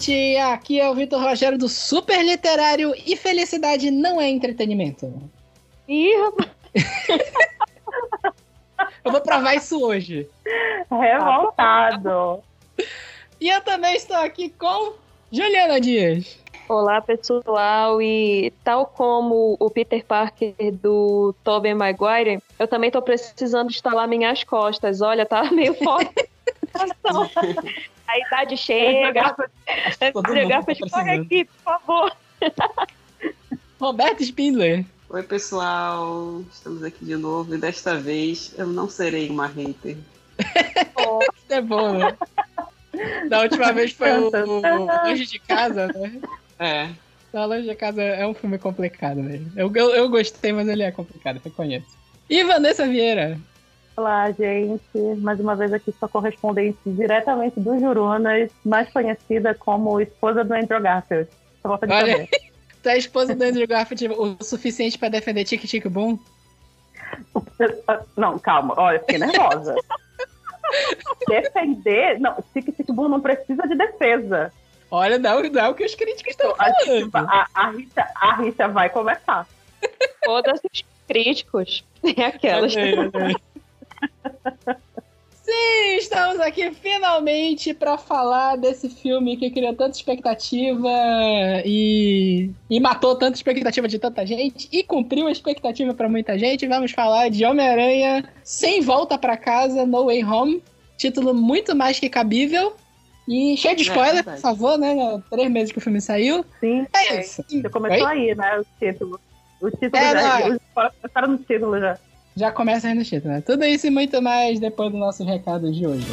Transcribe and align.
internet, 0.00 0.36
aqui 0.38 0.80
é 0.80 0.88
o 0.88 0.94
Vitor 0.94 1.20
Rogério 1.20 1.58
do 1.58 1.68
Super 1.68 2.24
Literário 2.24 2.94
e 3.06 3.14
felicidade 3.16 3.90
não 3.90 4.18
é 4.20 4.28
entretenimento. 4.28 5.12
Ih, 5.86 6.16
rapaz. 6.16 6.50
Eu 9.04 9.12
vou 9.12 9.20
provar 9.20 9.54
isso 9.54 9.82
hoje. 9.82 10.28
Revoltado. 10.90 12.42
E 13.40 13.48
eu 13.48 13.60
também 13.62 13.96
estou 13.96 14.16
aqui 14.16 14.50
com 14.50 14.92
Juliana 15.32 15.80
Dias. 15.80 16.38
Olá, 16.68 17.00
pessoal, 17.00 18.00
e 18.00 18.52
tal 18.62 18.86
como 18.86 19.56
o 19.58 19.70
Peter 19.70 20.04
Parker 20.04 20.54
do 20.82 21.34
Tobey 21.42 21.74
Maguire, 21.74 22.42
eu 22.58 22.68
também 22.68 22.90
tô 22.90 23.00
precisando 23.00 23.70
instalar 23.70 24.06
minhas 24.06 24.44
costas. 24.44 25.00
Olha, 25.00 25.24
tá 25.24 25.50
meio 25.50 25.74
forte. 25.74 26.28
A 28.10 28.18
idade 28.18 28.56
chega. 28.58 29.36
Geográfica 30.32 30.74
de 30.74 30.90
corre 30.90 31.10
aqui, 31.12 31.44
por 31.44 31.62
favor. 31.62 32.16
Roberto 33.80 34.22
Spindler. 34.22 34.84
Oi, 35.08 35.22
pessoal. 35.22 36.42
Estamos 36.52 36.82
aqui 36.82 37.04
de 37.04 37.16
novo 37.16 37.54
e 37.54 37.58
desta 37.58 37.96
vez 37.96 38.54
eu 38.58 38.66
não 38.66 38.88
serei 38.88 39.28
uma 39.28 39.46
hater. 39.46 39.96
Isso 40.38 41.52
é 41.52 41.60
bom, 41.60 41.98
né? 41.98 42.16
Da 43.28 43.42
última 43.42 43.72
vez 43.72 43.92
foi 43.92 44.10
o, 44.18 44.28
o 44.28 44.86
Longe 45.06 45.26
de 45.26 45.38
Casa, 45.38 45.86
né? 45.88 46.20
É. 46.58 46.88
Não, 47.32 47.46
Longe 47.46 47.68
de 47.68 47.74
Casa 47.74 48.02
é 48.02 48.26
um 48.26 48.34
filme 48.34 48.58
complicado, 48.58 49.22
né? 49.22 49.40
Eu, 49.56 49.72
eu, 49.74 49.90
eu 49.90 50.08
gostei, 50.08 50.52
mas 50.52 50.68
ele 50.68 50.82
é 50.82 50.90
complicado, 50.90 51.40
reconheço. 51.42 51.96
E 52.28 52.42
Vanessa 52.44 52.86
Vieira? 52.86 53.38
Olá, 54.00 54.30
gente. 54.32 54.80
Mais 55.18 55.38
uma 55.38 55.54
vez 55.54 55.74
aqui 55.74 55.92
sua 55.92 56.08
correspondente 56.08 56.78
diretamente 56.86 57.60
do 57.60 57.78
Jurunas, 57.78 58.50
mais 58.64 58.90
conhecida 58.90 59.54
como 59.54 60.00
esposa 60.00 60.42
do 60.42 60.54
Andrew 60.54 60.80
Garfield. 60.80 61.28
Só 61.60 61.68
gosta 61.68 61.86
de 61.86 61.92
Olha. 61.92 62.28
Tu 62.82 62.88
é 62.88 62.92
a 62.92 62.96
esposa 62.96 63.34
do 63.34 63.44
Andrew 63.44 63.68
Garfield 63.68 64.08
o 64.08 64.42
suficiente 64.42 64.96
pra 64.96 65.10
defender 65.10 65.44
Tic 65.44 65.60
Tic 65.64 65.86
Boom? 65.86 66.18
Não, 68.16 68.38
calma. 68.38 68.72
Olha, 68.78 68.96
eu 68.96 69.00
fiquei 69.00 69.18
nervosa. 69.18 69.74
Defender... 71.28 72.18
Não, 72.18 72.42
Tic 72.54 72.74
Tic 72.74 72.86
Boom 72.86 73.10
não 73.10 73.20
precisa 73.20 73.68
de 73.68 73.74
defesa. 73.74 74.50
Olha, 74.90 75.18
não, 75.18 75.42
não 75.42 75.60
é 75.60 75.68
o 75.68 75.74
que 75.74 75.84
os 75.84 75.94
críticos 75.94 76.30
estão 76.30 76.56
falando. 76.56 77.10
a, 77.12 77.46
a, 77.52 77.70
Rita, 77.70 78.08
a 78.14 78.36
Rita 78.36 78.66
vai 78.68 78.88
começar. 78.88 79.46
Todas 80.24 80.58
os 80.72 80.84
críticos. 81.06 81.84
Tem 82.00 82.24
aquelas. 82.24 82.74
Olha 82.74 83.10
aí. 83.12 83.49
Sim, 85.42 85.96
estamos 85.98 86.38
aqui 86.38 86.70
finalmente 86.72 87.74
para 87.74 87.98
falar 87.98 88.56
desse 88.56 88.88
filme 88.88 89.36
que 89.36 89.50
criou 89.50 89.74
tanta 89.74 89.96
expectativa 89.96 90.88
e, 91.64 92.50
e 92.68 92.78
matou 92.78 93.16
tanta 93.16 93.36
expectativa 93.36 93.88
de 93.88 93.98
tanta 93.98 94.24
gente 94.24 94.68
e 94.70 94.84
cumpriu 94.84 95.26
a 95.26 95.32
expectativa 95.32 95.92
para 95.92 96.08
muita 96.08 96.38
gente. 96.38 96.66
Vamos 96.68 96.92
falar 96.92 97.30
de 97.30 97.44
Homem-Aranha 97.44 98.28
Sem 98.44 98.80
Volta 98.80 99.18
para 99.18 99.36
Casa, 99.36 99.84
No 99.86 100.04
Way 100.06 100.24
Home. 100.24 100.62
Título 100.96 101.34
muito 101.34 101.74
mais 101.74 101.98
que 101.98 102.08
cabível. 102.08 102.74
E 103.26 103.56
cheio 103.56 103.74
de 103.76 103.82
É, 103.82 103.86
spoiler, 103.86 104.24
por 104.24 104.32
verdade. 104.32 104.40
favor, 104.42 104.78
né? 104.78 105.22
Três 105.30 105.50
meses 105.50 105.72
que 105.72 105.78
o 105.78 105.80
filme 105.80 106.00
saiu. 106.00 106.44
Sim. 106.60 106.86
É 106.94 107.20
isso. 107.20 107.44
Já 107.50 107.70
começou 107.70 108.06
Oi? 108.06 108.12
aí, 108.12 108.34
né? 108.34 108.58
O 108.60 108.66
título. 108.78 109.20
O 109.60 109.70
título 109.70 109.96
É, 109.96 110.12
já. 110.12 110.38
não, 110.40 110.48
Os 110.48 110.56
spoilers 110.62 110.94
começaram 111.00 111.28
no 111.28 111.38
título 111.38 111.80
já. 111.80 111.98
Já 112.40 112.50
começa 112.50 112.94
no 112.94 113.04
título, 113.04 113.34
né? 113.34 113.42
Tudo 113.42 113.66
isso 113.66 113.86
e 113.86 113.90
muito 113.90 114.22
mais 114.22 114.58
depois 114.58 114.90
do 114.90 114.96
nosso 114.96 115.22
recado 115.22 115.70
de 115.70 115.86
hoje. 115.86 116.06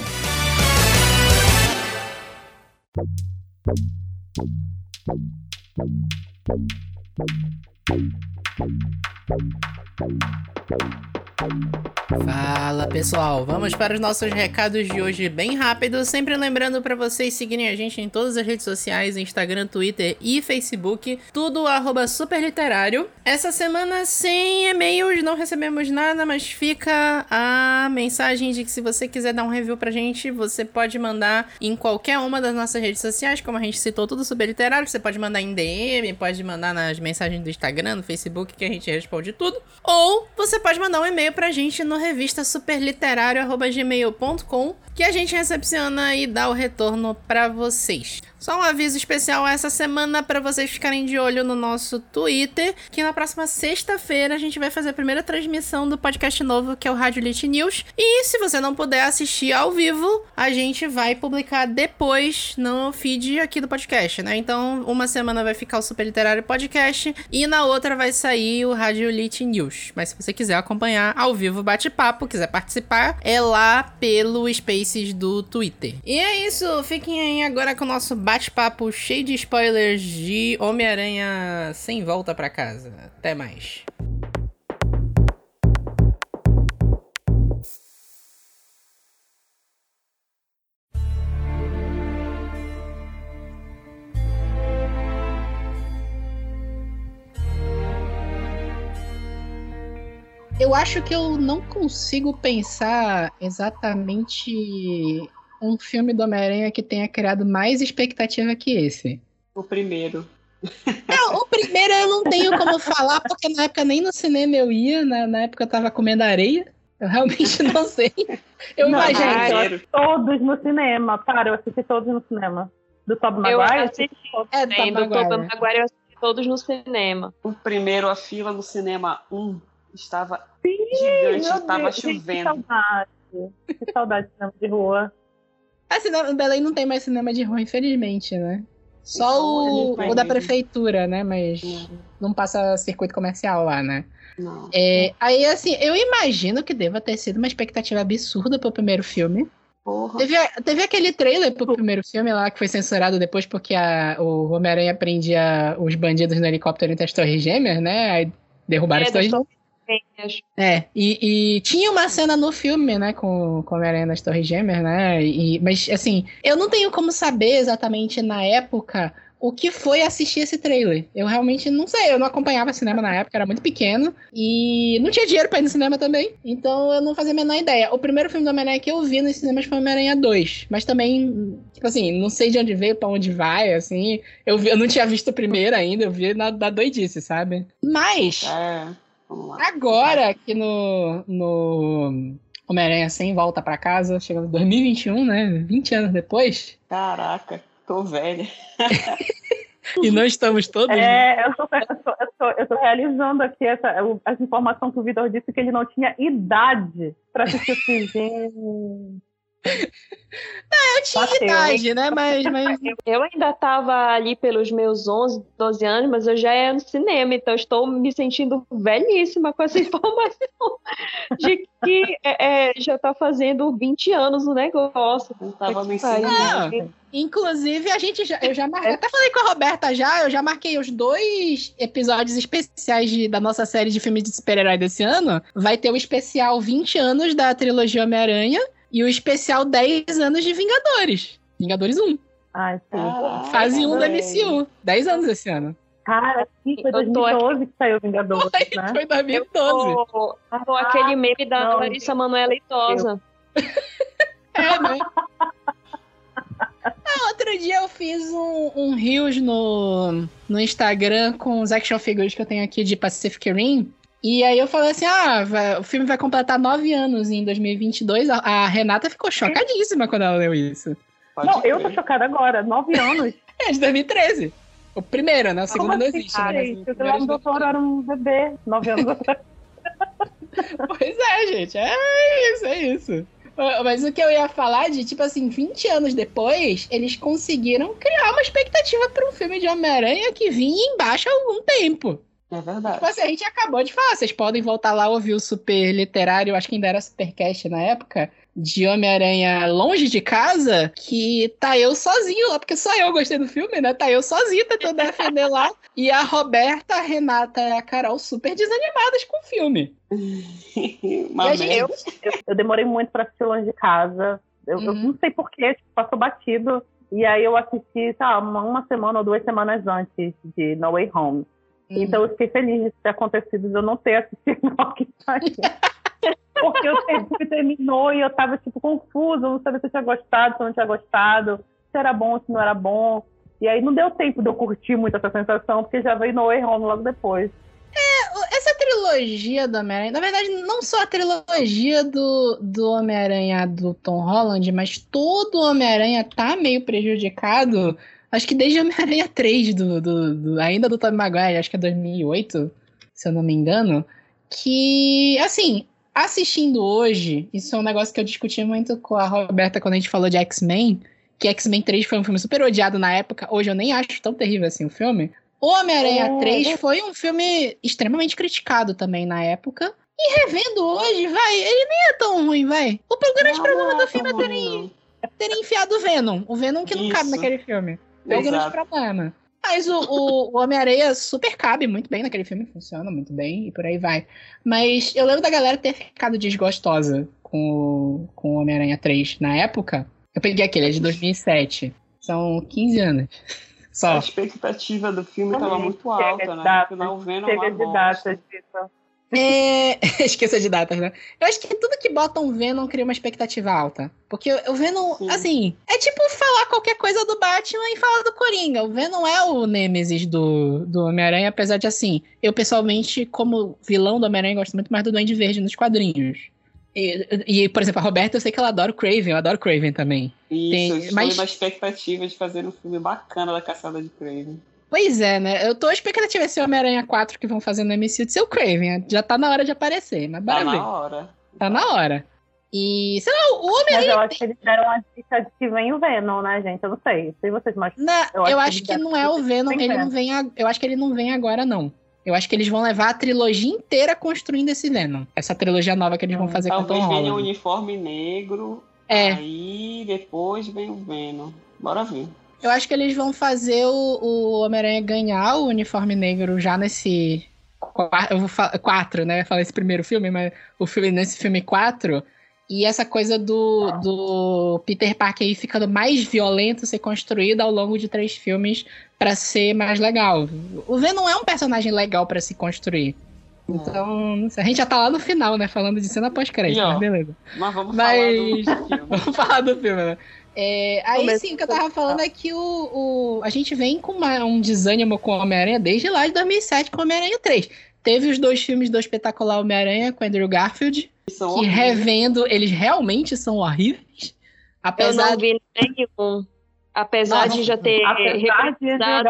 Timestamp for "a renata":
268.40-269.10, 306.96-307.60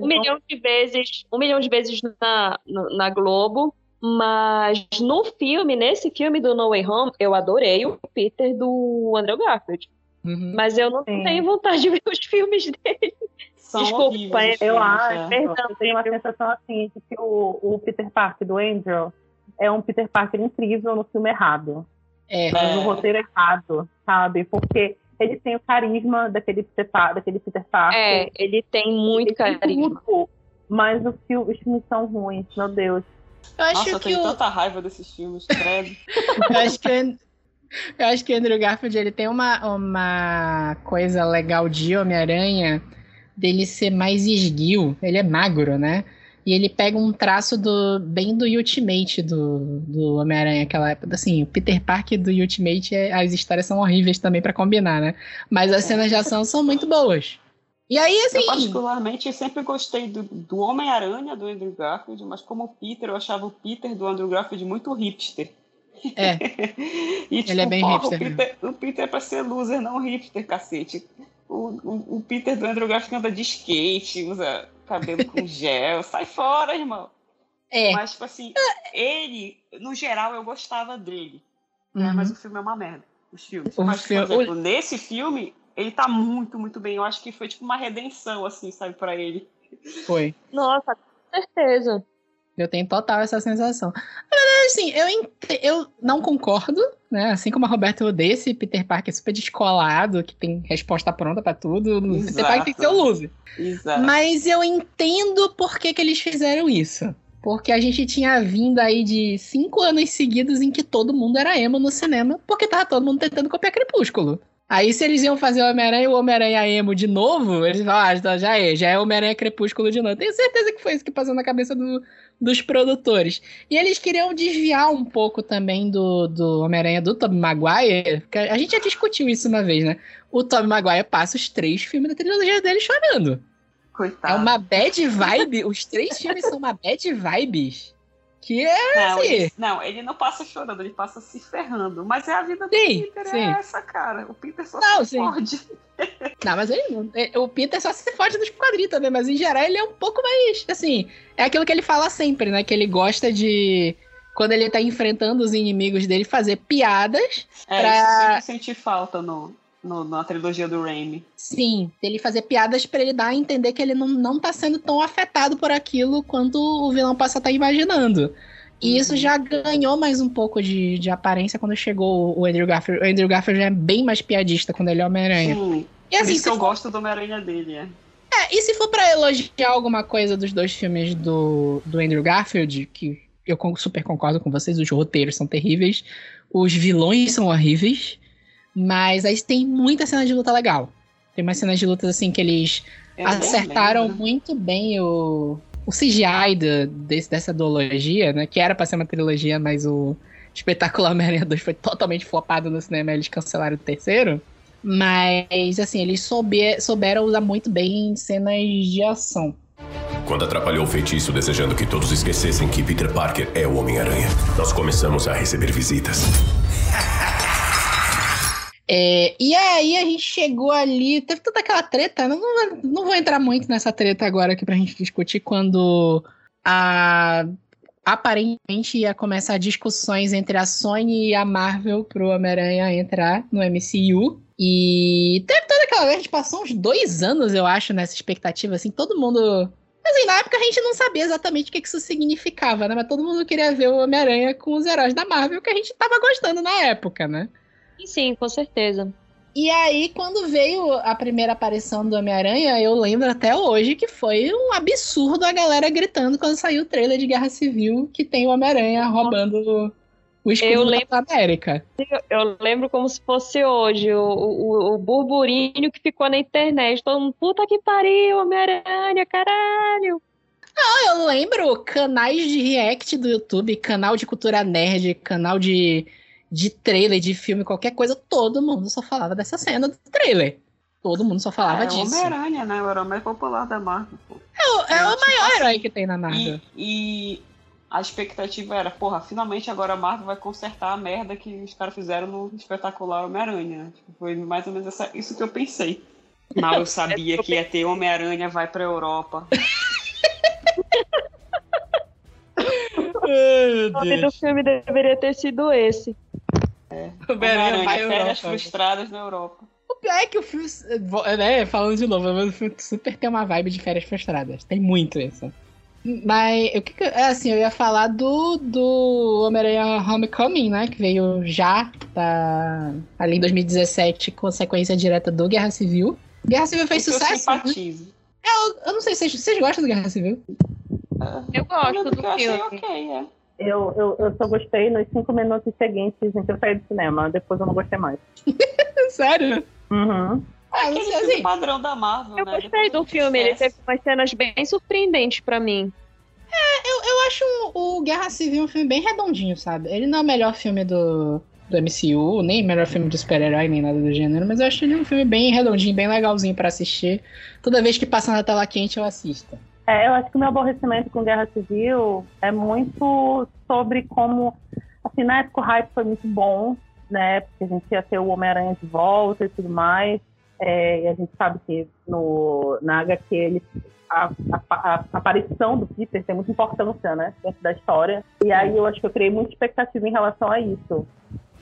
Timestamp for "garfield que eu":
182.22-183.58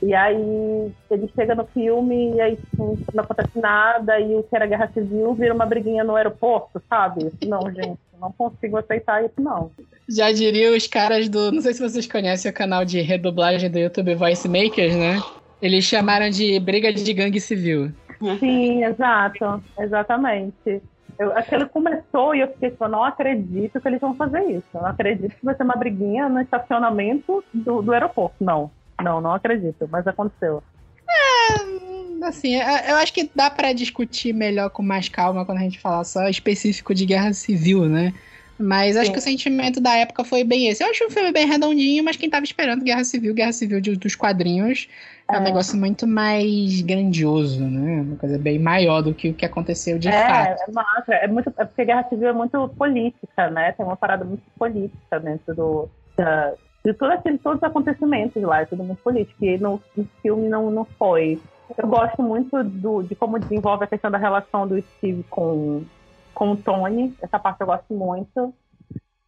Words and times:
E 0.03 0.15
aí 0.15 0.93
ele 1.11 1.31
chega 1.35 1.55
no 1.55 1.67
filme 1.67 2.35
e 2.35 2.41
aí 2.41 2.57
tipo, 2.57 2.99
não 3.15 3.25
acontece 3.25 3.59
nada 3.59 4.21
e 4.21 4.35
o 4.35 4.43
que 4.43 4.55
era 4.55 4.67
guerra 4.67 4.91
civil 4.93 5.35
vira 5.35 5.55
uma 5.55 5.65
briguinha 5.65 6.05
no 6.05 6.17
aeroporto, 6.17 6.83
sabe? 6.89 7.33
Não, 7.47 7.61
gente, 7.73 7.99
não 8.21 8.33
consigo 8.33 8.77
aceitar 8.77 9.25
isso, 9.25 9.41
não. 9.41 9.71
Já 10.09 10.31
diria 10.33 10.77
os 10.77 10.87
caras 10.87 11.29
do. 11.29 11.51
Não 11.51 11.63
sei 11.63 11.73
se 11.73 11.83
vocês 11.83 12.07
conhecem 12.07 12.51
o 12.51 12.55
canal 12.55 12.85
de 12.85 13.01
redublagem 13.01 13.71
do 13.71 13.79
YouTube 13.79 14.15
Voice 14.15 14.49
Makers, 14.49 14.95
né? 14.95 15.21
Eles 15.61 15.85
chamaram 15.85 16.29
de 16.29 16.59
briga 16.61 16.93
de 16.93 17.13
gangue 17.13 17.41
civil. 17.41 17.91
Sim, 18.39 18.85
exato, 18.85 19.63
exatamente. 19.79 20.83
Eu, 21.19 21.37
aquilo 21.37 21.67
começou 21.69 22.35
e 22.35 22.41
eu 22.41 22.49
fiquei 22.49 22.71
tipo, 22.71 22.85
eu 22.85 22.89
não 22.89 23.03
acredito 23.03 23.81
que 23.81 23.89
eles 23.89 24.01
vão 24.01 24.15
fazer 24.15 24.43
isso. 24.45 24.67
Eu 24.75 24.83
não 24.83 24.89
acredito 24.89 25.35
que 25.35 25.45
vai 25.45 25.55
ser 25.55 25.63
uma 25.63 25.77
briguinha 25.77 26.29
no 26.29 26.41
estacionamento 26.41 27.43
do, 27.53 27.81
do 27.81 27.93
aeroporto. 27.93 28.37
Não, 28.41 28.71
não, 29.03 29.21
não 29.21 29.33
acredito, 29.35 29.87
mas 29.91 30.07
aconteceu. 30.07 30.63
Hum, 31.09 32.21
Assim, 32.25 32.55
eu 32.57 32.63
eu 32.63 32.97
acho 32.97 33.13
que 33.13 33.31
dá 33.35 33.51
pra 33.51 33.73
discutir 33.73 34.33
melhor 34.33 34.71
com 34.71 34.83
mais 34.83 35.09
calma 35.09 35.45
quando 35.45 35.59
a 35.59 35.63
gente 35.63 35.79
falar 35.79 36.03
só 36.05 36.29
específico 36.29 36.95
de 36.95 37.07
guerra 37.07 37.33
civil, 37.33 37.87
né? 37.89 38.13
Mas 38.59 38.97
acho 38.97 39.07
Sim. 39.07 39.13
que 39.13 39.19
o 39.19 39.23
sentimento 39.23 39.81
da 39.83 39.95
época 39.97 40.25
foi 40.25 40.43
bem 40.43 40.69
esse. 40.69 40.83
Eu 40.83 40.89
acho 40.89 41.05
um 41.05 41.11
filme 41.11 41.31
bem 41.31 41.47
redondinho, 41.47 42.03
mas 42.03 42.17
quem 42.17 42.31
tava 42.31 42.43
esperando 42.45 42.83
Guerra 42.83 43.05
Civil, 43.05 43.35
Guerra 43.35 43.53
Civil 43.53 43.83
de- 43.83 43.97
dos 43.97 44.15
quadrinhos, 44.15 44.89
é 45.29 45.35
um 45.35 45.37
É. 45.37 45.41
negócio 45.41 45.77
muito 45.79 46.07
mais 46.07 46.81
grandioso, 46.81 47.61
né? 47.63 48.01
Uma 48.01 48.17
coisa 48.17 48.39
bem 48.39 48.59
maior 48.59 49.03
do 49.03 49.13
que 49.13 49.29
o 49.29 49.35
que 49.35 49.45
aconteceu 49.45 49.99
de 49.99 50.09
é, 50.09 50.27
fato. 50.27 50.63
é 50.67 50.73
massa. 50.73 51.15
É, 51.15 51.29
muito, 51.29 51.53
é 51.59 51.65
porque 51.67 51.85
Guerra 51.85 52.09
Civil 52.09 52.29
é 52.29 52.33
muito 52.33 52.67
política, 52.79 53.51
né? 53.51 53.73
Tem 53.73 53.85
uma 53.85 53.97
parada 53.97 54.25
muito 54.25 54.43
política 54.59 55.21
dentro 55.21 55.55
do, 55.55 55.91
da, 56.17 56.55
de 56.87 56.95
todo 56.95 57.11
aquele, 57.11 57.37
todos 57.39 57.59
os 57.59 57.65
acontecimentos 57.65 58.41
lá, 58.41 58.61
é 58.61 58.65
tudo 58.65 58.85
muito 58.85 59.03
político. 59.03 59.45
E 59.45 59.59
no, 59.59 59.83
no 59.97 60.09
filme 60.23 60.49
não, 60.49 60.71
não 60.71 60.85
foi. 60.85 61.41
Eu 61.77 61.89
gosto 61.89 62.23
muito 62.23 62.63
do, 62.63 63.03
de 63.03 63.17
como 63.17 63.41
desenvolve 63.41 63.85
a 63.85 63.89
questão 63.89 64.09
da 64.09 64.19
relação 64.19 64.69
do 64.69 64.81
Steve 64.81 65.25
com, 65.25 65.85
com 66.33 66.53
o 66.53 66.57
Tony. 66.57 67.13
Essa 67.21 67.41
parte 67.41 67.61
eu 67.61 67.67
gosto 67.67 67.93
muito. 67.93 68.55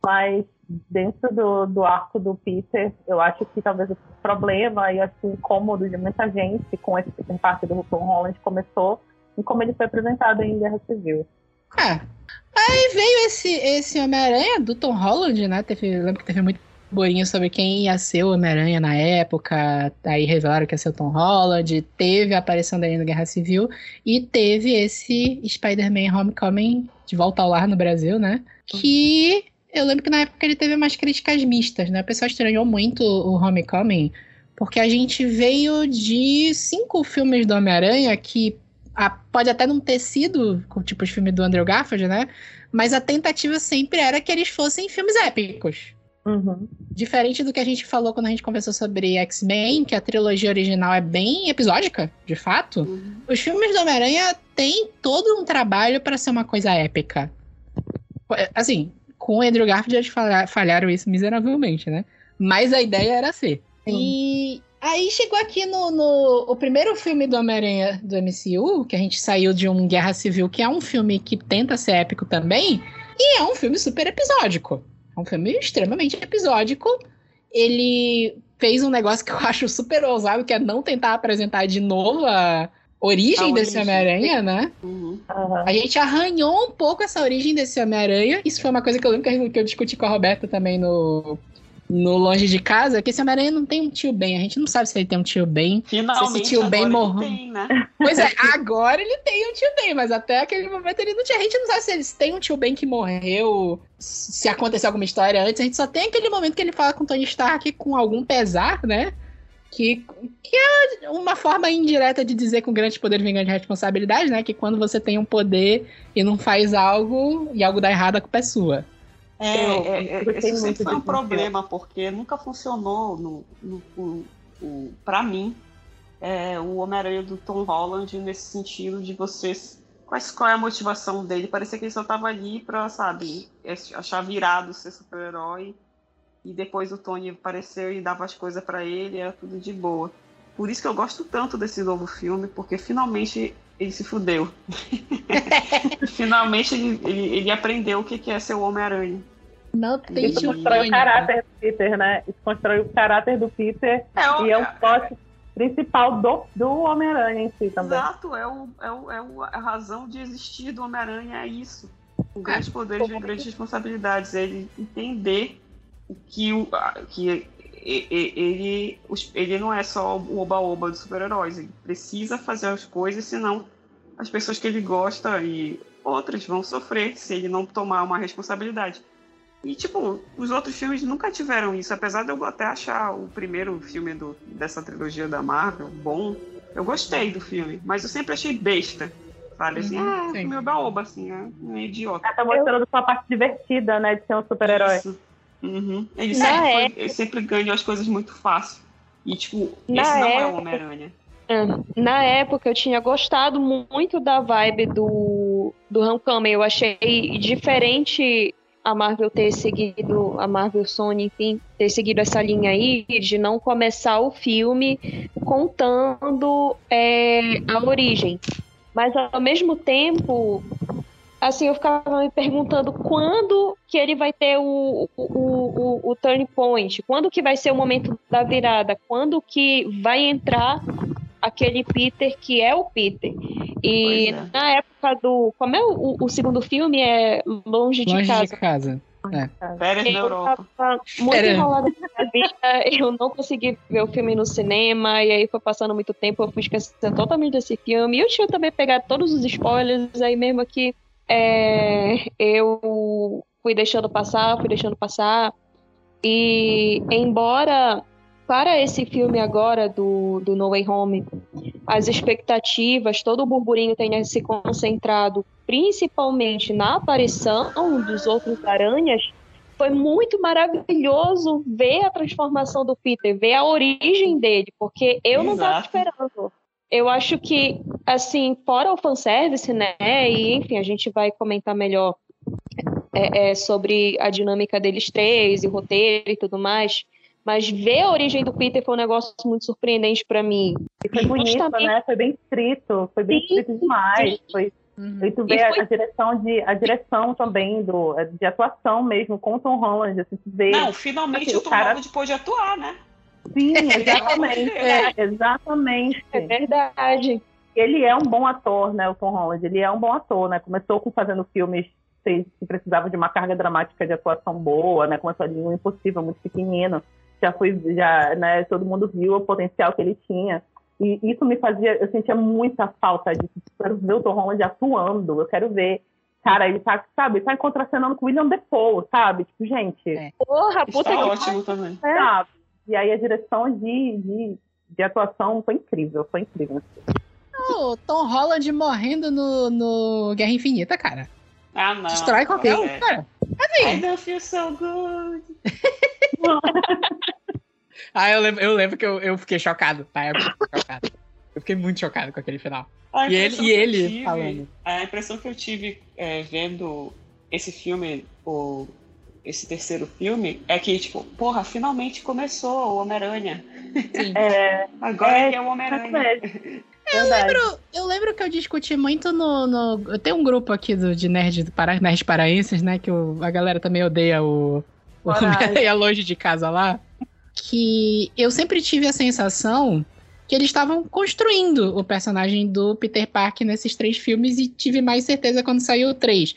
Mas 0.07 0.45
dentro 0.89 1.35
do, 1.35 1.67
do 1.67 1.85
arco 1.85 2.21
do 2.21 2.37
Peter, 2.37 2.93
eu 3.09 3.21
acho 3.21 3.45
que 3.47 3.61
talvez 3.61 3.91
o 3.91 3.97
problema 4.23 4.93
e 4.93 5.01
assim, 5.01 5.33
incômodo 5.33 5.89
de 5.89 5.97
muita 5.97 6.31
gente 6.31 6.77
com 6.77 6.97
esse 6.97 7.11
Parker 7.43 7.69
do 7.69 7.85
Tom 7.91 8.07
Holland 8.07 8.39
começou 8.39 9.03
em 9.37 9.43
como 9.43 9.65
ele 9.65 9.73
foi 9.73 9.87
apresentado 9.87 10.43
em 10.43 10.61
Guerra 10.61 10.79
Civil. 10.87 11.27
É. 11.77 12.01
Aí 12.57 12.91
veio 12.95 13.27
esse, 13.27 13.53
esse 13.53 14.01
Homem-Aranha 14.01 14.61
do 14.61 14.77
Tom 14.77 14.93
Holland, 14.93 15.49
né? 15.49 15.63
Teve, 15.65 15.99
lembro 15.99 16.21
que 16.21 16.27
teve 16.27 16.41
muito 16.41 16.68
borinho 16.91 17.27
sobre 17.27 17.51
quem 17.51 17.85
ia 17.85 17.99
ser 17.99 18.25
o 18.25 18.33
Homem-Aranha 18.33 18.81
na 18.81 18.95
época. 18.95 19.93
Aí 20.05 20.25
revelaram 20.25 20.67
que 20.67 20.75
ia 20.75 20.79
ser 20.79 20.89
o 20.91 20.93
Tom 20.93 21.09
Holland. 21.09 21.83
Teve 21.97 22.35
a 22.35 22.39
aparição 22.39 22.79
dele 22.81 22.99
no 22.99 23.05
Guerra 23.05 23.27
Civil. 23.27 23.69
E 24.05 24.21
teve 24.21 24.73
esse 24.73 25.41
Spider-Man 25.47 26.17
Homecoming 26.17 26.89
de 27.07 27.17
volta 27.17 27.43
ao 27.43 27.49
lar 27.51 27.67
no 27.69 27.77
Brasil, 27.77 28.19
né? 28.19 28.43
Que 28.67 29.45
eu 29.73 29.85
lembro 29.85 30.03
que 30.03 30.11
na 30.11 30.21
época 30.21 30.45
ele 30.45 30.57
teve 30.57 30.75
umas 30.75 30.97
críticas 30.97 31.43
mistas, 31.45 31.91
né? 31.91 32.01
O 32.01 32.05
pessoal 32.05 32.29
estranhou 32.29 32.65
muito 32.65 33.03
o 33.03 33.35
Homecoming. 33.37 34.11
Porque 34.57 34.81
a 34.81 34.89
gente 34.89 35.25
veio 35.25 35.87
de 35.87 36.53
cinco 36.55 37.05
filmes 37.05 37.47
do 37.47 37.55
Homem-Aranha 37.55 38.17
que 38.17 38.57
a- 38.95 39.11
pode 39.11 39.49
até 39.49 39.67
não 39.67 39.79
ter 39.79 39.99
sido 40.01 40.65
tipo 40.85 41.05
os 41.05 41.11
filmes 41.11 41.33
do 41.35 41.43
Andrew 41.43 41.65
Garfield, 41.65 42.09
né? 42.09 42.27
Mas 42.73 42.93
a 42.93 43.01
tentativa 43.01 43.59
sempre 43.61 44.01
era 44.01 44.21
que 44.21 44.33
eles 44.33 44.49
fossem 44.49 44.89
filmes 44.89 45.15
épicos. 45.17 45.95
Uhum. 46.29 46.69
Diferente 46.91 47.43
do 47.43 47.53
que 47.53 47.61
a 47.61 47.65
gente 47.65 47.87
falou 47.87 48.13
quando 48.13 48.27
a 48.27 48.31
gente 48.31 48.43
conversou 48.43 48.73
sobre 48.73 49.17
X-Men, 49.17 49.85
que 49.85 49.95
a 49.95 50.01
trilogia 50.01 50.51
original 50.51 50.93
é 50.93 51.01
bem 51.01 51.49
episódica, 51.49 52.11
de 52.27 52.35
fato. 52.35 52.81
Uhum. 52.83 53.15
Os 53.27 53.41
filmes 53.41 53.73
do 53.73 53.81
Homem-Aranha 53.81 54.37
têm 54.55 54.89
todo 55.01 55.41
um 55.41 55.45
trabalho 55.45 56.01
para 56.01 56.19
ser 56.19 56.31
uma 56.31 56.45
coisa 56.45 56.71
épica. 56.73 57.33
Assim, 58.55 58.93
com 59.17 59.39
o 59.39 59.43
Andrew 59.43 59.67
Garfield 59.67 59.97
eles 59.97 60.09
falha- 60.09 60.47
falharam 60.47 60.91
isso 60.91 61.09
miseravelmente, 61.09 61.89
né? 61.89 62.05
Mas 62.39 62.73
a 62.73 62.83
ideia 62.83 63.15
era 63.15 63.33
ser. 63.33 63.63
E 63.87 64.63
aí 64.81 65.11
chegou 65.11 65.39
aqui 65.39 65.65
no, 65.65 65.91
no 65.91 66.45
o 66.47 66.55
primeiro 66.57 66.95
filme 66.95 67.27
do 67.27 67.37
Homem-Aranha 67.37 68.01
do 68.03 68.17
MCU, 68.17 68.85
que 68.85 68.95
a 68.95 68.99
gente 68.99 69.19
saiu 69.19 69.55
de 69.55 69.67
um 69.69 69.89
Guerra 69.89 70.13
Civil, 70.13 70.49
que 70.49 70.63
é 70.63 70.69
um 70.69 70.81
filme 70.81 71.19
que 71.19 71.37
tenta 71.39 71.77
ser 71.77 71.93
épico 71.93 72.27
também, 72.27 72.83
e 73.19 73.39
é 73.39 73.43
um 73.45 73.55
filme 73.57 73.79
super 73.79 74.07
episódico. 74.07 74.85
É 75.19 75.21
um 75.21 75.25
filme 75.25 75.53
extremamente 75.53 76.17
episódico. 76.17 76.89
Ele 77.53 78.37
fez 78.59 78.85
um 78.85 78.91
negócio 78.91 79.25
que 79.25 79.33
eu 79.33 79.39
acho 79.43 79.69
super 79.69 80.05
ousado, 80.05 80.45
que 80.45 80.53
é 80.53 80.59
não 80.59 80.83
tentar 80.83 81.15
apresentar 81.15 81.67
de 81.67 81.81
novo 81.81 82.25
a 82.25 82.69
origem 83.01 83.51
A 83.51 83.55
desse. 83.55 83.79
Homem-Aranha, 83.79 84.43
né? 84.43 84.73
Uhum. 84.83 85.19
A 85.67 85.73
gente 85.73 85.99
arranhou 85.99 86.69
um 86.69 86.71
pouco 86.71 87.03
essa 87.03 87.21
origem 87.21 87.55
desse 87.55 87.81
Homem-Aranha. 87.81 88.41
Isso 88.45 88.61
foi 88.61 88.71
uma 88.71 88.83
coisa 88.83 88.99
que 88.99 89.07
eu 89.07 89.11
lembro 89.11 89.51
que 89.51 89.59
eu 89.59 89.65
discuti 89.65 89.97
com 89.97 90.07
a 90.07 90.09
Roberta 90.09 90.47
também 90.47 90.79
no, 90.79 91.37
no 91.89 92.19
Longe 92.19 92.47
de 92.47 92.59
Casa, 92.59 93.01
que 93.01 93.11
esse 93.11 93.21
Homem-Aranha 93.21 93.51
não 93.51 93.65
tem 93.65 93.81
um 93.81 93.89
tio 93.89 94.13
Ben. 94.13 94.37
A 94.37 94.41
gente 94.41 94.61
não 94.61 94.67
sabe 94.67 94.89
se 94.89 94.99
ele 94.99 95.07
tem 95.07 95.19
um 95.19 95.23
tio 95.23 95.47
Ben. 95.47 95.83
Finalmente, 95.87 96.51
tio 96.51 96.65
Ben 96.65 96.85
agora 96.85 96.99
ele 96.99 97.07
morreu. 97.07 97.29
tem, 97.29 97.51
né? 97.51 97.89
Pois 97.97 98.19
é, 98.19 98.31
agora 98.53 99.01
ele 99.01 99.17
tem 99.19 99.51
um 99.51 99.55
tio 99.55 99.69
Ben, 99.77 99.95
mas 99.95 100.13
até 100.13 100.41
aquele 100.41 100.69
momento 100.69 101.01
ele 101.01 101.15
não 101.15 101.25
tinha. 101.25 101.39
A 101.39 101.43
gente 101.43 101.59
não 101.59 101.67
sabe 101.67 101.81
se 101.83 101.93
eles 101.93 102.13
têm 102.13 102.35
um 102.35 102.41
tio 102.41 102.57
Ben 102.57 102.75
que 102.75 102.85
morreu, 102.85 103.81
se 103.99 104.49
aconteceu 104.49 104.89
alguma 104.89 105.05
história 105.05 105.43
antes. 105.43 105.61
A 105.61 105.65
gente 105.65 105.77
só 105.77 105.87
tem 105.87 106.09
aquele 106.09 106.29
momento 106.29 106.55
que 106.55 106.63
ele 106.63 106.73
fala 106.73 106.93
com 106.93 107.05
o 107.05 107.07
Tony 107.07 107.25
Stark 107.25 107.73
com 107.73 107.97
algum 107.97 108.23
pesar, 108.23 108.81
né? 108.85 109.13
Que, 109.71 110.05
que 110.43 110.57
é 111.03 111.11
uma 111.11 111.37
forma 111.37 111.71
indireta 111.71 112.25
de 112.25 112.35
dizer 112.35 112.63
com 112.63 112.73
grande 112.73 112.99
poder 112.99 113.23
vem 113.23 113.35
grande 113.35 113.51
responsabilidade, 113.51 114.31
né? 114.31 114.43
Que 114.43 114.53
quando 114.53 114.79
você 114.79 115.01
tem 115.01 115.19
um 115.19 115.25
poder 115.25 115.87
e 116.15 116.23
não 116.23 116.37
faz 116.37 116.75
algo 116.75 117.51
e 117.55 117.65
algo 117.65 117.81
dá 117.81 117.91
errado, 117.91 118.17
a 118.17 118.21
culpa 118.21 118.39
é 118.39 118.43
sua. 118.43 118.85
É, 119.39 119.65
Eu 119.65 119.85
é, 119.85 120.05
é, 120.05 120.39
esse 120.39 120.57
sempre 120.57 120.85
foi 120.85 120.95
um 120.95 121.01
problema, 121.01 121.63
porque 121.63 122.11
nunca 122.11 122.37
funcionou 122.37 123.17
no, 123.17 123.45
no, 123.63 123.83
no, 123.97 124.25
o- 124.61 124.93
pra 125.05 125.23
mim 125.23 125.55
é, 126.21 126.59
o 126.59 126.77
Homem-Aranha 126.77 127.23
do 127.23 127.37
Tom 127.37 127.63
Holland 127.65 128.19
nesse 128.19 128.51
sentido 128.51 129.03
de 129.03 129.15
vocês. 129.15 129.79
Quais, 130.07 130.31
qual 130.31 130.49
é 130.49 130.55
a 130.55 130.59
motivação 130.59 131.25
dele? 131.25 131.47
Parecia 131.47 131.79
que 131.79 131.85
ele 131.85 131.93
só 131.93 132.03
tava 132.03 132.27
ali 132.29 132.61
pra, 132.61 132.89
sabe, 132.89 133.49
achar 133.95 134.23
virado 134.23 134.73
ser 134.73 134.91
super-herói. 134.91 135.75
E 136.45 136.53
depois 136.55 136.93
o 136.93 136.99
Tony 136.99 137.31
apareceu 137.31 137.93
e 137.93 138.01
dava 138.01 138.25
as 138.25 138.35
coisas 138.35 138.65
pra 138.65 138.85
ele, 138.85 139.19
era 139.19 139.33
tudo 139.33 139.61
de 139.61 139.73
boa. 139.73 140.11
Por 140.57 140.71
isso 140.71 140.81
que 140.81 140.89
eu 140.89 140.95
gosto 140.95 141.25
tanto 141.25 141.59
desse 141.59 141.83
novo 141.83 142.07
filme, 142.07 142.49
porque 142.49 142.79
finalmente 142.79 143.55
ele 143.79 143.91
se 143.93 144.05
fudeu. 144.05 144.49
finalmente 146.09 146.75
ele, 146.75 147.01
ele, 147.05 147.37
ele 147.37 147.51
aprendeu 147.51 148.01
o 148.01 148.05
que 148.05 148.19
que 148.19 148.31
é 148.31 148.39
ser 148.39 148.55
o 148.55 148.61
Homem-Aranha. 148.63 149.21
Não 149.75 149.99
tem 149.99 150.27
Isso 150.27 150.45
constrói 150.47 150.89
o 150.89 150.91
caráter 150.91 151.43
do 151.43 151.49
Peter, 151.61 151.97
né? 151.99 152.23
Isso 152.27 152.39
constrói 152.43 152.81
o 152.81 152.89
caráter 152.89 153.39
do 153.39 153.49
Peter 153.49 154.05
É, 154.17 154.31
o- 154.31 154.47
e 154.47 154.51
é 154.51 154.59
o 154.59 154.67
plot 154.81 155.15
principal 155.55 156.21
do, 156.21 156.45
do 156.55 156.69
Homem-Aranha 156.83 157.43
em 157.43 157.51
si 157.51 157.71
também. 157.71 157.99
Exato, 157.99 158.35
é, 158.35 158.47
o, 158.47 158.69
é, 158.81 158.91
o, 158.93 159.11
é 159.11 159.23
o- 159.23 159.43
a 159.43 159.59
razão 159.59 160.09
de 160.09 160.21
existir 160.21 160.73
do 160.73 160.83
Homem-Aranha, 160.83 161.43
é 161.43 161.47
isso. 161.47 161.91
Com 162.33 162.43
grandes 162.43 162.69
poderes 162.69 163.09
vem 163.09 163.21
grandes 163.21 163.45
responsabilidades. 163.45 164.35
É 164.35 164.43
ele 164.45 164.69
entender 164.79 165.61
o 166.09 166.15
que, 166.15 166.53
o, 166.53 166.67
que 167.09 167.29
e- 167.29 167.47
e- 167.58 167.58
ele, 167.83 169.01
ele 169.35 169.59
não 169.59 169.73
é 169.73 169.83
só 169.83 170.19
o 170.19 170.39
oba-oba 170.39 170.91
dos 170.91 171.01
super-heróis. 171.01 171.59
Ele 171.59 171.71
precisa 171.83 172.39
fazer 172.39 172.67
as 172.67 172.85
coisas, 172.85 173.25
senão 173.25 173.67
as 174.17 174.29
pessoas 174.29 174.59
que 174.59 174.67
ele 174.67 174.81
gosta 174.81 175.41
e 175.43 175.81
outras 176.03 176.45
vão 176.47 176.63
sofrer 176.63 177.17
se 177.17 177.35
ele 177.35 177.49
não 177.49 177.67
tomar 177.67 178.03
uma 178.03 178.19
responsabilidade. 178.19 179.03
E, 179.63 179.75
tipo, 179.75 180.21
os 180.37 180.51
outros 180.51 180.77
filmes 180.77 181.03
nunca 181.03 181.31
tiveram 181.31 181.75
isso, 181.75 181.93
apesar 181.93 182.23
de 182.23 182.31
eu 182.31 182.45
até 182.45 182.65
achar 182.65 183.13
o 183.13 183.29
primeiro 183.29 183.81
filme 183.81 184.15
do, 184.15 184.37
dessa 184.47 184.83
trilogia 184.83 185.27
da 185.29 185.43
Marvel 185.43 185.89
bom. 185.89 186.37
Eu 186.75 186.85
gostei 186.85 187.33
do 187.33 187.41
filme, 187.41 187.81
mas 187.85 188.05
eu 188.05 188.09
sempre 188.09 188.35
achei 188.35 188.57
besta. 188.57 189.13
Sabe, 189.57 189.81
assim, 189.81 189.99
Uhum, 189.99 190.09
ah, 190.09 190.27
sim. 190.27 190.41
filme 190.43 190.57
oba-oba, 190.57 191.01
assim, 191.01 191.33
é 191.33 191.49
meio 191.61 191.89
idiota. 191.89 192.25
Ela 192.25 192.37
tá 192.37 192.45
mostrando 192.45 192.87
sua 192.89 193.03
parte 193.03 193.25
divertida, 193.29 193.99
né? 193.99 194.15
De 194.15 194.25
ser 194.25 194.37
um 194.37 194.43
super-herói. 194.47 194.99
Isso. 194.99 195.19
Uhum. 195.63 196.07
Ele, 196.17 196.35
sempre 196.35 196.59
foi- 196.73 196.83
época- 196.83 197.01
ele 197.01 197.09
sempre 197.09 197.41
ganhou 197.41 197.75
as 197.75 197.83
coisas 197.83 198.07
muito 198.07 198.33
fácil. 198.35 198.83
E, 199.27 199.35
tipo, 199.37 199.71
Na 199.89 200.03
esse 200.03 200.21
não 200.21 200.29
é 200.29 200.37
o 200.37 200.41
época- 200.41 200.59
Homem-Aranha. 200.59 201.13
É, 201.49 201.67
Na 201.97 202.23
época 202.25 202.69
eu 202.69 202.75
tinha 202.75 203.01
gostado 203.01 203.59
muito 203.59 204.21
da 204.21 204.39
vibe 204.41 204.87
do, 204.87 205.73
do 205.91 206.01
Homecoming. 206.01 206.51
Eu 206.51 206.63
achei 206.63 206.97
diferente 207.41 208.55
a 208.85 208.95
Marvel 208.95 209.29
ter 209.31 209.51
seguido, 209.53 210.37
a 210.39 210.47
Marvel 210.47 210.85
Sony, 210.87 211.25
enfim, 211.25 211.61
ter 211.77 211.89
seguido 211.91 212.21
essa 212.21 212.41
linha 212.43 212.71
aí 212.71 213.05
de 213.21 213.37
não 213.39 213.59
começar 213.59 214.21
o 214.21 214.31
filme 214.31 215.29
contando 215.45 216.77
é, 216.91 217.41
a 217.67 217.83
origem. 217.85 218.39
Mas 218.95 219.13
ao 219.33 219.41
mesmo 219.41 219.77
tempo, 219.77 220.63
assim, 221.41 221.69
eu 221.69 221.75
ficava 221.75 222.21
me 222.21 222.31
perguntando 222.31 222.93
quando 222.93 223.77
que 223.87 223.99
ele 223.99 224.15
vai 224.15 224.33
ter 224.33 224.59
o, 224.59 225.09
o, 225.17 225.23
o, 225.25 226.11
o 226.11 226.17
turn 226.17 226.47
point, 226.47 227.03
quando 227.03 227.31
que 227.31 227.43
vai 227.43 227.57
ser 227.57 227.71
o 227.73 227.77
momento 227.77 228.19
da 228.31 228.43
virada, 228.43 228.99
quando 229.07 229.41
que 229.41 229.87
vai 230.03 230.21
entrar 230.21 230.81
aquele 231.41 231.85
Peter 231.85 232.37
que 232.39 232.61
é 232.61 232.75
o 232.75 232.85
Peter. 232.85 233.33
E 233.83 234.31
é. 234.31 234.47
na 234.53 234.71
época 234.71 235.15
do. 235.23 235.55
Como 235.59 235.77
é 235.77 235.81
o, 235.81 236.17
o 236.21 236.29
segundo 236.29 236.61
filme? 236.61 237.01
É 237.01 237.43
Longe 237.65 238.05
de 238.05 238.13
Longe 238.13 238.27
Casa. 238.27 238.47
de 238.47 238.57
casa. 238.57 239.01
Férias 239.79 240.05
na 240.05 240.11
Eu 240.11 240.25
Europa. 240.25 240.67
tava 240.77 241.01
muito 241.19 241.45
enrolada 241.45 241.89
na 242.01 242.09
minha 242.09 242.31
vida, 242.33 242.89
eu 242.99 243.13
não 243.13 243.29
consegui 243.29 243.77
ver 243.91 244.03
o 244.03 244.07
filme 244.07 244.35
no 244.35 244.47
cinema, 244.47 245.23
e 245.23 245.31
aí 245.31 245.49
foi 245.49 245.61
passando 245.61 245.95
muito 245.95 246.15
tempo, 246.15 246.43
eu 246.43 246.51
fui 246.51 246.63
esquecendo 246.63 247.15
totalmente 247.15 247.53
desse 247.53 247.77
filme. 247.77 248.17
E 248.17 248.21
eu 248.21 248.29
tinha 248.29 248.47
também 248.47 248.73
pegado 248.73 249.05
todos 249.07 249.33
os 249.33 249.45
spoilers, 249.45 250.23
aí 250.23 250.37
mesmo 250.37 250.61
aqui 250.61 250.95
é, 251.29 252.27
eu 252.39 253.45
fui 253.63 253.75
deixando 253.75 254.09
passar, 254.09 254.57
fui 254.59 254.69
deixando 254.69 254.97
passar. 254.97 255.53
E 256.25 257.03
embora 257.11 258.03
para 258.47 258.81
esse 258.81 259.05
filme 259.05 259.39
agora 259.39 259.89
do, 259.89 260.41
do 260.41 260.57
No 260.57 260.71
Way 260.71 260.89
Home, 260.89 261.27
as 261.87 262.09
expectativas, 262.09 263.23
todo 263.23 263.43
o 263.43 263.47
burburinho 263.47 263.95
tenha 263.95 264.25
se 264.25 264.41
concentrado 264.41 265.45
principalmente 265.67 266.73
na 266.73 266.97
aparição 266.97 267.71
dos 268.07 268.27
outros 268.27 268.65
aranhas, 268.65 269.23
foi 269.77 269.91
muito 269.91 270.41
maravilhoso 270.41 271.63
ver 271.67 272.05
a 272.05 272.11
transformação 272.11 272.87
do 272.87 272.97
Peter, 272.97 273.39
ver 273.39 273.53
a 273.53 273.65
origem 273.65 274.39
dele, 274.39 274.73
porque 274.79 275.21
eu 275.23 275.45
não 275.45 275.53
estava 275.53 275.79
Exato. 275.79 275.87
esperando. 275.87 276.53
Eu 276.91 277.09
acho 277.09 277.39
que, 277.39 277.81
assim, 278.07 278.57
fora 278.65 278.93
o 278.93 278.97
fanservice, 278.97 279.73
né, 279.73 279.95
e 280.01 280.55
enfim, 280.55 280.79
a 280.79 280.83
gente 280.83 281.11
vai 281.11 281.31
comentar 281.31 281.75
melhor 281.75 282.15
é, 283.15 283.51
é, 283.51 283.55
sobre 283.55 284.17
a 284.21 284.31
dinâmica 284.31 284.81
deles 284.81 285.11
três, 285.11 285.63
e 285.65 285.67
o 285.67 285.71
roteiro 285.71 286.31
e 286.31 286.37
tudo 286.37 286.59
mais, 286.59 287.05
mas 287.45 287.69
ver 287.69 288.01
a 288.03 288.11
origem 288.11 288.43
do 288.43 288.53
Peter 288.55 288.83
foi 288.83 288.95
um 288.95 288.99
negócio 288.99 289.35
muito 289.45 289.65
surpreendente 289.67 290.25
para 290.27 290.43
mim. 290.43 290.75
E 291.05 291.09
foi 291.09 291.25
bonito, 291.27 291.49
Justamente- 291.49 291.87
né? 291.87 292.03
Foi 292.07 292.17
bem 292.17 292.31
escrito, 292.31 293.11
foi 293.15 293.25
bem 293.25 293.41
Sim, 293.41 293.45
escrito 293.59 293.79
demais. 293.81 294.35
sim. 294.35 294.41
Foi, 294.51 294.73
Uhum. 294.99 295.25
e 295.27 295.31
tu 295.31 295.45
vê 295.45 295.55
E 295.55 295.63
a- 295.63 295.69
foi- 295.69 295.81
a, 295.81 295.85
direção 295.85 296.41
de 296.43 296.61
a 296.63 296.75
direção 296.75 297.33
também 297.35 297.83
do 297.85 298.15
de 298.39 298.45
atuação 298.45 299.03
mesmo 299.03 299.39
com 299.39 299.55
o 299.55 299.59
Tom 299.61 299.77
Holland, 299.77 300.21
assim, 300.21 300.37
tu 300.37 300.43
vê. 300.47 300.73
Não, 300.73 300.93
finalmente 300.93 301.49
Assim, 301.49 301.57
o 301.57 301.61
o 301.61 301.63
Tom 301.63 301.71
cara- 301.71 301.91
Holland 301.91 302.09
pôde 302.09 302.33
atuar, 302.33 302.77
né? 302.77 302.97
Sim, 303.53 303.75
exatamente. 304.01 304.71
É. 304.71 305.15
Exatamente. 305.17 306.25
É 306.33 306.41
verdade. 306.41 307.43
Ele 307.75 308.05
é 308.05 308.15
um 308.15 308.29
bom 308.29 308.47
ator, 308.47 308.93
né, 308.93 309.09
o 309.09 309.15
Tom 309.15 309.31
Holland. 309.31 309.65
Ele 309.65 309.79
é 309.79 309.91
um 309.91 309.99
bom 310.01 310.13
ator, 310.13 310.49
né? 310.49 310.59
Começou 310.59 311.01
com 311.01 311.11
fazendo 311.13 311.47
filmes 311.53 311.87
que 312.25 312.67
precisavam 312.67 313.09
de 313.09 313.17
uma 313.17 313.29
carga 313.29 313.57
dramática 313.57 314.07
de 314.07 314.13
atuação 314.13 314.55
boa, 314.55 315.07
né? 315.07 315.17
Começou 315.17 315.45
ali 315.45 315.59
um 315.61 315.73
impossível 315.73 316.23
muito 316.23 316.41
pequenino. 316.41 317.03
Já 317.43 317.53
foi, 317.53 317.81
já, 317.95 318.35
né? 318.35 318.65
Todo 318.65 318.85
mundo 318.85 319.11
viu 319.13 319.37
o 319.37 319.41
potencial 319.41 319.93
que 319.93 320.03
ele 320.03 320.19
tinha. 320.27 320.63
E 321.01 321.21
isso 321.23 321.45
me 321.45 321.57
fazia, 321.57 321.97
eu 321.97 322.11
sentia 322.11 322.35
muita 322.35 322.93
falta 323.01 323.33
disso. 323.33 323.51
Eu 323.57 323.85
quero 323.85 323.97
ver 323.97 324.15
o 324.15 324.23
Tom 324.23 324.33
Holland 324.33 324.63
atuando. 324.63 325.41
Eu 325.41 325.47
quero 325.47 325.69
ver, 325.71 326.03
cara, 326.43 326.69
ele 326.69 326.81
tá, 326.81 327.05
sabe, 327.15 327.41
tá 327.41 327.57
contracenando 327.57 328.17
com 328.17 328.27
o 328.27 328.29
William 328.29 328.49
Defoe, 328.49 329.05
sabe? 329.11 329.45
Tipo, 329.45 329.67
gente, 329.67 330.11
É. 330.11 330.33
Porra, 330.45 330.85
puta 330.87 331.11
Está 331.11 331.13
que 331.13 331.31
ótimo 331.31 331.63
também. 331.63 331.97
sabe? 331.97 332.49
E 332.89 332.97
aí 332.97 333.13
a 333.13 333.17
direção 333.17 333.71
de, 333.79 334.17
de, 334.17 334.57
de 334.91 335.03
atuação 335.03 335.63
foi 335.63 335.75
incrível, 335.75 336.27
foi 336.31 336.41
incrível. 336.41 336.83
O 337.71 337.97
Tom 337.99 338.27
Holland 338.27 338.71
morrendo 338.73 339.31
no, 339.31 339.69
no 339.69 340.35
Guerra 340.35 340.53
Infinita, 340.53 340.97
cara. 340.97 341.29
Ah, 341.75 341.95
não. 341.95 342.05
Destrói 342.05 342.47
qualquer 342.47 342.77
um, 342.77 342.85
É. 342.85 342.99
cara. 342.99 343.27
I 343.85 344.01
don't 344.01 344.17
feel 344.21 344.41
so 344.41 344.71
good. 344.77 345.43
Ah, 348.15 348.31
eu 348.31 348.41
lembro, 348.41 348.63
eu 348.65 348.73
lembro 348.75 348.97
que 348.97 349.05
eu, 349.05 349.19
eu 349.21 349.37
fiquei 349.37 349.59
chocado, 349.59 350.07
tá? 350.13 350.29
Eu 350.29 350.35
fiquei 350.41 350.81
chocado. 350.81 351.09
Eu 351.55 351.61
fiquei 351.61 351.77
muito 351.77 352.01
chocado 352.01 352.33
com 352.33 352.41
aquele 352.41 352.59
final. 352.59 352.87
A 353.13 353.29
E 353.29 353.35
ele, 353.35 353.57
e 353.61 353.71
ele 353.71 354.09
tive- 354.09 354.25
falando. 354.25 354.69
A 354.85 355.03
impressão 355.03 355.37
que 355.37 355.49
eu 355.49 355.55
tive 355.55 356.01
é, 356.17 356.43
vendo 356.43 357.13
esse 357.51 357.71
filme, 357.73 358.25
o, 358.47 358.87
esse 359.45 359.67
terceiro 359.67 360.07
filme, 360.19 360.63
é 360.69 360.79
que, 360.79 360.99
tipo, 360.99 361.25
porra, 361.37 361.65
finalmente 361.65 362.23
começou 362.23 362.71
o 362.93 362.97
Homem-Aranha. 363.03 363.65
É, 364.37 364.87
Agora 365.01 365.39
É, 365.39 365.47
ele 365.47 365.57
é 365.57 365.61
o 365.61 365.67
Homem-Aranha. 365.67 366.11
verdade. 366.13 366.85
Eu, 367.11 367.79
eu 367.95 368.05
lembro 368.07 368.35
que 368.35 368.43
eu 368.43 368.51
discuti 368.51 368.95
muito 368.95 369.33
no. 369.33 369.67
no 369.67 370.13
eu 370.13 370.19
tenho 370.19 370.37
um 370.37 370.45
grupo 370.45 370.75
aqui 370.75 370.95
do, 370.95 371.17
de 371.17 371.27
nerds, 371.27 371.65
do 371.65 371.73
para, 371.73 371.99
nerds 371.99 372.23
paraenses, 372.23 372.83
né? 372.83 372.99
Que 372.99 373.11
o- 373.11 373.39
a 373.43 373.51
galera 373.51 373.81
também 373.81 374.05
odeia 374.05 374.43
o. 374.43 374.85
O. 375.25 375.31
Homem-Aranha 375.31 375.95
longe 375.95 376.23
de 376.23 376.37
casa 376.37 376.69
lá. 376.69 377.01
Que 377.55 378.31
eu 378.37 378.51
sempre 378.51 378.83
tive 378.83 379.07
a 379.07 379.13
sensação 379.13 380.05
que 380.47 380.55
eles 380.55 380.67
estavam 380.67 381.03
construindo 381.09 381.97
o 381.97 382.05
personagem 382.05 382.67
do 382.67 382.95
Peter 382.95 383.27
Parker 383.27 383.67
nesses 383.67 383.97
três 383.97 384.19
filmes 384.19 384.59
e 384.59 384.69
tive 384.69 385.01
mais 385.01 385.25
certeza 385.25 385.63
quando 385.63 385.81
saiu 385.81 386.11
o 386.11 386.15
3. 386.15 386.55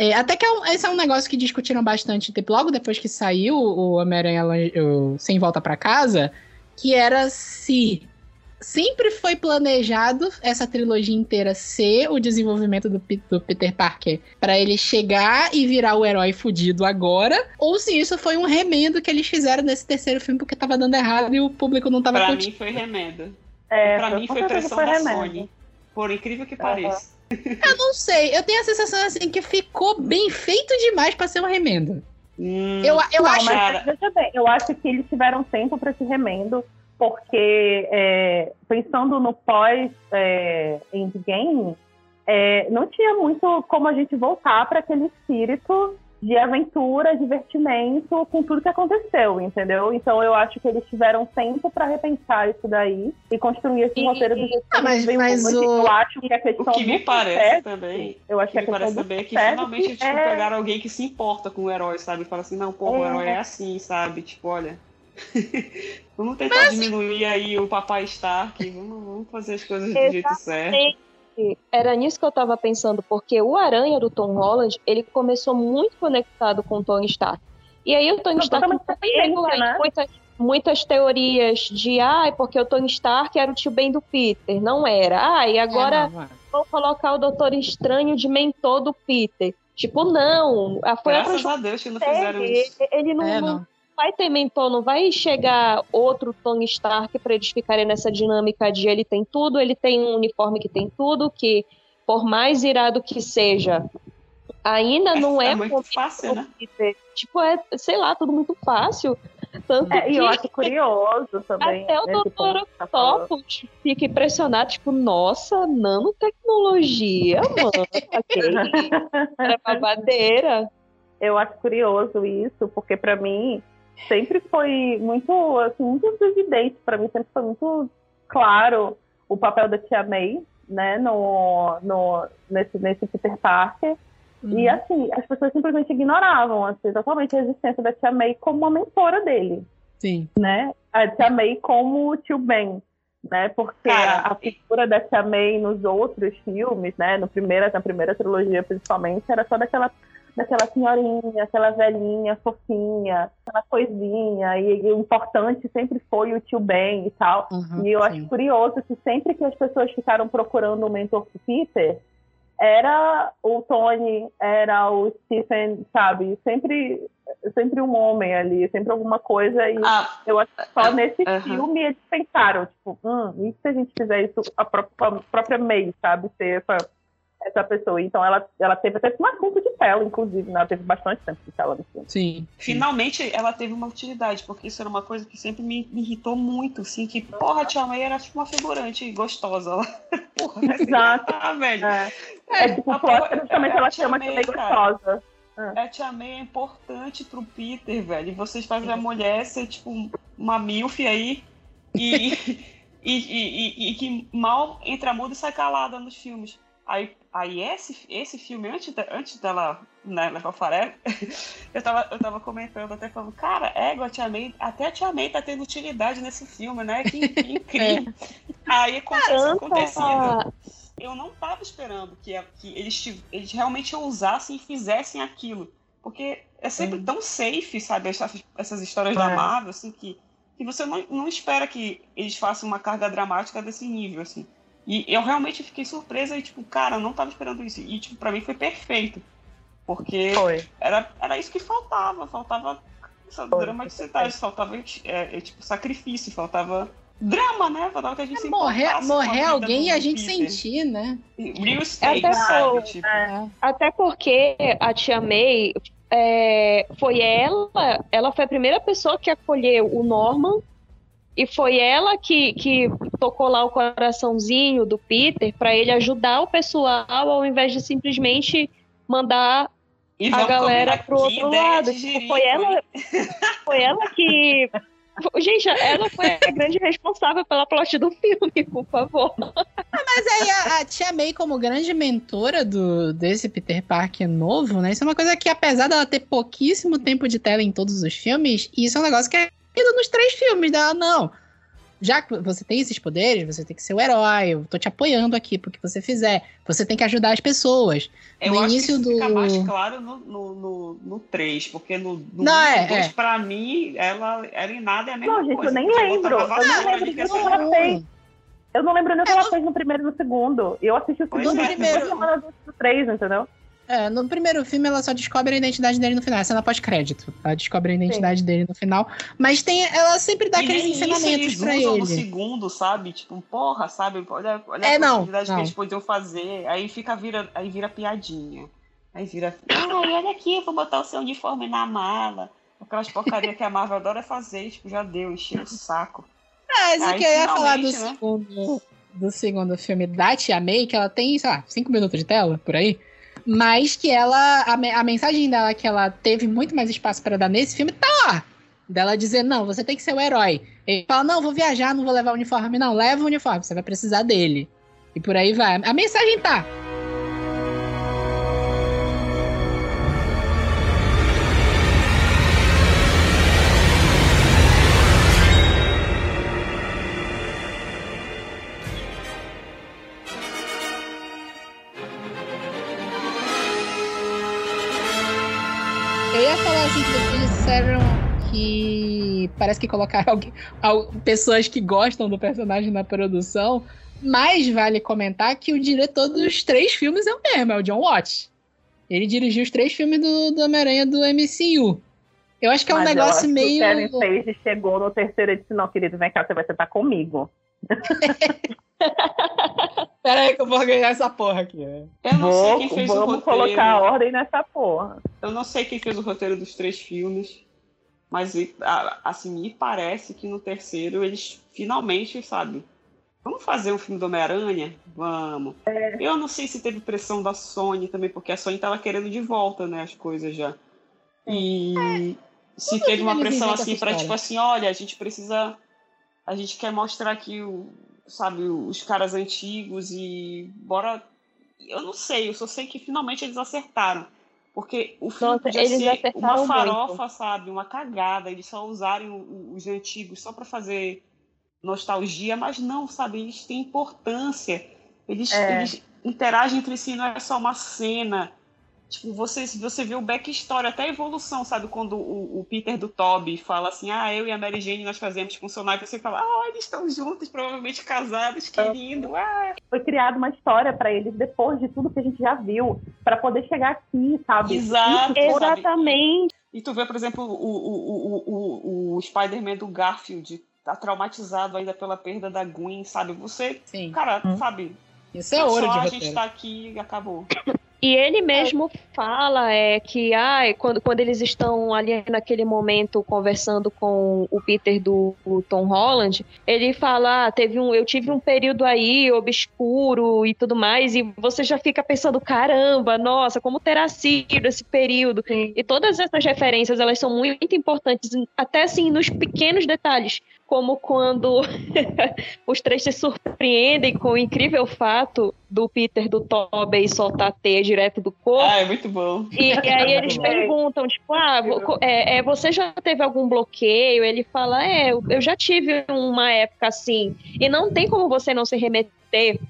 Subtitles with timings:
[0.00, 3.00] É, até que é um- esse é um negócio que discutiram bastante tipo, logo depois
[3.00, 4.44] que saiu o Homem-Aranha
[5.18, 6.30] Sem Volta pra Casa,
[6.76, 8.02] que era se
[8.60, 14.76] sempre foi planejado essa trilogia inteira ser o desenvolvimento do, do Peter Parker pra ele
[14.78, 19.26] chegar e virar o herói fudido agora, ou se isso foi um remendo que eles
[19.26, 22.50] fizeram nesse terceiro filme porque tava dando errado e o público não tava Pra curtindo.
[22.52, 23.30] mim foi remenda.
[23.70, 25.18] É, pra mim foi pressão foi da remédio.
[25.20, 25.50] Sony.
[25.94, 27.17] Por incrível que pareça.
[27.30, 31.40] Eu não sei, eu tenho a sensação assim que ficou bem feito demais pra ser
[31.40, 32.02] um remendo.
[32.38, 33.44] Hum, Eu, eu não, acho.
[33.44, 36.64] mas veja bem, eu acho que eles tiveram tempo para esse remendo,
[36.96, 41.76] porque é, pensando no pós é, Endgame,
[42.26, 48.42] é, não tinha muito como a gente voltar para aquele espírito de aventura, divertimento com
[48.42, 49.92] tudo que aconteceu, entendeu?
[49.92, 54.04] Então eu acho que eles tiveram tempo para repensar isso daí e construir esse E-
[54.04, 56.84] roteiro do jeito que Ah, mas- mas o- Eu acho que a O questão que
[56.84, 58.16] me parece sucesso- também.
[58.28, 60.80] eu O acho que que me parece também é que finalmente tipo, é- pegaram alguém
[60.80, 62.24] que se importa com o herói, sabe?
[62.24, 63.08] Fala assim, não, pô, o É.
[63.08, 64.22] herói é assim, sabe?
[64.22, 64.78] Tipo, olha.
[66.16, 70.98] vamos tentar diminuir aí o papai Stark, vamos, vamos fazer as coisas do jeito certo.
[71.70, 75.96] Era nisso que eu tava pensando, porque o Aranha do Tom Holland, ele começou muito
[75.98, 77.40] conectado com o Tony Stark.
[77.86, 79.76] E aí o Tony Stark totalmente pego dependente, aí né?
[79.78, 84.60] muitas, muitas teorias de, ai, porque o Tony Stark era o tio Ben do Peter.
[84.60, 85.38] Não era.
[85.38, 86.28] Ah, e agora É, não, não.
[86.52, 89.54] vão colocar o Doutor Estranho de mentor do Peter.
[89.74, 90.80] Tipo, não.
[90.82, 92.62] Ah, Foi Graças outra a Deus que não fizeram série.
[92.62, 92.76] isso.
[92.90, 93.66] Ele não, É, não não.
[93.98, 98.86] Vai ter mentor, não vai chegar outro Tony Stark para eles ficarem nessa dinâmica de
[98.88, 101.66] ele tem tudo, ele tem um uniforme que tem tudo, que
[102.06, 103.84] por mais irado que seja,
[104.62, 106.46] ainda não é, é muito fácil, né?
[107.12, 109.18] Tipo, é, sei lá, tudo muito fácil.
[109.66, 111.82] Tanto É, e eu que acho curioso também.
[111.82, 113.14] Até o Doutor ponto que você tá.
[113.16, 117.84] Octopus fica impressionado, tipo, nossa, nanotecnologia, mano.
[118.14, 118.42] ok.
[119.40, 120.70] Era babadeira.
[121.20, 123.60] eu acho curioso isso, porque pra mim
[124.06, 127.90] sempre foi muito, assim, muito evidente, pra mim sempre foi muito
[128.28, 128.96] claro
[129.28, 133.96] o papel da Tia May, né, no, no, nesse, nesse Peter Parker.
[134.42, 134.58] Uhum.
[134.58, 138.70] E assim, as pessoas simplesmente ignoravam assim, totalmente a existência da Tia May como uma
[138.70, 139.66] mentora dele,
[139.98, 140.28] Sim.
[140.38, 140.72] né?
[140.92, 142.80] A Tia May como o tio Ben,
[143.28, 143.48] né?
[143.48, 147.18] Porque Cara, a, a figura da Tia May nos outros filmes, né?
[147.18, 149.90] No primeira, na primeira trilogia principalmente, era só daquela
[150.38, 156.60] daquela senhorinha, aquela velhinha fofinha, aquela coisinha, e, e o importante sempre foi o tio
[156.60, 157.48] Ben e tal.
[157.50, 158.06] Uhum, E eu sim.
[158.06, 161.98] acho curioso que sempre que as pessoas ficaram procurando um mentor pro Peter,
[162.60, 166.38] era o Tony, era o Stephen, sabe?
[166.44, 167.08] Sempre,
[167.54, 169.68] sempre um homem ali, sempre alguma coisa.
[169.68, 171.40] E Ah, eu acho que só nesse aham.
[171.42, 175.58] filme eles pensaram, tipo, hum, e se a gente fizer isso a própria, a própria
[175.58, 176.30] May, sabe?
[176.36, 176.88] Ser essa,
[177.42, 178.00] essa pessoa.
[178.02, 180.60] Então ela, ela teve até um assunto de tela, inclusive, né?
[180.60, 182.06] Ela teve bastante tempo de tela no filme.
[182.08, 182.48] Sim.
[182.58, 186.34] finalmente ela teve uma utilidade, porque isso era uma coisa que sempre me, me irritou
[186.36, 189.86] muito, assim, que, porra, a Tia May era tipo uma figurante gostosa lá.
[190.36, 190.76] Porra, né?
[190.78, 191.34] Exato.
[191.40, 191.84] Ah, velho.
[191.86, 192.12] É,
[192.50, 194.90] é tipo, a o plot, porra- justamente é, ela chama Tia que May, é cara.
[194.92, 195.22] gostosa.
[195.76, 198.28] A Tia May é importante pro Peter, velho.
[198.28, 199.90] E vocês fazem a mulher ser, tipo,
[200.36, 201.42] uma milf aí
[201.96, 202.32] e,
[203.02, 206.58] e, e, e- e que mal entra muda e sai calada nos filmes.
[206.86, 210.96] Aí, aí esse, esse filme, antes, da- antes dela né, levar faré,
[211.74, 215.12] eu tava, eu tava comentando até falando, cara, égua, a Tia May, até a Tia
[215.12, 217.04] May tá tendo utilidade nesse filme, né?
[217.04, 218.14] Que, que incrível.
[218.66, 220.52] Aí acontece acontecido
[221.00, 225.72] eu não tava esperando que, que eles, eles realmente ousassem e fizessem aquilo.
[226.02, 228.08] Porque é sempre tão safe, sabe?
[228.08, 229.36] Essas, essas histórias da É.
[229.36, 230.18] Marvel, assim, que,
[230.56, 234.46] que você não, não espera que eles façam uma carga dramática desse nível, assim.
[234.88, 237.78] E eu realmente fiquei surpresa e, tipo, cara, eu não tava esperando isso.
[237.78, 239.20] E, tipo, pra mim foi perfeito.
[239.86, 240.66] Porque Foi.
[240.80, 242.26] era, era isso que faltava.
[242.26, 242.82] Faltava
[243.28, 247.90] essa Foi, dramaticidade, faltava, é, é, tipo, sacrifício, faltava drama, né?
[247.92, 250.50] Faltava que a gente se Morrer, morrer alguém e a gente Peter.
[250.50, 251.18] sentir, né?
[251.36, 252.70] Real Até stakes, sabe?
[252.70, 253.48] foi, Tipo, É.
[253.60, 255.74] Até porque a tia May
[256.10, 260.62] é, foi ela, ela foi a primeira pessoa que acolheu o Norman
[261.38, 266.48] e foi ela que, que tocou lá o coraçãozinho do Peter para ele ajudar o
[266.48, 268.68] pessoal ao invés de simplesmente
[269.06, 269.70] mandar
[270.18, 271.94] e a galera pro outro lado.
[271.94, 272.82] Tipo, foi ela,
[273.64, 274.68] foi ela que
[275.36, 279.34] Gente, ela foi a grande responsável pela plot do filme, por favor.
[279.36, 284.92] Mas aí a, a Tia May, como grande mentora do, desse Peter Parker novo, né?
[284.92, 288.14] Isso é uma coisa que, apesar dela ter pouquíssimo tempo de tela em todos os
[288.14, 291.30] filmes, isso é um negócio que é ido nos três filmes dela, não.
[292.00, 294.86] Já que você tem esses poderes, você tem que ser o herói, eu tô te
[294.86, 296.44] apoiando aqui pro que você fizer.
[296.64, 298.08] Você tem que ajudar as pessoas.
[298.40, 301.66] Eu no acho início que isso fica do- mais claro no, no, no, no 3,
[301.66, 303.08] porque no, no Não, é, 2, é.
[303.08, 305.70] pra mim, ela, ela em nada é a mesma Não, gente, coisa.
[305.70, 306.34] eu nem porque lembro.
[306.34, 307.52] Eu nem vassoura lembro saber.
[307.52, 308.02] ela fez.
[308.74, 310.78] Eu não lembro nem o que ela fez no primeiro e no segundo.
[310.80, 311.72] Eu assisti o segundo é.
[311.72, 313.48] e duas semanas do três, entendeu?
[313.88, 317.32] É, no primeiro filme ela só descobre a identidade dele no final, é cena pós-crédito.
[317.42, 319.08] Ela descobre a identidade dele no final.
[319.38, 321.98] Mas tem, ela sempre dá E aqueles isso ensinamentos usam ele.
[322.00, 323.12] no segundo, sabe?
[323.14, 324.26] Tipo, porra, sabe?
[324.28, 325.58] Olha, olha É, a não, possibilidade que não.
[325.60, 326.66] eles podiam fazer.
[326.66, 328.68] Aí fica, vira, aí vira piadinha.
[329.14, 332.50] Aí vira, ai, olha aqui, eu vou botar o seu uniforme na mala.
[332.78, 336.24] Aquelas porcaria que a Marvel adora fazer, tipo, já deu, encheu o saco.
[336.68, 338.08] Mas o Aí, que eu ia falar do finalmente, né?
[338.20, 338.82] segundo,
[339.14, 342.60] do segundo filme da Tia May, que ela tem, sei lá, cinco minutos de tela,
[342.62, 342.98] por aí.
[343.50, 347.48] Mas que ela, a, a mensagem dela que ela teve muito mais espaço pra dar
[347.48, 348.44] nesse filme, tá lá.
[348.86, 350.60] Dela dizer, não, você tem que ser o herói.
[350.86, 352.78] Ele fala, não, vou viajar, não vou levar o uniforme.
[352.78, 354.68] Não, leva o uniforme, você vai precisar dele.
[355.16, 355.80] E por aí vai.
[355.82, 356.62] A mensagem tá.
[378.58, 383.84] Que parece que colocaram alguém, al- pessoas que gostam do personagem na produção,
[384.22, 388.00] mas vale comentar que o diretor dos três filmes é o mesmo, é o John
[388.00, 388.50] Watts.
[389.08, 392.00] Ele dirigiu os três filmes do, do Homem-Aranha do MCU.
[392.60, 393.84] Eu acho que é um Mas eu negócio acho que meio.
[393.84, 396.88] O Kevin Feige chegou no terceiro e disse: Não, querido, vem cá, você vai sentar
[396.88, 397.48] comigo.
[400.22, 401.76] Pera aí que eu vou ganhar essa porra aqui.
[401.78, 402.06] né?
[402.24, 403.60] Eu não sei Vou, quem fez o vamos roteiro.
[403.60, 405.18] colocar ordem nessa porra.
[405.40, 407.64] Eu não sei quem fez o roteiro dos três filmes,
[408.30, 408.54] mas
[409.24, 412.84] assim, me parece que no terceiro eles finalmente, sabe?
[413.42, 414.94] Vamos fazer um filme do Homem-Aranha?
[415.16, 415.74] Vamos.
[416.20, 419.40] Eu não sei se teve pressão da Sony também, porque a Sony tava querendo de
[419.40, 420.74] volta, né, as coisas já.
[421.46, 422.36] E
[422.76, 424.16] se teve uma pressão inventam assim história.
[424.16, 425.76] tipo assim, olha, a gente precisa.
[426.46, 427.86] A gente quer mostrar aqui o,
[428.26, 431.22] sabe, os caras antigos e bora.
[431.80, 434.26] Eu não sei, eu só sei que finalmente eles acertaram.
[434.78, 436.68] Porque o filme Nossa, podia eles ser uma muito.
[436.68, 437.68] farofa, sabe?
[437.68, 438.48] Uma cagada.
[438.48, 439.28] Eles só usarem
[439.74, 441.24] os antigos só pra fazer
[441.82, 443.40] nostalgia, mas não, sabe?
[443.40, 444.88] Eles têm importância.
[445.28, 445.72] Eles, É.
[445.72, 448.52] eles interagem entre si, não é só uma cena.
[449.08, 451.88] Tipo, você, você vê o backstory, até a evolução, sabe?
[451.88, 455.16] Quando o, o Peter do Toby fala assim, ah, eu e a Mary Jane nós
[455.16, 459.74] fazemos funcionar, e você fala, ah, eles estão juntos, provavelmente casados, que lindo, ah.
[459.88, 463.36] Foi criada uma história pra eles depois de tudo que a gente já viu, pra
[463.38, 464.76] poder chegar aqui, sabe?
[464.76, 465.32] Exato.
[465.32, 465.80] Isso, sabe?
[465.80, 466.54] Exatamente.
[466.72, 471.78] E tu vê, por exemplo, o, o, o, o, o Spider-Man do Garfield, tá traumatizado
[471.78, 473.32] ainda pela perda da Gwen, sabe?
[473.32, 474.12] Você, Sim.
[474.12, 474.56] cara, Hum.
[474.58, 474.94] sabe?
[475.34, 476.24] Isso é ouro só de a roteiro.
[476.24, 477.46] gente tá aqui e acabou.
[478.00, 483.90] E ele mesmo fala é, que ah, quando, quando eles estão ali naquele momento conversando
[483.90, 488.38] com o Peter do o Tom Holland, ele fala: ah, teve um, eu tive um
[488.38, 494.06] período aí obscuro e tudo mais, e você já fica pensando: caramba, nossa, como terá
[494.08, 495.42] sido esse período?
[495.48, 501.62] E todas essas referências elas são muito importantes, até assim nos pequenos detalhes, como quando
[502.64, 507.82] os três se surpreendem com o incrível fato do Peter do Tobey soltar a teia
[507.82, 508.64] direto do corpo.
[508.70, 509.46] Ah, é muito bom.
[509.52, 510.40] E, e aí eles É.
[510.40, 511.60] perguntam, tipo, ah,
[512.00, 514.24] é, é, você já teve algum bloqueio?
[514.24, 517.36] Ele fala, é, eu- já tive uma época assim.
[517.60, 519.60] E não tem como você não se remeter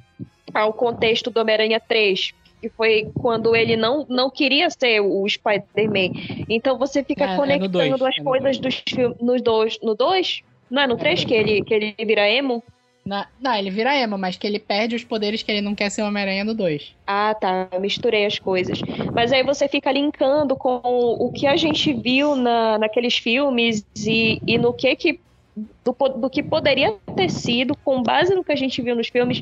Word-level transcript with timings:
ao 0.54 0.72
contexto 0.72 1.30
do 1.30 1.40
Homem-Aranha 1.40 1.80
3, 1.80 2.32
que 2.60 2.68
foi 2.70 3.10
quando 3.20 3.54
ele 3.54 3.76
não, 3.76 4.06
não 4.08 4.30
queria 4.30 4.68
ser 4.70 5.00
o 5.00 5.28
Spider-Man. 5.28 6.12
Então 6.48 6.78
você 6.78 7.02
fica 7.02 7.24
É, 7.24 7.28
é 7.28 7.30
no 7.32 7.36
conectando 7.36 7.68
dois, 7.98 8.02
as 8.02 8.16
é 8.16 8.18
no 8.20 8.24
coisas 8.24 8.58
dos 8.58 8.82
filmes 8.88 9.18
nos 9.20 9.42
dois. 9.42 9.78
No 9.82 9.94
2? 9.94 10.42
Não 10.70 10.82
é 10.82 10.86
no 10.86 10.96
3 10.96 11.24
que 11.24 11.34
ele, 11.34 11.62
que 11.64 11.74
ele 11.74 11.94
vira 11.98 12.28
emo? 12.28 12.62
Na- 13.08 13.28
não, 13.40 13.54
ele 13.56 13.70
vira 13.70 13.96
emo, 13.96 14.16
mas 14.18 14.36
que 14.36 14.46
ele 14.46 14.58
perde 14.60 14.94
os 14.94 15.02
poderes 15.04 15.42
que 15.42 15.50
ele 15.50 15.60
não 15.60 15.74
quer 15.74 15.90
ser 15.90 16.02
Homem-Aranha 16.02 16.44
no 16.44 16.54
2. 16.54 16.96
Ah, 17.06 17.34
tá. 17.34 17.68
Eu 17.72 17.80
misturei 17.80 18.26
as 18.26 18.38
coisas. 18.38 18.82
Mas 19.14 19.32
aí 19.32 19.42
você 19.42 19.66
fica 19.68 19.90
linkando 19.90 20.56
com 20.56 20.80
o 20.84 21.30
que 21.32 21.46
a 21.46 21.56
gente 21.56 21.92
viu 21.94 22.36
na, 22.36 22.78
naqueles 22.78 23.16
filmes 23.16 23.84
e, 23.96 24.42
e 24.46 24.58
no 24.58 24.74
que 24.74 24.94
que. 24.96 25.20
Do, 25.84 25.92
do 26.16 26.28
que 26.30 26.42
poderia 26.42 26.94
ter 27.16 27.30
sido, 27.30 27.74
com 27.84 28.02
base 28.02 28.34
no 28.34 28.44
que 28.44 28.52
a 28.52 28.56
gente 28.56 28.80
viu 28.82 28.94
nos 28.94 29.08
filmes, 29.08 29.40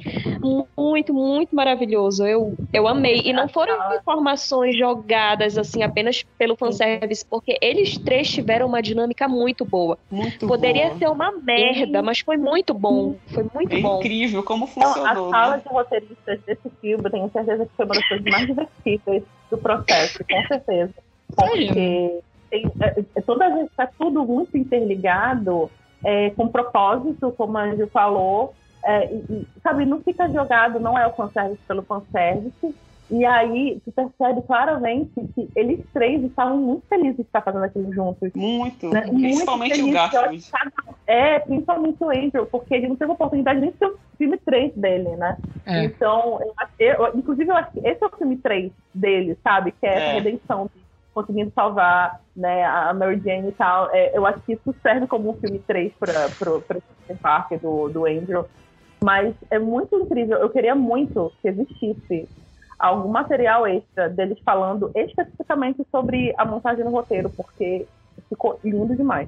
muito, 0.76 1.12
muito 1.12 1.54
maravilhoso. 1.54 2.24
Eu, 2.26 2.54
eu 2.72 2.86
amei. 2.86 3.22
E 3.24 3.32
não 3.32 3.48
foram 3.48 3.74
informações 3.96 4.76
jogadas 4.76 5.58
assim 5.58 5.82
apenas 5.82 6.22
pelo 6.38 6.56
fanservice, 6.56 7.24
porque 7.28 7.58
eles 7.60 7.98
três 7.98 8.30
tiveram 8.30 8.66
uma 8.68 8.80
dinâmica 8.80 9.26
muito 9.28 9.64
boa. 9.64 9.98
Muito 10.10 10.46
Poderia 10.46 10.86
boa. 10.88 10.98
ser 10.98 11.08
uma 11.08 11.32
merda, 11.32 12.02
mas 12.02 12.20
foi 12.20 12.36
muito 12.36 12.72
bom. 12.72 13.16
Foi 13.28 13.44
muito 13.54 13.74
É 13.74 13.80
bom. 13.80 13.98
incrível 13.98 14.42
como 14.42 14.68
Então, 14.76 14.90
a 14.90 14.94
funcionou. 14.94 15.30
sala 15.30 15.56
né? 15.56 15.62
de 15.66 15.68
roteiristas 15.68 16.40
desse 16.46 16.70
filme, 16.80 17.04
eu 17.04 17.10
tenho 17.10 17.30
certeza 17.30 17.64
que 17.66 17.70
foi 17.76 17.84
uma 17.84 17.94
das 17.94 18.08
coisas 18.08 18.26
mais 18.30 18.46
divertidas 18.46 19.22
do 19.50 19.58
processo, 19.58 20.18
com 20.24 20.42
certeza. 20.46 20.94
Porque 21.34 22.20
tem, 22.50 22.70
é, 22.80 23.00
é, 23.16 23.20
toda 23.20 23.48
vez 23.52 23.66
está 23.66 23.86
tudo 23.98 24.24
muito 24.24 24.56
interligado, 24.56 25.68
é, 26.06 26.30
com 26.30 26.46
propósito, 26.46 27.32
como 27.36 27.58
a 27.58 27.62
Anjo 27.64 27.88
falou, 27.88 28.54
é, 28.84 29.06
e, 29.12 29.44
sabe, 29.60 29.84
não 29.84 30.00
fica 30.00 30.28
jogado, 30.30 30.78
não 30.78 30.96
é 30.96 31.04
o 31.04 31.12
fanservice 31.12 31.60
pelo 31.66 31.82
fanservice, 31.82 32.74
e 33.10 33.24
aí 33.24 33.80
tu 33.84 33.90
percebe 33.92 34.42
claramente 34.42 35.10
que 35.34 35.48
eles 35.54 35.80
três 35.92 36.22
estavam 36.24 36.56
muito 36.58 36.84
felizes 36.88 37.16
de 37.16 37.22
estar 37.22 37.40
fazendo 37.40 37.64
aquilo 37.64 37.92
juntos. 37.92 38.30
Muito. 38.34 38.88
Né? 38.88 39.00
Principalmente 39.02 39.80
Muito 39.82 39.90
o 39.90 39.94
Garfield. 39.94 40.50
É, 41.06 41.38
principalmente 41.40 41.96
o 42.02 42.10
Andrew, 42.10 42.46
porque 42.46 42.74
ele 42.74 42.88
não 42.88 42.96
teve 42.96 43.12
oportunidade 43.12 43.60
nem 43.60 43.70
de 43.70 43.76
ter 43.76 43.86
o 43.86 43.98
filme 44.18 44.36
3 44.38 44.72
dele, 44.74 45.10
né? 45.16 45.38
É. 45.64 45.84
Então, 45.84 46.40
eu, 46.80 46.94
eu- 46.94 47.12
inclusive, 47.16 47.48
eu 47.50 47.56
acho 47.56 47.70
que 47.72 47.78
esse 47.80 48.02
é 48.02 48.06
o 48.06 48.16
filme 48.16 48.36
3 48.38 48.72
dele, 48.94 49.36
sabe? 49.42 49.72
Que 49.72 49.86
é 49.86 49.94
É. 49.98 50.12
redenção 50.14 50.68
de 50.74 50.82
conseguindo 51.16 51.50
salvar 51.54 52.20
né, 52.36 52.62
a 52.62 52.92
Mary 52.92 53.18
Jane 53.24 53.48
e 53.48 53.52
tal. 53.52 53.88
É, 53.90 54.14
eu 54.14 54.26
acho 54.26 54.38
que 54.42 54.52
isso 54.52 54.74
serve 54.82 55.06
como 55.06 55.30
um 55.30 55.34
filme 55.40 55.58
3 55.60 55.90
para 55.98 56.52
o 56.52 57.16
Parker 57.16 57.58
do, 57.58 57.88
do 57.88 58.04
Andrew. 58.04 58.44
Mas 59.02 59.34
é 59.50 59.58
muito 59.58 59.96
incrível. 59.96 60.36
Eu 60.36 60.50
queria 60.50 60.74
muito 60.74 61.32
que 61.40 61.48
existisse 61.48 62.28
algum 62.78 63.08
material 63.08 63.66
extra 63.66 64.10
deles 64.10 64.38
falando 64.44 64.90
especificamente 64.94 65.82
sobre 65.90 66.34
a 66.36 66.44
montagem 66.44 66.84
no 66.84 66.90
roteiro, 66.90 67.30
porque 67.30 67.86
ficou 68.28 68.60
lindo 68.62 68.94
demais. 68.94 69.26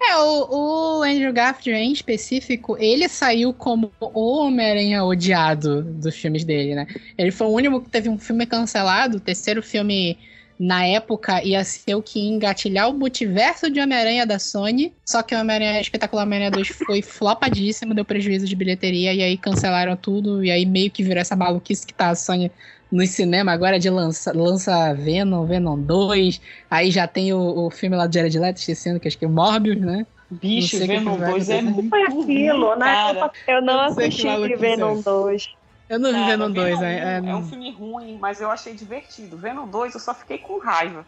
É, 0.00 0.16
o, 0.16 1.00
o 1.00 1.02
Andrew 1.02 1.34
Garfield 1.34 1.78
em 1.78 1.92
específico, 1.92 2.78
ele 2.78 3.08
saiu 3.10 3.52
como 3.52 3.92
o 4.00 4.38
Homem-Aranha 4.38 5.04
odiado 5.04 5.82
dos 5.82 6.16
filmes 6.16 6.44
dele, 6.44 6.74
né? 6.74 6.86
Ele 7.18 7.30
foi 7.30 7.46
o 7.46 7.50
único 7.50 7.80
que 7.82 7.90
teve 7.90 8.08
um 8.08 8.18
filme 8.18 8.46
cancelado, 8.46 9.18
o 9.18 9.20
terceiro 9.20 9.62
filme 9.62 10.18
na 10.58 10.86
época 10.86 11.42
ia 11.42 11.62
ser 11.64 11.94
o 11.94 12.02
que 12.02 12.18
ia 12.18 12.30
engatilhar 12.30 12.88
o 12.88 12.94
multiverso 12.94 13.70
de 13.70 13.80
Homem-Aranha 13.80 14.26
da 14.26 14.38
Sony. 14.38 14.92
Só 15.04 15.22
que 15.22 15.34
o 15.34 15.40
Homem-Aranha 15.40 15.80
Espetacular 15.80 16.24
Homem-Aranha 16.24 16.50
2 16.50 16.68
foi 16.68 17.02
flopadíssimo, 17.02 17.94
deu 17.94 18.04
prejuízo 18.04 18.46
de 18.46 18.56
bilheteria, 18.56 19.12
e 19.12 19.22
aí 19.22 19.36
cancelaram 19.36 19.96
tudo, 19.96 20.44
e 20.44 20.50
aí 20.50 20.64
meio 20.64 20.90
que 20.90 21.02
virou 21.02 21.20
essa 21.20 21.36
maluquice 21.36 21.86
que 21.86 21.94
tá 21.94 22.10
a 22.10 22.14
Sony 22.14 22.50
no 22.90 23.06
cinema 23.06 23.52
agora 23.52 23.78
de 23.78 23.90
lança, 23.90 24.32
lança 24.32 24.94
Venom, 24.94 25.44
Venom 25.44 25.78
2, 25.78 26.40
aí 26.70 26.90
já 26.90 27.06
tem 27.06 27.32
o, 27.32 27.66
o 27.66 27.70
filme 27.70 27.96
lá 27.96 28.06
do 28.06 28.14
Jared 28.14 28.38
Leto, 28.38 28.58
esquecendo 28.58 29.00
que 29.00 29.08
acho 29.08 29.18
que 29.18 29.24
é 29.24 29.28
o 29.28 29.30
Morbius, 29.30 29.80
né? 29.80 30.06
Bicho, 30.30 30.78
Venom 30.78 31.18
2 31.18 31.48
é 31.50 31.62
muito 31.62 31.88
Foi 31.88 32.02
aquilo, 32.02 32.76
né? 32.76 33.30
Eu 33.46 33.62
não, 33.62 33.88
Não 33.88 33.94
sei 33.94 34.08
que 34.08 34.28
assisti 34.28 34.56
Venom 34.56 34.98
essa. 34.98 35.10
2. 35.10 35.48
Eu 35.88 35.98
não 35.98 36.10
vi 36.10 36.16
Cara, 36.16 36.26
Venom 36.26 36.50
2, 36.50 36.78
Venom 36.80 36.90
é, 36.90 36.98
é, 36.98 37.04
1 37.04 37.08
é 37.08 37.20
não- 37.20 37.38
um 37.38 37.42
filme 37.44 37.70
ruim, 37.70 38.18
mas 38.18 38.40
eu 38.40 38.50
achei 38.50 38.74
divertido. 38.74 39.36
Venom 39.36 39.68
2 39.68 39.94
eu 39.94 40.00
só 40.00 40.14
fiquei 40.14 40.38
com 40.38 40.58
raiva. 40.58 41.06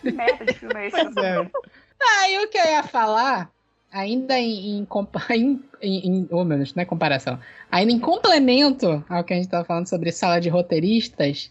Que 0.00 0.12
merda 0.12 0.44
de 0.44 0.54
filme 0.54 0.74
é 0.76 0.86
esse? 0.86 0.96
É. 0.96 1.50
Ah, 2.00 2.30
e 2.30 2.44
o 2.44 2.48
que 2.48 2.58
eu 2.58 2.64
ia 2.64 2.82
falar, 2.82 3.50
ainda 3.90 4.38
em, 4.38 4.86
em, 5.30 5.60
em, 5.82 6.06
em, 6.06 6.28
oh, 6.30 6.44
meu 6.44 6.58
Deus, 6.58 6.74
não 6.74 6.82
é 6.82 6.86
comparação. 6.86 7.38
Ainda 7.70 7.92
em 7.92 7.98
complemento 7.98 9.04
ao 9.08 9.24
que 9.24 9.32
a 9.32 9.36
gente 9.36 9.46
estava 9.46 9.64
falando 9.64 9.88
sobre 9.88 10.12
sala 10.12 10.40
de 10.40 10.48
roteiristas, 10.48 11.50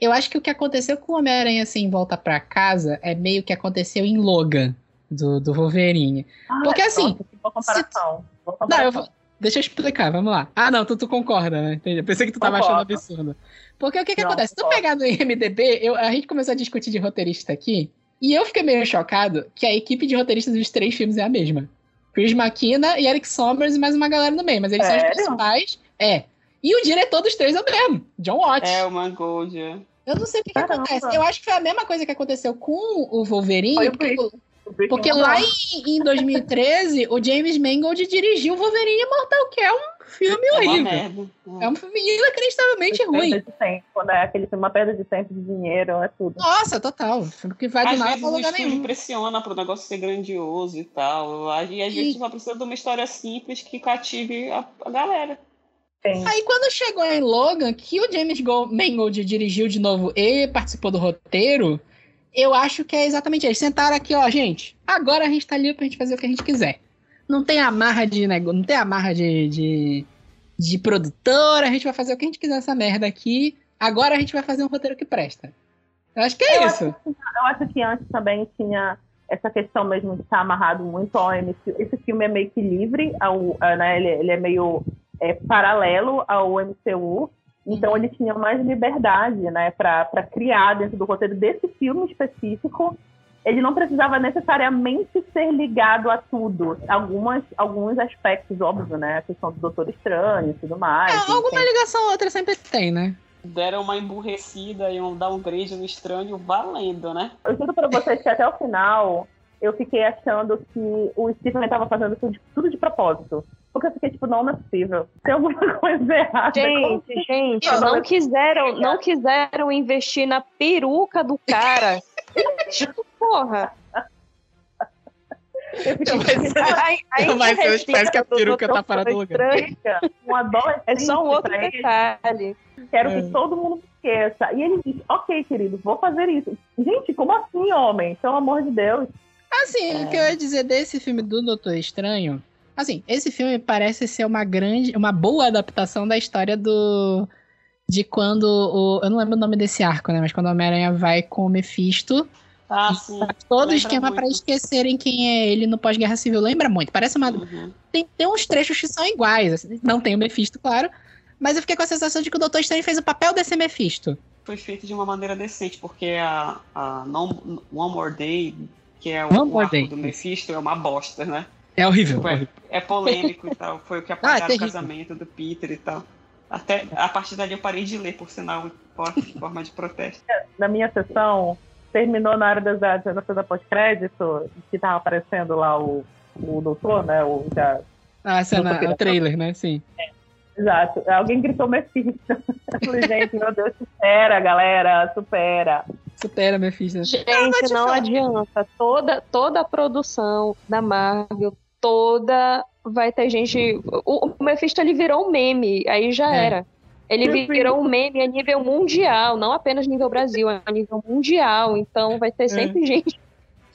eu 0.00 0.12
acho 0.12 0.30
que 0.30 0.38
o 0.38 0.40
que 0.40 0.50
aconteceu 0.50 0.96
com 0.96 1.14
o 1.14 1.18
Homem-Aranha 1.18 1.62
assim, 1.62 1.90
volta 1.90 2.16
pra 2.16 2.38
casa 2.38 3.00
é 3.02 3.14
meio 3.14 3.42
que 3.42 3.52
aconteceu 3.52 4.04
em 4.04 4.18
Logan, 4.18 4.76
do, 5.10 5.40
do 5.40 5.52
Wolverine. 5.52 6.26
Ah, 6.48 6.60
Porque, 6.62 6.82
assim, 6.82 7.18
comparação. 7.42 8.24
Boa 8.44 8.58
Não, 8.68 8.82
eu 8.82 8.92
vou... 8.92 9.08
Deixa 9.40 9.58
eu 9.58 9.60
explicar, 9.60 10.10
vamos 10.10 10.32
lá. 10.32 10.48
Ah, 10.54 10.70
não, 10.70 10.84
tu, 10.84 10.96
tu 10.96 11.06
concorda, 11.06 11.62
né? 11.62 11.74
Entendi. 11.74 12.00
Eu 12.00 12.04
pensei 12.04 12.26
que 12.26 12.32
tu 12.32 12.40
tava 12.40 12.56
achando 12.58 12.70
Concordo. 12.70 12.94
absurdo. 12.94 13.36
Porque 13.78 14.00
o 14.00 14.04
que 14.04 14.14
que 14.16 14.22
Não, 14.22 14.30
acontece? 14.30 14.48
Se 14.50 14.56
tu 14.56 14.68
pegar 14.68 14.96
no 14.96 15.06
IMDB, 15.06 15.78
eu, 15.80 15.94
a 15.94 16.10
gente 16.10 16.26
começou 16.26 16.52
a 16.52 16.56
discutir 16.56 16.90
de 16.90 16.98
roteirista 16.98 17.52
aqui, 17.52 17.90
e 18.20 18.34
eu 18.34 18.44
fiquei 18.44 18.64
meio 18.64 18.84
chocado 18.84 19.46
que 19.54 19.64
a 19.64 19.74
equipe 19.74 20.06
de 20.06 20.16
roteiristas 20.16 20.54
dos 20.54 20.70
três 20.70 20.94
filmes 20.94 21.16
é 21.16 21.22
a 21.22 21.28
mesma. 21.28 21.68
Chris 22.12 22.32
McKenna 22.32 22.98
e 22.98 23.06
Eric 23.06 23.28
Sommers 23.28 23.76
e 23.76 23.78
mais 23.78 23.94
uma 23.94 24.08
galera 24.08 24.34
no 24.34 24.42
meio, 24.42 24.60
mas 24.60 24.72
eles 24.72 24.84
são 24.84 24.96
os 24.96 25.00
Sério? 25.02 25.16
principais. 25.16 25.78
É. 26.00 26.24
E 26.60 26.74
o 26.74 26.82
diretor 26.82 27.20
dos 27.22 27.36
três 27.36 27.54
é 27.54 27.60
o 27.60 27.64
mesmo, 27.64 28.04
John 28.18 28.38
Watts. 28.38 28.68
É, 28.68 28.84
o 28.84 28.90
Mangold. 28.90 29.56
é. 29.56 29.76
Eu 30.04 30.16
não 30.16 30.26
sei 30.26 30.40
o 30.40 30.44
que, 30.44 30.52
que 30.52 30.58
acontece. 30.58 31.06
Eu 31.14 31.22
acho 31.22 31.38
que 31.38 31.44
foi 31.44 31.52
a 31.54 31.60
mesma 31.60 31.84
coisa 31.84 32.04
que 32.06 32.10
aconteceu 32.10 32.54
com 32.54 32.72
o 33.12 33.24
Wolverine, 33.24 33.74
Foi 33.76 33.88
o 34.16 34.32
porque. 34.68 34.84
O 34.84 34.88
porque 34.88 35.12
lá 35.12 35.40
em, 35.40 35.96
em 35.96 36.02
2013, 36.02 37.06
o 37.10 37.22
James 37.22 37.58
Mangold 37.58 38.06
dirigiu 38.06 38.56
Wolverine 38.56 39.06
Mortal, 39.06 39.48
que 39.50 39.60
é 39.60 39.72
um 39.72 39.78
filme 40.06 40.46
É 40.46 40.52
uma 40.52 40.70
horrível. 40.72 41.30
É 41.60 41.68
um 41.68 41.74
filme 41.76 42.00
inacreditavelmente 42.16 43.04
ruim. 43.04 43.30
Perda 43.30 43.50
de 43.50 43.58
tempo, 43.58 44.02
né? 44.04 44.22
Aquele 44.22 44.46
filme, 44.46 44.62
uma 44.62 44.70
perda 44.70 44.94
de 44.94 45.04
tempo, 45.04 45.32
de 45.34 45.40
dinheiro, 45.40 45.92
é 46.02 46.08
tudo. 46.08 46.34
Nossa, 46.38 46.78
total. 46.80 47.24
Filme 47.24 47.54
que 47.56 47.68
vai 47.68 47.84
do 47.84 47.90
Às 47.92 47.98
nada 47.98 48.10
vezes 48.12 48.22
pra 48.22 48.30
o 48.30 48.36
lugar 48.36 48.52
nenhum. 48.52 48.82
pressiona 48.82 49.40
pro 49.42 49.54
negócio 49.54 49.86
ser 49.86 49.98
grandioso 49.98 50.78
e 50.78 50.84
tal. 50.84 51.46
E 51.70 51.82
às 51.82 51.92
E- 51.92 51.96
vezes 51.96 52.16
só 52.18 52.28
precisa 52.28 52.56
de 52.56 52.62
uma 52.62 52.74
história 52.74 53.06
simples 53.06 53.62
que 53.62 53.78
cative 53.78 54.50
a, 54.50 54.64
a 54.84 54.90
galera. 54.90 55.38
Tem. 56.02 56.24
Aí 56.26 56.42
quando 56.42 56.70
chegou 56.70 57.04
em 57.04 57.20
Logan, 57.20 57.72
que 57.72 58.00
o 58.00 58.10
James 58.12 58.40
Go- 58.40 58.66
Mangold 58.66 59.24
dirigiu 59.24 59.66
de 59.66 59.80
novo 59.80 60.12
e 60.14 60.46
participou 60.46 60.92
do 60.92 60.98
roteiro, 60.98 61.80
eu 62.34 62.54
acho 62.54 62.84
que 62.84 62.94
é 62.94 63.06
exatamente 63.06 63.42
isso. 63.42 63.48
Eles 63.48 63.58
sentaram 63.58 63.96
aqui, 63.96 64.14
ó, 64.14 64.28
gente. 64.30 64.76
Agora 64.86 65.24
a 65.24 65.28
gente 65.28 65.46
tá 65.46 65.56
livre 65.56 65.74
pra 65.74 65.84
gente 65.84 65.96
fazer 65.96 66.14
o 66.14 66.18
que 66.18 66.26
a 66.26 66.28
gente 66.28 66.42
quiser. 66.42 66.80
Não 67.28 67.44
tem 67.44 67.60
amarra 67.60 68.06
de 68.06 68.26
negócio, 68.26 68.58
não 68.58 68.64
tem 68.64 68.76
amarra 68.76 69.14
de, 69.14 69.48
de, 69.48 70.06
de 70.58 70.78
produtora, 70.78 71.66
a 71.66 71.70
gente 71.70 71.84
vai 71.84 71.92
fazer 71.92 72.14
o 72.14 72.16
que 72.16 72.24
a 72.24 72.28
gente 72.28 72.38
quiser 72.38 72.54
nessa 72.54 72.74
merda 72.74 73.06
aqui. 73.06 73.56
Agora 73.78 74.14
a 74.14 74.18
gente 74.18 74.32
vai 74.32 74.42
fazer 74.42 74.64
um 74.64 74.68
roteiro 74.68 74.96
que 74.96 75.04
presta. 75.04 75.52
Eu 76.16 76.22
acho 76.22 76.36
que 76.36 76.44
é 76.44 76.64
Eu 76.64 76.66
isso. 76.66 76.84
Eu 76.84 77.44
acho 77.44 77.68
que 77.68 77.82
antes 77.82 78.06
também 78.08 78.48
tinha 78.56 78.98
essa 79.28 79.50
questão 79.50 79.84
mesmo 79.84 80.16
de 80.16 80.22
estar 80.22 80.40
amarrado 80.40 80.82
muito 80.82 81.16
ao 81.16 81.30
MCU. 81.30 81.74
Esse 81.78 81.96
filme 81.98 82.24
é 82.24 82.28
meio 82.28 82.50
que 82.50 82.60
livre, 82.60 83.14
ao, 83.20 83.56
ah, 83.60 83.76
né? 83.76 83.98
ele, 83.98 84.08
ele 84.08 84.30
é 84.30 84.36
meio 84.36 84.82
é, 85.20 85.34
paralelo 85.34 86.24
ao 86.26 86.54
MCU. 86.54 87.30
Então 87.68 87.94
ele 87.96 88.08
tinha 88.08 88.32
mais 88.32 88.64
liberdade, 88.64 89.40
né, 89.42 89.70
para 89.70 90.22
criar 90.32 90.74
dentro 90.74 90.96
do 90.96 91.04
roteiro 91.04 91.34
desse 91.34 91.68
filme 91.78 92.10
específico. 92.10 92.96
Ele 93.44 93.60
não 93.60 93.74
precisava 93.74 94.18
necessariamente 94.18 95.24
ser 95.32 95.52
ligado 95.52 96.10
a 96.10 96.18
tudo. 96.18 96.78
Algumas, 96.88 97.42
alguns 97.56 97.98
aspectos, 97.98 98.60
óbvio, 98.60 98.98
né? 98.98 99.18
A 99.18 99.22
questão 99.22 99.52
do 99.52 99.58
Doutor 99.58 99.88
Estranho 99.88 100.50
e 100.50 100.54
tudo 100.54 100.76
mais. 100.76 101.14
É, 101.14 101.32
alguma 101.32 101.50
Tem- 101.50 101.64
ligação 101.66 102.04
ou 102.06 102.10
outra 102.10 102.28
sempre 102.30 102.56
tem, 102.56 102.90
né? 102.90 103.14
Deram 103.44 103.82
uma 103.82 103.96
emburrecida 103.96 104.90
e 104.90 105.00
um 105.00 105.16
downgrade 105.16 105.76
no 105.76 105.84
estranho 105.84 106.36
valendo, 106.36 107.14
né? 107.14 107.30
Eu 107.44 107.56
juro 107.56 107.72
pra 107.72 107.88
vocês 107.88 108.20
que 108.20 108.28
até 108.28 108.46
o 108.46 108.58
final 108.58 109.26
eu 109.62 109.72
fiquei 109.72 110.04
achando 110.04 110.58
que 110.72 111.12
o 111.16 111.32
Stephen 111.34 111.64
estava 111.64 111.86
fazendo 111.86 112.16
tudo 112.16 112.32
de, 112.32 112.40
tudo 112.54 112.70
de 112.70 112.76
propósito. 112.76 113.44
Porque 113.78 113.86
eu 113.86 113.92
fiquei 113.92 114.10
tipo, 114.10 114.26
não, 114.26 114.42
não 114.42 114.52
é 114.52 114.56
possível. 114.56 115.08
Tem 115.24 115.34
alguma 115.34 115.54
coisa 115.78 116.14
errada. 116.16 116.52
Como 116.60 117.02
Gente, 117.06 117.24
gente, 117.26 117.70
Não, 117.72 117.80
não 117.80 118.02
quiseram, 118.02 118.74
não 118.78 118.98
quiseram 118.98 119.70
investir 119.72 120.26
na 120.26 120.40
peruca 120.40 121.22
do 121.24 121.38
cara. 121.46 122.00
Tipo, 122.70 123.04
porra. 123.18 123.72
eu 125.74 125.96
fiquei 125.98 126.16
Mas- 126.16 126.56
Aí, 126.56 126.98
aí 127.12 127.34
Mas 127.34 127.58
espero 127.58 128.10
que 128.10 128.18
a 128.18 128.24
peruca 128.24 128.68
tá 128.68 128.82
fora 128.82 129.04
do 129.04 129.16
lugar. 129.18 129.50
Um 130.26 130.34
adolescente 130.34 130.82
É 130.86 130.96
só 130.96 131.22
um 131.24 131.28
outro 131.28 131.52
detalhe. 131.58 132.56
quero 132.90 133.10
É. 133.10 133.22
que 133.22 133.30
todo 133.30 133.56
mundo 133.56 133.76
me 133.76 133.82
esqueça. 133.96 134.52
E 134.54 134.62
ele 134.62 134.80
disse, 134.84 135.02
ok, 135.08 135.44
querido, 135.44 135.80
vou 135.82 135.98
fazer 135.98 136.28
isso. 136.28 136.56
Gente, 136.78 137.12
como 137.14 137.32
assim, 137.34 137.72
homem? 137.72 138.14
Pelo 138.16 138.36
amor 138.36 138.62
de 138.62 138.70
Deus. 138.70 139.08
Assim, 139.62 140.02
É. 140.02 140.04
o 140.04 140.10
que 140.10 140.16
eu 140.16 140.22
ia 140.22 140.36
dizer 140.36 140.62
desse 140.62 141.00
filme 141.00 141.22
do 141.22 141.42
Doutor 141.42 141.74
Estranho. 141.74 142.42
Assim, 142.78 143.02
esse 143.08 143.32
filme 143.32 143.58
parece 143.58 144.06
ser 144.06 144.24
uma 144.24 144.44
grande, 144.44 144.96
uma 144.96 145.10
boa 145.10 145.48
adaptação 145.48 146.06
da 146.06 146.16
história 146.16 146.56
do. 146.56 147.28
De 147.88 148.04
quando 148.04 148.44
o. 148.44 149.00
Eu 149.02 149.10
não 149.10 149.18
lembro 149.18 149.34
o 149.34 149.38
nome 149.38 149.56
desse 149.56 149.82
arco, 149.82 150.12
né? 150.12 150.20
Mas 150.20 150.30
quando 150.30 150.46
o 150.46 150.50
Homem-Aranha 150.50 150.92
vai 150.92 151.20
com 151.20 151.44
o 151.44 151.48
Mephisto. 151.48 152.28
Ah, 152.70 152.94
sim. 152.94 153.18
Todo 153.48 153.74
esquema 153.74 154.12
pra 154.12 154.22
muito. 154.22 154.36
esquecerem 154.36 154.96
quem 154.96 155.28
é 155.28 155.48
ele 155.48 155.66
no 155.66 155.76
pós-guerra 155.76 156.14
civil. 156.14 156.40
Lembra 156.40 156.68
muito. 156.68 156.92
Parece 156.92 157.16
uma. 157.16 157.32
Uhum. 157.32 157.72
Tem, 157.90 158.06
tem 158.16 158.28
uns 158.28 158.46
trechos 158.46 158.80
que 158.80 158.86
são 158.86 159.04
iguais. 159.04 159.54
assim. 159.54 159.80
Não 159.82 160.00
tem 160.00 160.14
o 160.14 160.18
Mephisto, 160.18 160.60
claro. 160.60 160.88
Mas 161.40 161.56
eu 161.56 161.62
fiquei 161.62 161.74
com 161.74 161.82
a 161.82 161.86
sensação 161.86 162.22
de 162.22 162.30
que 162.30 162.36
o 162.36 162.40
Doutor 162.40 162.60
Estranho 162.60 162.84
fez 162.84 162.96
o 162.96 163.02
papel 163.02 163.34
desse 163.34 163.56
Mephisto. 163.56 164.16
Foi 164.44 164.56
feito 164.56 164.86
de 164.86 164.94
uma 164.94 165.04
maneira 165.04 165.34
decente, 165.34 165.78
porque 165.78 166.16
a, 166.20 166.60
a 166.72 167.02
One 167.02 167.60
More 167.72 168.14
Day, 168.14 168.54
que 169.00 169.10
é 169.10 169.26
o, 169.26 169.30
o 169.30 169.58
arco 169.58 169.72
Day. 169.72 169.88
do 169.88 169.96
Mephisto, 169.96 170.52
é 170.52 170.58
uma 170.58 170.76
bosta, 170.76 171.24
né? 171.24 171.44
É 171.80 171.86
horrível. 171.86 172.20
Foi- 172.20 172.32
horrível. 172.32 172.48
É 172.70 172.80
polêmico 172.80 173.46
e 173.46 173.54
tal. 173.54 173.78
Foi 173.80 173.98
o 173.98 174.02
que 174.02 174.12
apagaram 174.12 174.44
o 174.44 174.46
terrível. 174.46 174.66
casamento 174.66 175.14
do 175.14 175.26
Peter 175.26 175.70
e 175.70 175.76
tal. 175.76 176.02
Até 176.50 176.86
a 176.96 177.08
partir 177.08 177.36
dali 177.36 177.52
eu 177.52 177.58
parei 177.58 177.84
de 177.84 177.98
ler, 177.98 178.14
por 178.14 178.30
sinal, 178.30 178.70
por 178.96 179.12
forma 179.38 179.62
de 179.62 179.70
protesto. 179.70 180.22
Na 180.58 180.66
minha 180.66 180.90
sessão, 180.90 181.58
terminou 181.92 182.36
na 182.38 182.48
hora 182.48 182.60
das 182.60 183.02
cenas 183.02 183.24
da 183.26 183.44
pós-crédito, 183.44 184.50
que 184.70 184.78
tava 184.78 184.96
aparecendo 184.96 185.54
lá 185.54 185.78
o, 185.78 186.04
o 186.36 186.60
doutor, 186.60 187.04
né? 187.04 187.22
O, 187.22 187.46
já, 187.54 187.80
Ah, 188.24 188.38
a 188.38 188.44
cena, 188.44 188.80
o 188.90 188.96
trailer, 188.96 189.36
né? 189.36 189.52
Sim. 189.52 189.82
Exato. 190.56 191.02
Alguém 191.08 191.40
gritou 191.40 191.68
Mephisto. 191.68 192.18
Eu 192.28 192.80
falei, 192.84 193.02
gente, 193.02 193.36
meu 193.36 193.54
Deus, 193.54 193.72
supera, 193.76 194.40
galera, 194.40 195.12
supera. 195.14 195.84
Supera 196.16 196.58
Mephisto. 196.58 197.04
Gente, 197.04 197.66
te 197.66 197.72
não 197.72 197.88
adianta. 197.88 198.66
Toda, 198.76 199.20
toda 199.30 199.60
a 199.60 199.64
produção 199.64 200.56
da 200.68 200.82
Marvel, 200.82 201.56
toda 201.80 202.64
vai 202.84 203.12
ter 203.12 203.28
gente. 203.30 203.80
O, 204.04 204.34
o 204.38 204.44
Mephisto 204.44 204.80
ele 204.80 204.94
virou 204.94 205.26
um 205.26 205.30
meme, 205.30 205.84
aí 205.88 206.12
já 206.12 206.34
É. 206.34 206.46
era. 206.46 206.66
Ele 207.08 207.46
virou 207.46 207.80
um 207.80 207.84
meme 207.88 208.20
a 208.20 208.26
nível 208.26 208.62
mundial, 208.62 209.36
não 209.36 209.52
apenas 209.52 209.86
nível 209.86 210.10
Brasil, 210.10 210.46
a 210.48 210.62
nível 210.70 211.02
mundial. 211.08 211.76
Então 211.76 212.18
vai 212.18 212.30
ter 212.30 212.50
sempre 212.50 212.84
gente 212.84 213.18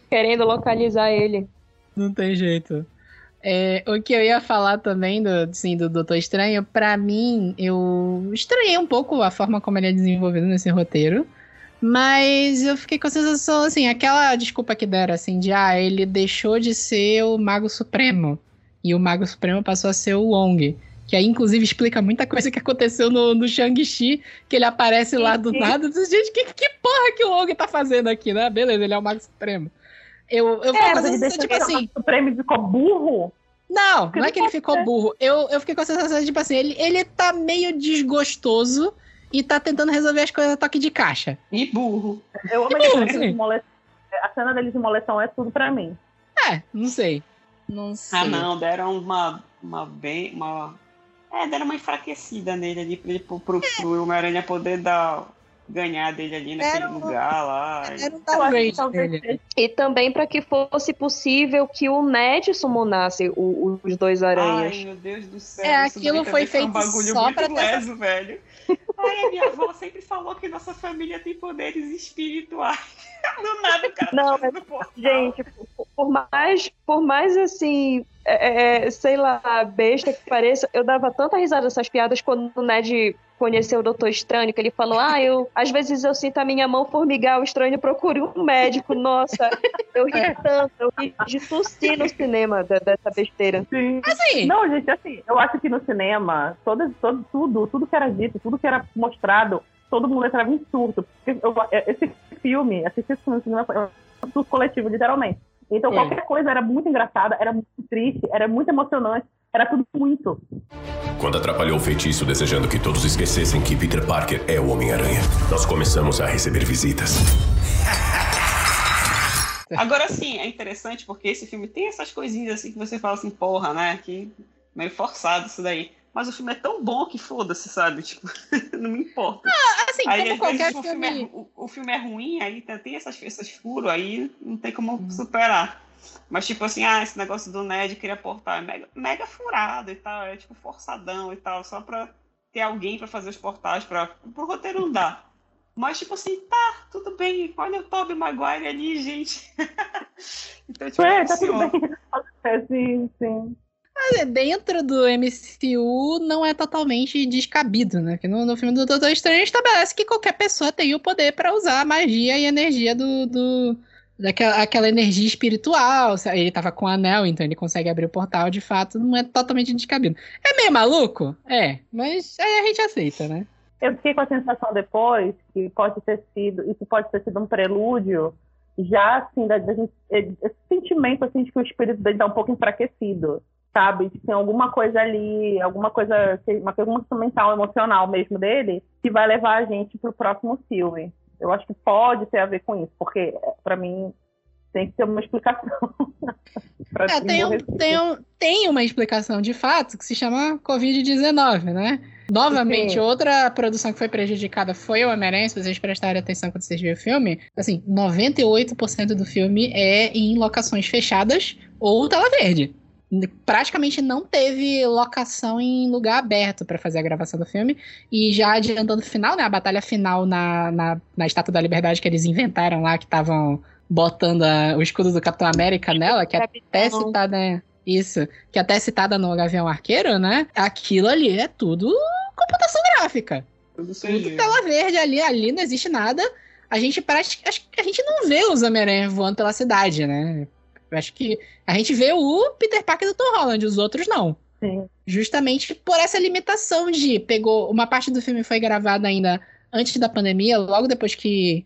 querendo 0.08 0.44
localizar 0.46 1.12
ele. 1.12 1.48
Não 1.96 2.14
tem 2.14 2.36
jeito. 2.36 2.86
É, 3.42 3.84
o 3.88 4.02
que 4.02 4.14
eu 4.14 4.22
ia 4.24 4.40
falar 4.40 4.78
também 4.78 5.22
do, 5.22 5.30
assim, 5.30 5.76
do 5.76 5.90
Doutor 5.90 6.16
Estranho, 6.16 6.64
pra 6.64 6.96
mim, 6.96 7.54
eu 7.58 8.30
estranhei 8.32 8.78
um 8.78 8.88
pouco 8.88 9.22
a 9.22 9.30
forma 9.32 9.60
como 9.60 9.78
ele 9.78 9.88
é 9.88 9.92
desenvolvido 9.92 10.46
nesse 10.46 10.70
roteiro. 10.70 11.28
Mas 11.86 12.64
eu 12.64 12.78
fiquei 12.78 12.98
com 12.98 13.08
a 13.08 13.10
sensação, 13.10 13.64
assim, 13.64 13.90
aquela 13.90 14.38
desculpa 14.38 14.74
que 14.74 14.86
deram, 14.86 15.14
assim, 15.14 15.38
de 15.38 15.52
ah, 15.52 15.78
ele 15.78 16.06
deixou 16.06 16.58
de 16.58 16.74
ser 16.74 17.24
o 17.24 17.38
Mago 17.38 17.68
Supremo. 17.68 18.40
E 18.82 18.96
o 18.96 19.00
Mago 19.00 19.28
Supremo 19.28 19.62
passou 19.62 19.90
a 19.90 19.94
ser 19.94 20.14
o 20.14 20.30
Wong. 20.30 20.78
Que 21.06 21.18
aí, 21.18 21.26
inclusive, 21.26 21.62
explica 21.62 22.02
muita 22.02 22.26
coisa 22.26 22.50
que 22.50 22.58
aconteceu 22.58 23.10
no, 23.10 23.36
no 23.36 23.46
Shang-Chi, 23.50 24.24
que 24.48 24.56
ele 24.56 24.64
aparece 24.64 25.18
lá 25.18 25.36
do 25.36 25.52
nada. 25.52 25.92
Gente, 25.92 26.32
que, 26.32 26.46
que 26.54 26.70
porra 26.82 27.12
que 27.18 27.26
o 27.26 27.32
Wong 27.32 27.54
tá 27.54 27.68
fazendo 27.68 28.08
aqui, 28.08 28.34
né? 28.34 28.50
Beleza, 28.50 28.82
ele 28.82 28.94
é 28.94 28.98
o 28.98 29.02
Mago 29.02 29.20
Supremo. 29.20 29.70
Eu, 30.30 30.64
eu 30.64 30.74
É, 30.74 30.96
mas 30.96 31.04
a 31.04 31.10
ele 31.10 31.38
tipo 31.38 31.54
assim, 31.54 31.76
assim. 31.76 31.90
o 31.98 32.02
prêmio 32.02 32.34
ficou 32.34 32.60
burro. 32.60 33.34
Não, 33.70 34.06
Porque 34.06 34.20
não 34.22 34.26
é 34.26 34.32
que 34.32 34.40
ele 34.40 34.50
ficou 34.50 34.76
ser. 34.76 34.86
burro. 34.86 35.14
Eu, 35.20 35.50
eu 35.50 35.60
fiquei 35.60 35.76
com 35.76 35.82
a 35.82 35.86
sensação 35.86 36.18
de, 36.18 36.28
tipo 36.28 36.40
assim, 36.40 36.56
ele, 36.56 36.76
ele 36.80 37.04
tá 37.04 37.34
meio 37.34 37.78
desgostoso 37.78 38.94
e 39.34 39.42
tá 39.42 39.60
tentando 39.60 39.92
resolver 39.92 40.22
as 40.22 40.30
coisas 40.32 40.54
a 40.54 40.58
toque 40.58 40.78
de 40.78 40.92
caixa. 40.92 41.38
E 41.52 41.66
burro. 41.66 42.22
Eu 42.52 42.62
amo 42.66 42.70
burro, 42.78 43.04
a 43.04 43.08
cena 43.08 43.12
sim. 43.12 43.20
de 43.32 43.34
moleção. 43.34 43.68
A 44.22 44.30
cena 44.30 44.54
dele 44.54 44.72
de 44.72 44.78
moleção 44.78 45.20
é 45.20 45.28
tudo 45.28 45.50
pra 45.50 45.72
mim. 45.72 45.98
É, 46.52 46.62
não 46.72 46.88
sei. 46.88 47.24
Não 47.68 47.96
sei. 47.96 48.20
Ah, 48.20 48.26
não, 48.26 48.60
deram 48.60 48.96
uma, 48.96 49.44
uma 49.62 49.86
bem. 49.88 50.34
Uma... 50.36 50.76
É, 51.34 51.48
deram 51.48 51.66
uma 51.66 51.74
enfraquecida 51.76 52.56
nele 52.56 52.82
ali 52.82 52.96
pra 52.96 53.10
ele, 53.10 53.20
pro, 53.20 53.40
pro, 53.40 53.60
pro 53.60 54.04
Homem-Aranha 54.04 54.44
poder 54.44 54.78
dar, 54.78 55.28
ganhar 55.68 56.14
dele 56.14 56.36
ali 56.36 56.56
naquele 56.56 56.84
Era 56.84 56.92
um- 56.92 57.00
lugar 57.00 57.44
lá. 57.44 57.84
Era 57.88 57.94
um 57.96 57.98
Eu 57.98 58.04
acho 58.04 58.20
que 58.20 58.26
downgrade 58.38 58.76
talvez 58.76 59.40
E 59.58 59.70
também 59.70 60.12
para 60.12 60.28
que 60.28 60.42
fosse 60.42 60.94
possível 60.94 61.68
que 61.68 61.90
o 61.90 62.04
Ned 62.04 62.54
summonasse 62.54 63.30
o- 63.36 63.80
os 63.84 63.98
dois 63.98 64.22
aranhas. 64.22 64.74
Ai, 64.76 64.84
meu 64.86 64.96
Deus 64.96 65.26
do 65.26 65.40
céu. 65.40 65.66
É, 65.66 65.76
aquilo 65.78 66.24
foi 66.24 66.46
também 66.46 66.46
um 66.46 66.48
feito 66.48 66.68
bagulho 66.72 67.14
só 67.14 67.24
muito 67.24 67.36
pra 67.36 67.48
ter 67.48 67.54
leso, 67.54 67.96
velho. 67.96 68.40
A 69.06 69.30
minha 69.30 69.46
avó 69.48 69.74
sempre 69.74 70.02
falou 70.02 70.36
que 70.36 70.48
nossa 70.48 70.74
família 70.74 71.20
tem 71.20 71.36
poderes 71.36 71.90
espirituais. 71.90 72.80
Do 73.42 73.62
nada, 73.62 73.88
o 73.88 73.92
cara 73.92 74.12
tá 74.12 74.16
Não, 74.16 74.38
fazendo 74.38 74.62
portal. 74.66 74.92
Gente, 74.96 75.44
por, 75.44 75.88
por 75.96 76.10
mais, 76.10 76.70
por 76.86 77.02
mais 77.02 77.38
assim, 77.38 78.06
é, 78.26 78.86
é, 78.86 78.92
sei 78.92 79.18
lá, 79.18 79.64
besta 79.66 80.14
que 80.14 80.30
pareça, 80.30 80.70
eu 80.74 80.84
dava 80.84 81.12
tanta 81.12 81.38
risada 81.38 81.64
dessas 81.64 81.90
piadas 81.90 82.22
quando 82.22 82.52
o 82.56 82.62
Ned 82.62 83.16
conheceu 83.44 83.82
o 83.82 83.84
Doutor 83.84 84.08
Estranho, 84.08 84.54
que 84.54 84.62
ele 84.62 84.72
falou, 84.72 84.98
ah, 84.98 85.22
eu, 85.22 85.50
às 85.54 85.70
vezes 85.70 86.06
eu 86.06 86.16
sinto 86.16 86.38
a 86.38 86.46
minha 86.46 86.66
mão 86.66 86.86
formigar, 86.86 87.42
o 87.42 87.44
estranho 87.44 87.78
procure 87.78 88.22
um 88.22 88.42
médico. 88.42 88.96
Nossa, 88.96 89.50
eu 89.94 90.06
ri 90.06 90.18
É. 90.18 90.34
tanto, 90.34 90.72
eu 90.80 90.90
ri 90.98 91.14
de 91.28 91.42
tossir 91.42 92.00
no 92.00 92.08
cinema 92.08 92.64
da- 92.64 92.80
dessa 92.80 93.12
besteira. 93.14 93.66
Sim. 93.70 94.02
Assim, 94.06 94.46
Não, 94.46 94.66
gente, 94.70 94.90
assim, 94.90 95.22
eu 95.28 95.38
acho 95.38 95.60
que 95.60 95.68
no 95.68 95.84
cinema, 95.84 96.58
todo, 96.64 96.90
todo, 97.02 97.26
tudo, 97.30 97.68
tudo 97.68 97.86
que 97.86 97.96
era 97.98 98.10
dito, 98.10 98.40
tudo 98.40 98.58
que 98.58 98.66
era 98.66 98.86
mostrado, 98.96 99.62
todo 99.90 100.08
mundo 100.08 100.26
entrava 100.26 100.50
em 100.50 100.66
surto. 100.72 101.04
Porque 101.04 101.38
eu- 101.46 101.54
esse 101.86 102.10
filme, 102.42 102.86
assistir 102.86 103.12
esse 103.12 103.24
filme 103.24 103.40
no 103.40 103.44
cinema 103.44 103.66
foi 103.66 103.78
um 103.78 103.88
surto 104.32 104.50
coletivo, 104.50 104.88
literalmente. 104.88 105.38
Então 105.74 105.92
Foi. 105.92 106.00
qualquer 106.00 106.26
coisa 106.26 106.52
era 106.52 106.62
muito 106.62 106.88
engraçada, 106.88 107.36
era 107.40 107.52
muito 107.52 107.68
triste, 107.90 108.22
era 108.32 108.48
muito 108.48 108.70
emocionante, 108.70 109.26
era 109.52 109.66
tudo 109.66 109.86
muito. 109.96 110.40
Quando 111.20 111.38
atrapalhou 111.38 111.78
o 111.78 111.80
feitiço 111.80 112.26
desejando 112.26 112.68
que 112.68 112.80
todos 112.80 113.04
esquecessem 113.04 113.62
que 113.62 113.76
Peter 113.76 114.06
Parker 114.06 114.44
é 114.48 114.60
o 114.60 114.70
Homem-Aranha, 114.70 115.22
nós 115.50 115.66
começamos 115.66 116.22
a 116.22 116.28
receber 116.28 116.64
visitas. 116.64 117.18
Agora 119.76 120.08
sim, 120.08 120.38
é 120.38 120.46
interessante 120.46 121.06
porque 121.06 121.30
esse 121.30 121.48
filme 121.48 121.68
tem 121.68 121.88
essas 121.88 122.12
coisinhas 122.12 122.60
assim 122.60 122.72
que 122.72 122.78
você 122.78 123.00
fala 123.00 123.16
assim, 123.16 123.32
porra, 123.32 123.74
né? 123.74 124.00
Que 124.04 124.32
meio 124.76 124.92
forçado 124.92 125.48
isso 125.48 125.64
daí. 125.64 125.92
Mas 126.14 126.28
o 126.28 126.32
filme 126.32 126.52
é 126.52 126.56
tão 126.56 126.84
bom 126.84 127.06
que 127.08 127.18
foda-se, 127.18 127.68
sabe? 127.70 128.04
Tipo, 128.04 128.28
não 128.78 128.92
me 128.92 129.00
importa. 129.02 129.50
assim, 129.90 130.04
aí, 130.08 130.24
como 130.30 130.38
qualquer 130.38 130.58
vezes, 130.58 130.76
o 130.76 130.84
filme, 130.84 131.08
filme. 131.08 131.24
é, 131.24 131.30
o, 131.34 131.50
o 131.56 131.68
filme 131.68 131.92
é 131.92 131.98
ruim, 131.98 132.42
aí 132.42 132.62
tem- 132.62 132.78
tem 132.78 132.96
essas, 132.96 133.22
esses 133.22 133.50
furos, 133.56 133.90
aí 133.90 134.32
não 134.40 134.56
tem 134.56 134.72
como 134.72 135.12
superar. 135.12 135.82
Mas, 136.30 136.46
tipo 136.46 136.64
assim, 136.66 136.84
ah, 136.84 137.02
esse 137.02 137.18
negócio 137.18 137.52
do 137.52 137.64
Ned 137.64 137.96
queria 137.96 138.16
portar 138.18 138.60
é 138.60 138.66
mega, 138.66 138.90
mega 138.94 139.26
furado 139.26 139.90
e 139.90 139.96
tal, 139.96 140.24
é 140.28 140.38
tipo 140.38 140.54
forçadão 140.54 141.34
e 141.34 141.38
tal, 141.38 141.64
só 141.64 141.82
pra 141.82 142.10
ter 142.52 142.62
alguém 142.62 142.98
pra 143.00 143.08
fazer 143.08 143.30
os 143.30 143.38
portais, 143.38 143.84
pra, 143.84 144.08
pro 144.08 144.46
roteiro 144.46 144.86
andar. 144.86 145.32
Mas, 145.76 145.98
tipo 145.98 146.14
assim, 146.14 146.40
tá, 146.42 146.86
tudo 146.92 147.18
bem, 147.18 147.52
olha 147.58 147.80
o 147.80 147.84
Tobey 147.86 148.16
Maguire 148.16 148.68
ali, 148.68 149.02
gente. 149.02 149.52
então, 150.70 150.90
tipo, 150.92 151.02
É, 151.02 151.26
tá 151.26 151.38
tudo 151.38 151.58
bem. 151.58 151.72
É, 152.44 152.60
sim, 152.68 153.10
sim. 153.18 153.58
Mas 153.96 154.26
dentro 154.28 154.84
do 154.84 155.04
MCU 155.08 156.20
não 156.20 156.46
é 156.46 156.54
totalmente 156.54 157.26
descabido, 157.26 158.02
né? 158.02 158.14
Porque 158.14 158.28
no, 158.28 158.46
no 158.46 158.58
filme 158.58 158.74
do 158.74 158.86
Doutor 158.86 159.12
Estranho 159.12 159.44
estabelece 159.44 159.94
que 159.94 160.06
qualquer 160.06 160.34
pessoa 160.34 160.72
tem 160.72 160.96
o 160.96 161.00
poder 161.00 161.34
pra 161.34 161.54
usar 161.54 161.82
a 161.82 161.86
magia 161.86 162.38
e 162.38 162.46
energia 162.46 162.96
do. 162.96 163.26
do 163.28 163.78
daquela 164.18 164.62
aquela 164.62 164.90
energia 164.90 165.28
espiritual. 165.28 166.16
Ele 166.34 166.52
tava 166.52 166.72
com 166.72 166.86
o 166.86 166.90
anel, 166.90 167.26
então 167.26 167.46
ele 167.46 167.56
consegue 167.56 167.90
abrir 167.90 168.06
o 168.06 168.10
portal, 168.10 168.50
de 168.50 168.62
fato, 168.62 169.00
não 169.00 169.18
é 169.18 169.24
totalmente 169.24 169.74
descabido. 169.74 170.16
É 170.44 170.56
meio 170.56 170.72
maluco? 170.72 171.36
É, 171.48 171.80
mas 171.92 172.38
aí 172.40 172.60
a 172.60 172.66
gente 172.68 172.82
aceita, 172.82 173.28
né? 173.28 173.46
Eu 173.82 173.96
fiquei 173.98 174.14
com 174.14 174.22
a 174.22 174.28
sensação 174.28 174.74
depois 174.74 175.36
que 175.54 175.70
pode 175.70 176.00
ter 176.02 176.24
sido, 176.34 176.64
isso 176.70 176.86
pode 176.86 177.12
ter 177.12 177.22
sido 177.22 177.38
um 177.38 177.46
prelúdio, 177.46 178.34
já 178.80 179.18
assim, 179.18 179.46
da, 179.46 179.58
da 179.58 179.74
gente, 179.74 179.92
esse 180.10 180.56
sentimento 180.70 181.26
assim, 181.26 181.44
de 181.44 181.52
que 181.52 181.60
o 181.60 181.62
espírito 181.62 182.02
dele 182.02 182.18
tá 182.18 182.26
um 182.26 182.32
pouco 182.32 182.52
enfraquecido, 182.52 183.44
sabe? 183.74 184.10
Que 184.10 184.20
tem 184.20 184.34
alguma 184.36 184.72
coisa 184.72 185.00
ali, 185.02 185.60
alguma 185.62 185.90
coisa, 185.90 186.40
uma 186.62 186.74
coisa 186.74 186.92
mental, 187.14 187.52
emocional 187.54 188.08
mesmo 188.08 188.38
dele, 188.38 188.84
que 189.02 189.10
vai 189.10 189.28
levar 189.28 189.58
a 189.64 189.66
gente 189.66 189.98
pro 189.98 190.14
próximo 190.14 190.60
filme. 190.70 191.12
Eu 191.40 191.52
acho 191.52 191.66
que 191.66 191.74
pode 191.74 192.26
ter 192.28 192.40
a 192.40 192.46
ver 192.46 192.60
com 192.60 192.76
isso, 192.84 192.92
porque 193.00 193.34
pra 193.64 193.76
mim 193.76 194.14
tem 194.72 194.88
que 194.88 194.94
ter 194.94 195.04
uma 195.04 195.20
explicação. 195.20 195.70
É, 197.10 197.20
tem, 197.22 197.44
um- 197.44 197.58
tem, 197.58 198.00
um- 198.00 198.18
tem 198.38 198.70
uma 198.70 198.84
explicação 198.84 199.42
de 199.42 199.52
fato 199.54 199.98
que 199.98 200.06
se 200.06 200.14
chama 200.14 200.60
Covid-19, 200.60 201.64
né? 201.74 202.00
Novamente, 202.32 202.94
Sim. 202.94 203.00
outra 203.00 203.50
produção 203.50 203.92
que 203.92 203.98
foi 203.98 204.08
prejudicada 204.08 204.76
foi 204.76 205.04
o 205.04 205.12
Homem-Aranha, 205.12 205.50
se 205.50 205.62
vocês 205.62 205.80
prestarem 205.80 206.22
atenção 206.22 206.52
quando 206.52 206.62
vocês 206.62 206.80
verem 206.80 206.96
o 206.96 207.00
filme. 207.00 207.40
Assim, 207.58 207.84
98% 207.90 209.16
do 209.16 209.26
filme 209.26 209.72
é 209.74 210.12
em 210.16 210.38
locações 210.38 210.86
fechadas 210.88 211.58
ou 211.80 212.08
tela 212.08 212.30
verde. 212.30 212.76
Praticamente 213.46 214.02
não 214.02 214.26
teve 214.26 214.86
locação 214.88 215.60
em 215.62 215.90
lugar 215.90 216.20
aberto 216.20 216.66
para 216.66 216.78
fazer 216.80 217.00
a 217.00 217.02
gravação 217.04 217.40
do 217.40 217.46
filme. 217.46 217.78
E 218.12 218.32
já 218.32 218.54
adiantando 218.54 219.02
o 219.02 219.06
final, 219.06 219.36
né? 219.36 219.44
A 219.44 219.50
batalha 219.50 219.82
final 219.82 220.26
na, 220.26 220.72
na, 220.72 221.02
na 221.16 221.26
Estátua 221.28 221.52
da 221.54 221.62
Liberdade 221.62 222.02
que 222.02 222.08
eles 222.08 222.26
inventaram 222.26 222.82
lá, 222.82 222.98
que 222.98 223.06
estavam 223.06 223.62
botando 223.90 224.44
a- 224.44 224.76
o 224.78 224.82
escudo 224.82 225.12
do 225.12 225.22
Capitão 225.22 225.48
América 225.54 225.94
nela, 225.94 226.26
que 226.26 226.36
é 226.36 226.40
até 226.44 226.90
citada. 226.90 227.64
Isso. 227.86 228.28
Que 228.52 228.58
até 228.60 228.76
é 228.76 228.80
citada 228.80 229.18
no 229.18 229.36
Gavião 229.36 229.68
Arqueiro, 229.68 230.18
né? 230.18 230.48
Aquilo 230.56 231.08
ali 231.08 231.38
é 231.38 231.48
tudo 231.48 231.94
computação 232.36 232.82
gráfica. 232.98 233.46
Tudo 233.76 233.94
Tudo 233.94 234.38
tela 234.38 234.62
verde 234.64 234.98
ali, 234.98 235.22
ali 235.22 235.52
não 235.52 235.62
existe 235.62 235.90
nada. 235.90 236.24
A 236.70 236.80
gente 236.80 237.02
parece. 237.02 237.38
Acho 237.46 237.62
que 237.70 237.80
a 237.80 237.84
gente 237.84 238.02
não 238.04 238.28
vê 238.28 238.44
os 238.46 238.62
Homem-Aranha 238.64 239.10
voando 239.10 239.36
pela 239.36 239.52
cidade, 239.54 240.08
né? 240.08 240.48
Eu 240.94 241.00
acho 241.00 241.14
que 241.14 241.40
a 241.66 241.74
gente 241.74 241.94
vê 241.94 242.14
o 242.14 242.52
Peter 242.60 242.84
Parker 242.84 243.08
do 243.08 243.16
Tom 243.16 243.38
Holland, 243.38 243.66
os 243.66 243.78
outros 243.78 244.08
não. 244.08 244.36
Sim. 244.60 244.88
Justamente 245.06 245.74
por 245.74 245.98
essa 245.98 246.20
limitação 246.20 246.90
de 246.90 247.20
pegou. 247.20 247.70
Uma 247.70 247.88
parte 247.88 248.12
do 248.12 248.22
filme 248.22 248.44
foi 248.44 248.60
gravada 248.60 249.08
ainda 249.08 249.42
antes 249.72 249.98
da 249.98 250.08
pandemia, 250.08 250.58
logo 250.58 250.88
depois 250.88 251.16
que, 251.16 251.66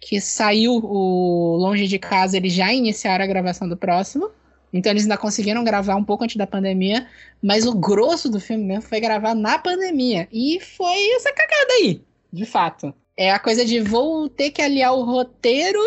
que 0.00 0.20
saiu 0.20 0.74
o 0.74 1.56
Longe 1.56 1.86
de 1.86 1.98
Casa, 1.98 2.36
eles 2.36 2.52
já 2.52 2.72
iniciaram 2.72 3.24
a 3.24 3.28
gravação 3.28 3.68
do 3.68 3.76
próximo. 3.76 4.30
Então 4.72 4.90
eles 4.90 5.04
ainda 5.04 5.16
conseguiram 5.16 5.62
gravar 5.62 5.94
um 5.94 6.04
pouco 6.04 6.24
antes 6.24 6.36
da 6.36 6.48
pandemia, 6.48 7.06
mas 7.40 7.64
o 7.64 7.72
grosso 7.72 8.28
do 8.28 8.40
filme 8.40 8.64
mesmo 8.64 8.82
foi 8.82 9.00
gravar 9.00 9.32
na 9.32 9.56
pandemia. 9.56 10.26
E 10.32 10.58
foi 10.60 11.14
essa 11.14 11.32
cagada 11.32 11.74
aí, 11.74 12.02
de 12.32 12.44
fato. 12.44 12.92
É 13.16 13.30
a 13.30 13.38
coisa 13.38 13.64
de 13.64 13.78
vou 13.78 14.28
ter 14.28 14.50
que 14.50 14.60
aliar 14.60 14.92
o 14.92 15.04
roteiro 15.04 15.78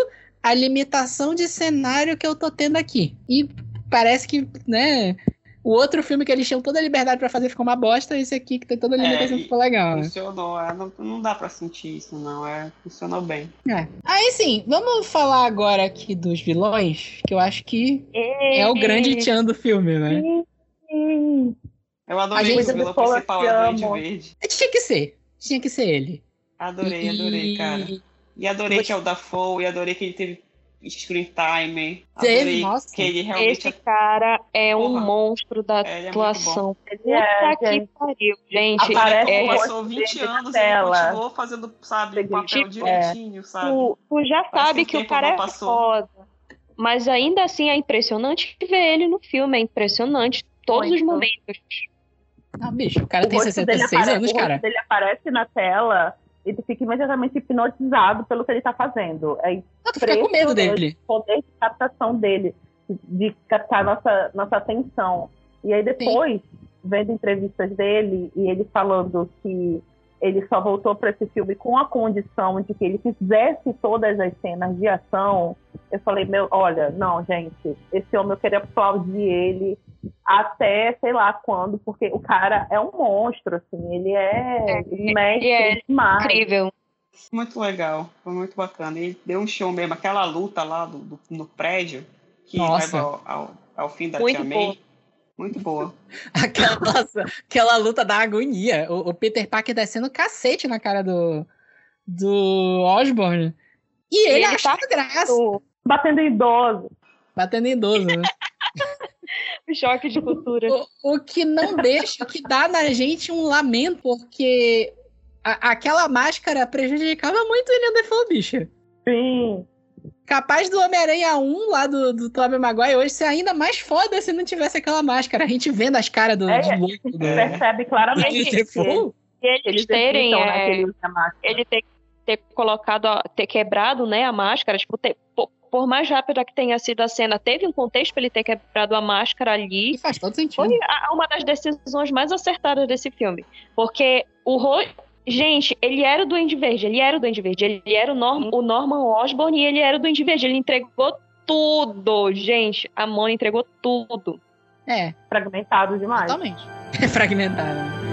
à 0.42 0.54
limitação 0.54 1.34
de 1.36 1.48
cenário 1.48 2.18
que 2.18 2.26
eu 2.28 2.36
tô 2.36 2.50
tendo 2.52 2.78
aqui. 2.78 3.16
E 3.30 3.50
parece 3.90 4.28
que, 4.28 4.48
né, 4.68 5.16
o 5.64 5.72
outro 5.72 6.02
filme 6.02 6.24
que 6.24 6.32
eles 6.32 6.48
tinham 6.48 6.62
toda 6.62 6.80
a 6.80 6.82
liberdade 6.82 7.20
pra 7.20 7.28
fazer 7.30 7.50
ficou 7.50 7.64
uma 7.64 7.76
bosta, 7.76 8.18
esse 8.18 8.34
aqui 8.34 8.58
que 8.60 8.66
tem 8.66 8.78
toda 8.78 8.96
a 8.96 8.98
limitação 8.98 9.38
e- 9.38 9.44
ficou 9.44 9.58
legal. 9.60 9.98
né? 9.98 10.04
Funcionou, 10.04 10.60
é, 10.60 10.74
não, 10.74 10.92
não 10.98 11.22
dá 11.22 11.36
pra 11.36 11.50
sentir 11.50 11.98
isso, 11.98 12.16
não. 12.18 12.48
É, 12.48 12.72
funcionou 12.84 13.22
bem. 13.22 13.52
É. 13.70 13.88
Aí 14.06 14.32
sim, 14.32 14.64
vamos 14.68 15.08
falar 15.08 15.46
agora 15.46 15.84
aqui 15.84 16.16
dos 16.16 16.40
vilões, 16.42 17.20
que 17.28 17.34
eu 17.34 17.40
acho 17.40 17.64
que 17.66 18.06
é 18.14 18.66
o 18.68 18.74
grande 18.74 19.16
tchan 19.18 19.44
do 19.44 19.54
filme, 19.54 19.98
né? 20.00 20.22
Eu 22.10 22.20
A 22.20 22.24
adorei 22.24 22.56
o 22.56 22.64
vilão 22.66 22.94
principal 22.94 23.44
é 23.46 23.50
amam. 23.50 23.94
Verde. 23.94 24.38
Tinha 24.48 24.72
que 24.72 24.80
ser. 24.80 25.18
Tinha 25.38 25.60
que 25.60 25.70
ser 25.70 25.88
ele. 25.90 26.24
Adorei, 26.58 27.10
adorei, 27.10 27.54
E- 27.54 27.58
cara. 27.58 27.86
E 28.38 28.48
adorei 28.48 28.84
que 28.84 28.92
é 28.92 28.96
o 28.96 29.02
Dafoe, 29.02 29.64
e 29.64 29.66
adorei 29.66 29.96
que 29.96 30.06
ele 30.06 30.14
teve 30.14 30.44
screen 30.90 31.24
time. 31.24 32.06
Teve, 32.20 32.40
Adorei 32.42 32.62
nossa. 32.62 32.96
que 32.96 33.02
ele 33.02 33.22
realmente 33.24 33.68
Esse 33.68 33.72
cara 33.72 34.40
é 34.54 34.76
um 34.76 34.94
Porra. 34.94 35.02
monstro 35.02 35.64
da 35.64 35.82
É, 35.82 36.04
é 36.06 36.10
atuação. 36.10 36.78
Ele 36.86 37.12
é, 37.14 37.20
Puta 37.50 37.58
que 37.58 37.66
gente. 37.74 37.90
pariu, 37.98 38.36
gente. 38.50 38.96
Aparece 38.96 39.32
é- 39.32 39.48
passou 39.48 39.76
rosto 39.78 39.90
20 39.90 40.14
dele 40.14 40.26
na 40.28 40.40
anos 40.40 40.56
e 40.56 40.84
continuou 40.84 41.30
fazendo, 41.32 41.74
sabe, 41.82 42.20
o 42.22 42.28
papel 42.30 42.46
Tipo, 42.46 42.70
direitinho, 42.70 43.44
sabe? 43.44 43.72
Tu, 43.72 43.98
tu 44.08 44.26
já 44.26 44.44
Parece 44.44 44.68
sabe 44.68 44.86
que 44.86 44.92
que 44.92 45.04
o 45.04 45.08
cara 45.08 45.30
é 45.30 45.48
foda. 45.48 46.08
Mas 46.78 47.08
ainda 47.08 47.44
assim 47.44 47.70
é 47.72 47.76
impressionante 47.76 48.56
ver 48.70 48.76
ele 48.94 49.08
no 49.08 49.20
filme. 49.20 49.58
É 49.58 49.62
impressionante. 49.62 50.46
Todos 50.64 50.92
os 50.92 51.02
Muito. 51.02 51.06
momentos. 51.06 51.60
Não, 52.60 52.72
bicho, 52.72 53.04
o 53.04 53.08
cara 53.08 53.26
O 53.26 53.30
tem 53.30 53.40
rosto 53.40 53.66
dele 53.66 53.80
66 53.80 54.02
apare- 54.02 54.16
anos, 54.18 54.30
o 54.30 54.34
rosto 54.34 54.40
cara. 54.48 54.58
dele 54.60 54.78
aparece 54.78 55.32
na 55.32 55.46
tela 55.46 56.16
e 56.48 56.54
tu 56.54 56.64
fica 56.64 56.84
imediatamente 56.84 57.38
hipnotizado 57.38 58.24
pelo 58.26 58.46
que 58.46 58.52
ele 58.52 58.62
tá 58.62 58.72
fazendo. 58.74 59.38
É 59.44 59.62
Ah, 59.86 59.92
tu 59.94 60.00
fica 60.00 60.18
com 60.18 60.32
medo 60.32 60.56
dele. 60.56 60.98
o 61.04 61.08
poder 61.08 61.38
de 61.38 61.52
captação 61.60 62.16
dele, 62.16 62.56
de 62.90 63.36
captar 63.50 63.84
nossa, 63.84 64.32
nossa 64.34 64.58
atenção. 64.58 65.30
E 65.64 65.74
aí 65.74 65.84
depois, 65.84 66.42
vendo 66.84 67.12
entrevistas 67.12 67.70
dele 67.72 68.32
e 68.36 68.50
ele 68.50 68.66
falando 68.72 69.30
que 69.44 69.84
ele 70.22 70.46
só 70.48 70.60
voltou 70.62 70.96
para 70.96 71.12
esse 71.12 71.26
filme 71.28 71.54
com 71.56 71.78
a 71.78 71.86
condição 71.86 72.60
de 72.62 72.74
que 72.74 72.84
ele 72.86 72.98
fizesse 72.98 73.74
todas 73.82 74.20
as 74.20 74.34
cenas 74.42 74.76
de 74.78 74.88
ação, 74.88 75.56
eu 75.92 76.00
falei, 76.00 76.26
meu, 76.26 76.48
olha, 76.52 76.90
não, 76.92 77.24
gente, 77.26 77.78
esse 77.94 78.18
homem 78.18 78.32
eu 78.32 78.38
queria 78.38 78.58
aplaudir 78.58 79.22
ele 79.22 79.78
até 80.26 80.98
sei 81.00 81.14
lá 81.14 81.32
quando, 81.34 81.78
porque 81.80 82.08
o 82.08 82.20
cara 82.20 82.68
é 82.72 82.80
um 82.80 82.92
monstro, 82.92 83.56
assim, 83.58 83.96
ele 83.96 84.12
é, 84.12 84.82
É, 84.82 85.14
mestre 85.14 85.48
e 85.48 85.52
é 85.52 85.82
demais. 85.88 86.26
Incrível. 86.26 86.72
Muito 87.32 87.60
legal, 87.60 88.10
foi 88.24 88.34
muito 88.34 88.56
bacana. 88.56 89.00
E 89.00 89.18
deu 89.26 89.40
um 89.40 89.48
show 89.48 89.72
mesmo, 89.72 89.94
aquela 89.94 90.24
luta 90.26 90.64
lá 90.64 90.86
do, 90.86 91.00
do- 91.00 91.20
no 91.32 91.46
prédio, 91.46 92.06
que 92.46 92.58
Nossa. 92.58 92.96
leva 92.96 93.00
ao, 93.00 93.22
ao, 93.26 93.52
ao 93.76 93.90
fim 93.90 94.10
da 94.10 94.20
Muito 94.20 94.36
Tia. 94.36 94.46
May. 94.46 94.80
Muito 95.38 95.60
boa. 95.60 95.94
Aquela, 96.34 96.80
nossa, 96.80 97.24
aquela 97.48 97.78
luta 97.78 98.04
da 98.04 98.18
agonia. 98.18 98.88
O, 98.90 99.10
o 99.10 99.14
Peter 99.14 99.48
Parker 99.48 99.76
descendo 99.76 100.10
cacete 100.10 100.68
na 100.68 100.80
cara 100.80 101.04
do, 101.04 101.46
do 102.06 102.82
Osborne. 102.84 103.54
E 104.12 104.28
ele, 104.30 104.36
ele 104.38 104.46
achando 104.46 104.80
tá- 104.80 104.88
graça. 104.88 105.32
O 105.32 105.62
Batendo 105.86 106.20
em 106.22 106.28
idoso. 106.28 106.90
Batendo 107.36 107.68
em 107.68 107.72
idoso, 107.74 108.06
né? 108.06 108.16
choque 109.76 110.10
de 110.10 110.22
cultura. 110.22 110.68
O, 111.04 111.16
o 111.16 111.20
que 111.20 111.46
não 111.46 111.76
deixa, 111.76 112.26
que 112.26 112.42
dá 112.42 112.68
na 112.68 112.86
gente 112.94 113.32
um 113.32 113.44
lamento, 113.44 114.02
porque 114.02 114.94
a- 115.44 115.72
aquela 115.72 116.08
máscara 116.08 116.66
prejudicava 116.66 117.38
muito 117.46 117.70
o 117.70 117.72
William 117.74 117.94
Defoe, 117.94 118.28
bicho. 118.30 118.68
Sim. 119.08 119.68
Capaz 120.28 120.70
do 120.70 120.78
Homem-Aranha 120.82 121.38
1 121.38 121.70
lá 121.72 121.88
do, 121.88 122.12
do 122.14 122.30
Tobey 122.30 122.60
Maguire 122.60 122.98
hoje 122.98 123.12
ser 123.12 123.24
ainda 123.24 123.54
mais 123.54 123.80
foda 123.80 124.22
se 124.22 124.34
não 124.34 124.44
tivesse 124.44 124.78
aquela 124.78 125.02
máscara. 125.02 125.46
A 125.46 125.48
gente 125.48 125.72
vendo 125.72 125.96
as 125.96 126.10
caras 126.10 126.36
do, 126.38 126.50
É, 126.50 126.60
de 126.60 126.76
louco 126.76 127.10
do, 127.18 127.26
é. 127.26 127.48
Percebe 127.48 127.86
do 127.86 127.90
claramente 127.90 128.28
que. 128.46 129.14
E 129.42 129.62
eles, 129.66 129.86
terem. 129.86 130.32
né, 130.32 130.68
é, 130.68 130.72
ele 130.82 130.94
ele 131.44 131.64
ter, 131.64 131.84
ter 132.26 132.38
colocado, 132.54 133.06
a- 133.06 133.24
ter 133.36 133.48
quebrado, 133.48 134.06
né, 134.06 134.26
a 134.26 134.32
máscara, 134.34 134.78
tipo, 134.78 134.98
ter- 134.98 135.16
por, 135.34 135.50
por 135.72 135.88
mais 135.88 136.10
rápida 136.10 136.44
que 136.44 136.54
tenha 136.54 136.78
sido 136.78 137.02
a 137.02 137.08
cena, 137.08 137.40
teve 137.40 137.66
um 137.66 137.72
contexto 137.72 138.14
pra 138.14 138.22
ele 138.22 138.30
ter 138.30 138.44
quebrado 138.44 138.96
a 138.96 139.02
máscara 139.02 139.54
ali. 139.54 139.94
E 139.94 139.98
faz 139.98 140.18
todo 140.18 140.36
sentido. 140.36 140.56
Foi 140.56 140.78
a- 140.84 141.14
uma 141.14 141.26
das 141.28 141.44
decisões 141.46 142.12
mais 142.12 142.34
acertadas 142.34 142.86
desse 142.88 143.10
filme. 143.12 143.46
Porque 143.76 144.26
o 144.44 144.58
Ro... 144.58 144.84
Gente, 145.28 145.78
ele 145.82 146.04
era 146.04 146.24
o 146.24 146.26
Duende 146.26 146.56
Verde, 146.56 146.86
ele 146.86 147.00
era 147.02 147.18
o 147.18 147.20
Duende 147.20 147.42
Verde, 147.42 147.66
ele 147.66 147.96
era 147.96 148.14
o, 148.14 148.16
Norm- 148.16 148.50
o 148.54 148.62
Norman 148.62 149.04
Osborn 149.22 149.60
e 149.60 149.66
ele 149.66 149.80
era 149.80 149.98
o 149.98 150.00
Duende 150.00 150.24
Verde. 150.24 150.46
Ele 150.46 150.58
entregou 150.58 151.14
tudo, 151.46 152.32
gente. 152.34 152.90
A 152.96 153.06
Mona 153.06 153.32
entregou 153.34 153.66
tudo. 153.82 154.40
É, 154.88 155.14
Fragmentado 155.28 156.00
demais. 156.00 156.22
totalmente. 156.32 156.66
É 157.02 157.08
fragmentado. 157.10 158.07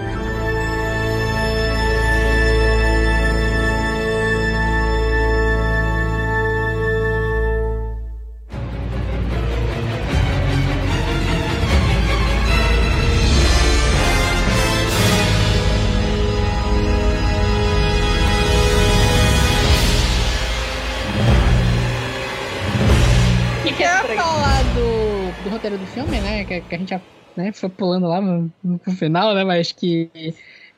Quer 23.77 24.15
falar 24.15 24.63
do, 24.73 25.43
do 25.43 25.49
roteiro 25.49 25.77
do 25.77 25.85
filme, 25.87 26.19
né? 26.19 26.45
Que, 26.45 26.61
que 26.61 26.75
a 26.75 26.77
gente 26.77 26.89
já 26.89 27.01
né, 27.35 27.51
foi 27.51 27.69
pulando 27.69 28.07
lá 28.07 28.21
no, 28.21 28.51
no 28.63 28.79
final, 28.79 29.33
né? 29.33 29.43
Mas 29.43 29.71
que 29.71 30.09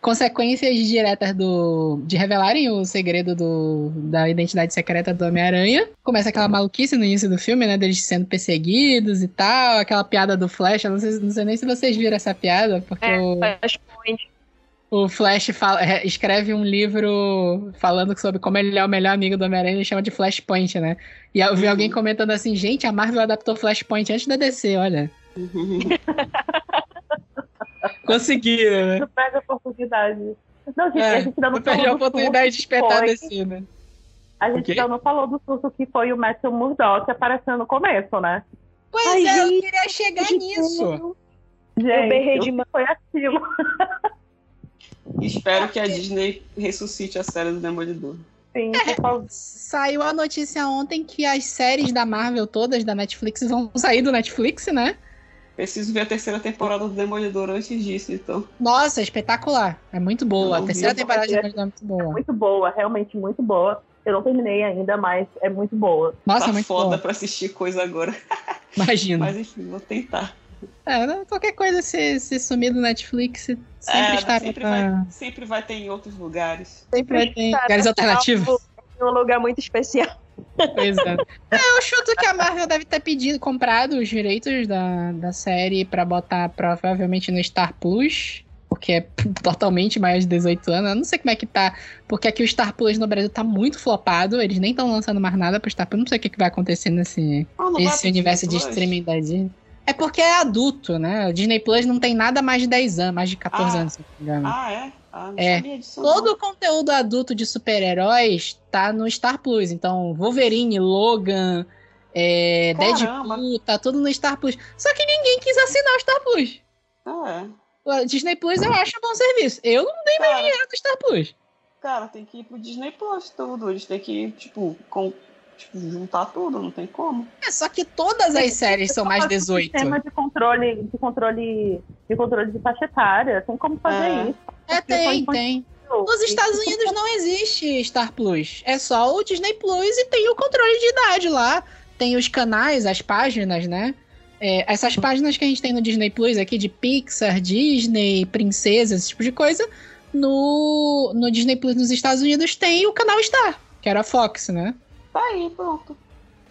consequências 0.02 0.76
diretas 0.88 1.34
do, 1.34 2.02
de 2.06 2.18
revelarem 2.18 2.70
o 2.70 2.86
segredo 2.86 3.36
do, 3.36 3.92
da 3.96 4.30
identidade 4.30 4.74
secreta 4.74 5.14
do 5.14 5.26
Homem-Aranha. 5.26 5.90
Começa 6.04 6.30
aquela 6.30 6.48
maluquice 6.48 6.96
no 6.96 7.04
início 7.04 7.30
do 7.30 7.38
filme, 7.38 7.66
né? 7.66 7.78
Deles 7.78 8.04
sendo 8.04 8.26
perseguidos 8.26 9.22
e 9.22 9.28
tal. 9.28 9.80
Aquela 9.80 10.04
piada 10.04 10.38
do 10.38 10.48
Flash. 10.48 10.86
Eu 10.86 10.92
não 10.92 11.00
sei, 11.00 11.20
não 11.20 11.32
sei 11.32 11.46
nem 11.46 11.58
se 11.58 11.66
vocês 11.66 11.96
viram 11.96 12.16
essa 12.16 12.34
piada, 12.34 12.84
porque 12.88 13.06
É, 13.06 13.20
o, 13.20 13.38
Flashpoint. 13.38 14.37
O 14.90 15.10
Flash 15.10 15.48
fala- 15.54 15.82
é, 15.84 16.06
escreve 16.06 16.54
um 16.54 16.64
livro 16.64 17.72
falando 17.78 18.18
sobre 18.18 18.40
como 18.40 18.58
ele 18.58 18.78
é 18.78 18.86
o 18.86 18.90
melhor 18.90 19.14
amigo 19.14 19.38
do 19.38 19.44
Homem-Aranha, 19.46 19.76
ele 19.76 19.84
chama 19.86 20.02
de 20.02 20.12
Flashpoint, 20.12 20.80
né? 20.80 20.96
E 21.34 21.40
eu 21.42 21.56
vi 21.56 21.66
Uhum. 21.66 21.72
alguém 21.72 21.92
comentando 21.92 22.32
assim, 22.32 22.56
gente, 22.56 22.88
a 22.88 22.92
Marvel 22.92 23.22
adaptou 23.22 23.56
Flashpoint 23.56 24.12
antes 24.12 24.28
da 24.28 24.36
DC, 24.38 24.78
olha. 24.78 25.12
Conseguiram, 28.06 28.88
né? 28.88 29.00
Não 29.00 29.08
perde 29.08 29.38
a 29.38 29.40
oportunidade. 29.40 30.20
Não, 30.76 30.86
gente, 30.92 31.02
É, 31.02 31.16
a 31.16 31.20
gente 31.22 31.34
ainda 31.38 31.50
não 31.50 31.58
Eu 31.58 31.62
a 31.62 31.64
falou 31.76 31.88
do 31.88 31.96
oportunidade 31.96 32.52
de 32.56 32.60
espetar 32.60 32.92
a 32.92 32.98
foi. 33.00 33.08
DC, 33.08 33.46
né? 33.46 33.64
A 34.40 34.50
O 34.50 34.58
gente 34.58 34.72
ainda 34.72 34.88
não 34.88 35.00
falou 35.00 35.28
do 35.28 35.42
surto 35.46 35.72
que 35.72 35.86
foi 35.88 36.12
o 36.14 36.18
Matthew 36.18 36.52
Murdock 36.52 37.10
aparecendo 37.10 37.58
no 37.60 37.66
começo, 37.68 38.20
né? 38.20 38.44
Pois 38.92 39.06
Ai, 39.08 39.28
é, 39.28 39.40
eu 39.44 39.48
gente, 39.48 39.62
queria 39.62 39.90
chegar 39.90 40.32
nisso. 40.32 41.16
Gente, 41.80 42.10
berrei 42.10 42.38
o 42.38 42.42
que 42.42 42.46
demais. 42.52 42.68
foi 42.72 42.84
aquilo. 42.84 43.42
Espero 45.22 45.70
que 45.70 45.80
a 45.80 45.88
Disney 45.88 46.44
ressuscite 46.58 47.18
a 47.18 47.24
série 47.24 47.52
do 47.52 47.60
Demolidor. 47.60 48.16
Sim, 48.56 48.72
favor. 49.02 49.26
Saiu 49.30 50.02
a 50.02 50.14
notícia 50.14 50.68
ontem 50.68 51.04
que 51.04 51.26
as 51.26 51.46
séries 51.46 51.92
da 51.92 52.06
Marvel 52.06 52.48
todas 52.48 52.84
da 52.84 52.96
Netflix 52.96 53.42
vão 53.42 53.72
sair 53.78 54.02
do 54.02 54.12
Netflix, 54.12 54.68
né? 54.68 54.98
Preciso 55.56 55.92
ver 55.92 56.02
a 56.02 56.06
terceira 56.06 56.40
temporada 56.40 56.88
do 56.88 56.94
Demolidor 56.94 57.50
antes 57.50 57.84
disso, 57.84 58.12
então. 58.12 58.44
Nossa, 58.60 59.02
espetacular. 59.02 59.80
É 59.92 60.00
muito 60.00 60.26
boa. 60.26 60.58
A 60.58 60.62
vi. 60.62 60.68
terceira 60.68 60.94
temporada 60.94 61.26
de 61.26 61.34
Demolidor 61.34 61.62
é 61.62 61.66
muito 61.66 61.86
boa. 61.86 62.12
Muito 62.12 62.34
boa, 62.34 62.70
realmente 62.76 63.18
muito 63.18 63.42
boa. 63.42 63.82
Eu 64.06 64.14
não 64.14 64.24
terminei 64.24 64.64
ainda, 64.64 64.96
mas 64.98 65.28
é 65.42 65.50
muito 65.50 65.76
boa. 65.76 66.16
Nossa, 66.26 66.46
tá 66.46 66.54
muito 66.54 66.66
foda 66.66 66.90
boa. 66.90 66.98
pra 67.00 67.12
assistir 67.12 67.50
coisa 67.50 67.84
agora. 67.84 68.16
Imagina. 68.78 69.26
Mas 69.26 69.36
enfim, 69.36 69.68
vou 69.68 69.80
tentar. 69.80 70.36
É, 70.86 71.06
não- 71.06 71.26
qualquer 71.26 71.52
coisa 71.54 71.82
se, 71.82 72.20
se 72.20 72.40
sumir 72.40 72.74
do 72.74 72.82
Netflix, 72.82 73.42
sempre 73.42 73.64
É, 73.88 74.16
está 74.16 74.40
sempre, 74.40 74.62
pra- 74.62 74.70
vai, 74.70 75.06
sempre 75.12 75.46
vai 75.46 75.62
ter 75.64 75.74
em 75.76 75.90
outros 75.90 76.16
lugares. 76.18 76.88
sempre 76.94 77.18
vai 77.18 77.28
ter 77.28 77.52
Cara, 77.52 77.64
lugares 77.64 77.88
alternativos. 77.88 78.60
Em 79.00 79.04
um 79.04 79.12
lugar 79.12 79.40
muito 79.40 79.60
especial. 79.60 80.22
Pois 80.76 80.98
é. 80.98 81.18
É, 81.52 81.78
eu 81.78 81.82
chuto 81.82 82.16
que 82.16 82.26
a 82.26 82.34
Marvel 82.34 82.68
deve 82.68 82.86
ter 82.86 83.00
pedido, 83.00 83.40
comprado 83.40 83.98
os 83.98 84.08
direitos 84.08 84.68
da, 84.68 85.12
da 85.12 85.32
série 85.34 85.84
pra 85.86 86.04
botar 86.06 86.50
provavelmente 86.50 87.32
no 87.32 87.44
Star 87.44 87.74
Plus. 87.80 88.44
Porque 88.70 88.92
é 88.94 89.02
totalmente 89.42 89.98
mais 90.00 90.24
de 90.24 90.30
18 90.30 90.70
anos. 90.72 90.90
Eu 90.90 90.96
não 90.98 91.04
sei 91.04 91.18
como 91.20 91.32
é 91.32 91.36
que 91.36 91.46
tá. 91.46 91.74
Porque 92.08 92.28
aqui 92.28 92.44
o 92.44 92.48
Star 92.48 92.74
Plus 92.74 92.98
no 92.98 93.08
Brasil 93.08 93.30
tá 93.30 93.44
muito 93.44 93.80
flopado. 93.80 94.42
Eles 94.42 94.60
nem 94.60 94.72
estão 94.72 94.92
lançando 94.92 95.22
mais 95.22 95.36
nada 95.36 95.60
pro 95.60 95.72
Star 95.72 95.88
Plus. 95.88 96.00
Não 96.02 96.08
sei 96.08 96.18
o 96.18 96.22
que, 96.22 96.30
que 96.30 96.38
vai 96.38 96.50
acontecer 96.50 96.90
nesse 96.90 97.48
Ah, 97.58 97.72
esse 97.80 98.08
universo 98.08 98.46
de 98.48 98.58
streaming 98.58 99.04
da 99.04 99.16
Disney. 99.20 99.50
É 99.90 99.94
porque 99.94 100.22
é 100.22 100.40
adulto, 100.42 101.00
né? 101.00 101.30
O 101.30 101.34
Disney 101.34 101.60
Plus 101.62 101.86
não 101.86 101.98
tem 102.00 102.14
nada 102.14 102.42
mais 102.42 102.62
de 102.62 102.68
10 102.68 103.00
anos, 103.00 103.16
mais 103.16 103.30
de 103.30 103.38
14 103.38 103.78
Ah. 103.78 103.82
anos, 103.82 103.94
se 103.94 104.00
não 104.00 104.06
me 104.20 104.24
engano. 104.26 104.48
Ah, 104.54 104.72
é? 104.72 104.92
Ah, 105.14 105.32
não 105.32 105.34
É. 105.38 105.56
sabia 105.56 105.78
disso. 105.80 106.02
não. 106.02 106.14
Todo 106.14 106.32
o 106.34 106.38
conteúdo 106.38 106.90
adulto 106.92 107.34
de 107.34 107.46
super-heróis 107.46 108.60
tá 108.70 108.92
no 108.92 109.10
Star 109.10 109.40
Plus. 109.40 109.72
Então, 109.72 110.14
Wolverine, 110.14 110.78
Logan, 110.80 111.66
é, 112.14 112.74
Caramba. 112.78 113.38
Deadpool, 113.38 113.60
tá 113.60 113.80
tudo 113.80 114.00
no 114.00 114.14
Star 114.14 114.38
Plus. 114.38 114.58
Só 114.78 114.94
que 114.94 115.06
ninguém 115.06 115.40
quis 115.40 115.58
assinar 115.58 115.96
o 115.96 116.00
Star 116.00 116.22
Plus. 116.22 116.62
Ah, 117.06 117.46
é. 117.46 117.68
O 118.02 118.06
Disney 118.06 118.36
Plus 118.36 118.62
eu 118.62 118.74
acho 118.74 118.98
um 118.98 119.02
bom 119.02 119.16
serviço. 119.16 119.62
Eu 119.64 119.86
não 119.86 120.04
dei 120.06 120.18
Cara, 120.18 120.36
dinheiro 120.36 120.58
no 120.70 120.78
Star 120.78 120.98
Plus. 120.98 121.34
cara, 121.82 122.08
tem 122.10 122.26
que 122.26 122.40
ir 122.40 122.44
pro 122.44 122.60
Disney 122.60 122.92
Plus 122.92 123.30
tudo. 123.30 123.68
A 123.68 123.72
gente 123.74 123.88
tem 123.88 124.00
que, 124.00 124.32
tipo, 124.32 124.76
com, 124.90 125.14
tipo, 125.58 125.80
juntar 125.80 126.26
tudo, 126.28 126.60
não 126.60 126.72
tem 126.72 126.86
como. 126.88 127.28
É, 127.46 127.52
só 127.52 127.68
que 127.68 127.84
todas 127.84 128.36
as 128.36 128.54
séries 128.54 128.92
são 128.94 129.04
mais 129.04 129.28
18. 129.28 129.72
Sistema 129.72 130.00
de 130.00 130.12
controle, 130.12 130.84
de 130.92 130.98
controle, 130.98 131.82
de 132.10 132.16
controle 132.16 132.52
de 132.52 132.60
faixa 132.60 132.86
etária. 132.86 133.42
Tem 133.46 133.58
como 133.58 133.78
fazer 133.80 134.06
É. 134.06 134.30
isso. 134.30 134.40
É, 134.68 134.82
tem, 134.82 135.26
tem. 135.26 135.66
Nos 135.90 136.22
Estados 136.22 136.60
Unidos 136.60 136.92
não 136.94 137.08
existe 137.16 137.84
Star 137.86 138.12
Plus. 138.12 138.62
É 138.66 138.78
só 138.78 139.16
o 139.16 139.24
Disney 139.24 139.54
Plus 139.54 139.98
e 139.98 140.06
tem 140.06 140.30
o 140.30 140.36
controle 140.36 140.80
de 140.80 140.90
idade 140.90 141.30
lá. 141.30 141.64
Tem 141.98 142.16
os 142.16 142.28
canais, 142.28 142.86
as 142.86 143.02
páginas, 143.02 143.66
né? 143.68 143.96
É, 144.40 144.72
essas 144.72 144.96
páginas 144.96 145.36
que 145.38 145.44
a 145.46 145.48
gente 145.48 145.62
tem 145.62 145.74
no 145.74 145.82
Disney 145.82 146.10
Plus 146.10 146.38
aqui 146.38 146.58
de 146.58 146.70
Pixar, 146.70 147.40
Disney, 147.42 148.26
Princesas, 148.26 149.00
esse 149.00 149.10
tipo 149.10 149.24
de 149.24 149.32
coisa. 149.32 149.68
No, 150.14 151.12
no 151.16 151.32
Disney 151.32 151.56
Plus 151.56 151.76
nos 151.76 151.90
Estados 151.92 152.22
Unidos 152.22 152.56
tem 152.56 152.86
o 152.86 152.94
canal 152.94 153.22
Star, 153.24 153.60
que 153.82 153.90
era 153.90 154.02
a 154.02 154.04
Fox, 154.04 154.50
né? 154.50 154.74
Tá 155.18 155.24
aí, 155.34 155.50
pronto. 155.50 155.98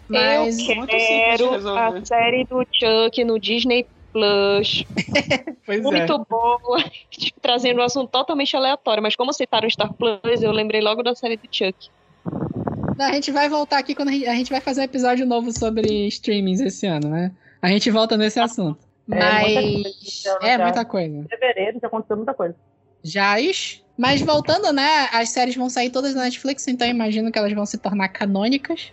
Mas 0.09 0.59
eu 0.59 0.87
quero 0.87 1.69
a 1.77 2.05
série 2.05 2.43
do 2.45 2.65
Chuck 2.71 3.23
no 3.23 3.39
Disney 3.39 3.85
Plus. 4.11 4.83
É. 5.69 5.81
Muito 5.81 6.17
boa. 6.29 6.81
Tipo, 7.09 7.39
Trazendo 7.41 7.81
um 7.81 7.83
assunto 7.83 8.09
totalmente 8.09 8.55
aleatório. 8.55 9.03
Mas 9.03 9.17
como 9.17 9.33
citaram 9.33 9.69
Star 9.69 9.91
Plus, 9.93 10.41
eu 10.41 10.51
lembrei 10.51 10.79
logo 10.79 11.03
da 11.03 11.13
série 11.13 11.35
do 11.35 11.43
Chuck. 11.51 11.89
Não, 12.97 13.05
a 13.05 13.11
gente 13.11 13.31
vai 13.31 13.49
voltar 13.49 13.79
aqui 13.79 13.93
quando 13.93 14.07
a 14.07 14.11
gente, 14.13 14.27
a 14.27 14.33
gente 14.33 14.49
vai 14.49 14.61
fazer 14.61 14.81
um 14.81 14.85
episódio 14.85 15.25
novo 15.25 15.51
sobre 15.51 16.07
streamings 16.07 16.61
esse 16.61 16.87
ano, 16.87 17.09
né? 17.09 17.33
A 17.61 17.67
gente 17.67 17.91
volta 17.91 18.15
nesse 18.15 18.39
assunto. 18.39 18.79
É, 19.11 19.15
muita 19.15 19.43
coisa 19.43 19.81
Mas 19.83 20.07
esse 20.07 20.29
ano 20.29 20.39
é 20.41 20.57
muita 20.57 20.85
coisa. 20.85 21.17
Em 21.17 21.27
fevereiro 21.27 21.79
já 21.81 21.87
aconteceu 21.87 22.15
muita 22.15 22.33
coisa. 22.33 22.55
Jaz. 23.03 23.83
Mas 23.97 24.21
voltando, 24.21 24.71
né? 24.71 25.09
As 25.11 25.29
séries 25.29 25.55
vão 25.55 25.69
sair 25.69 25.89
todas 25.89 26.13
na 26.13 26.23
Netflix, 26.23 26.67
então 26.67 26.87
eu 26.87 26.91
imagino 26.91 27.31
que 27.31 27.39
elas 27.39 27.53
vão 27.53 27.65
se 27.65 27.77
tornar 27.77 28.09
canônicas. 28.09 28.91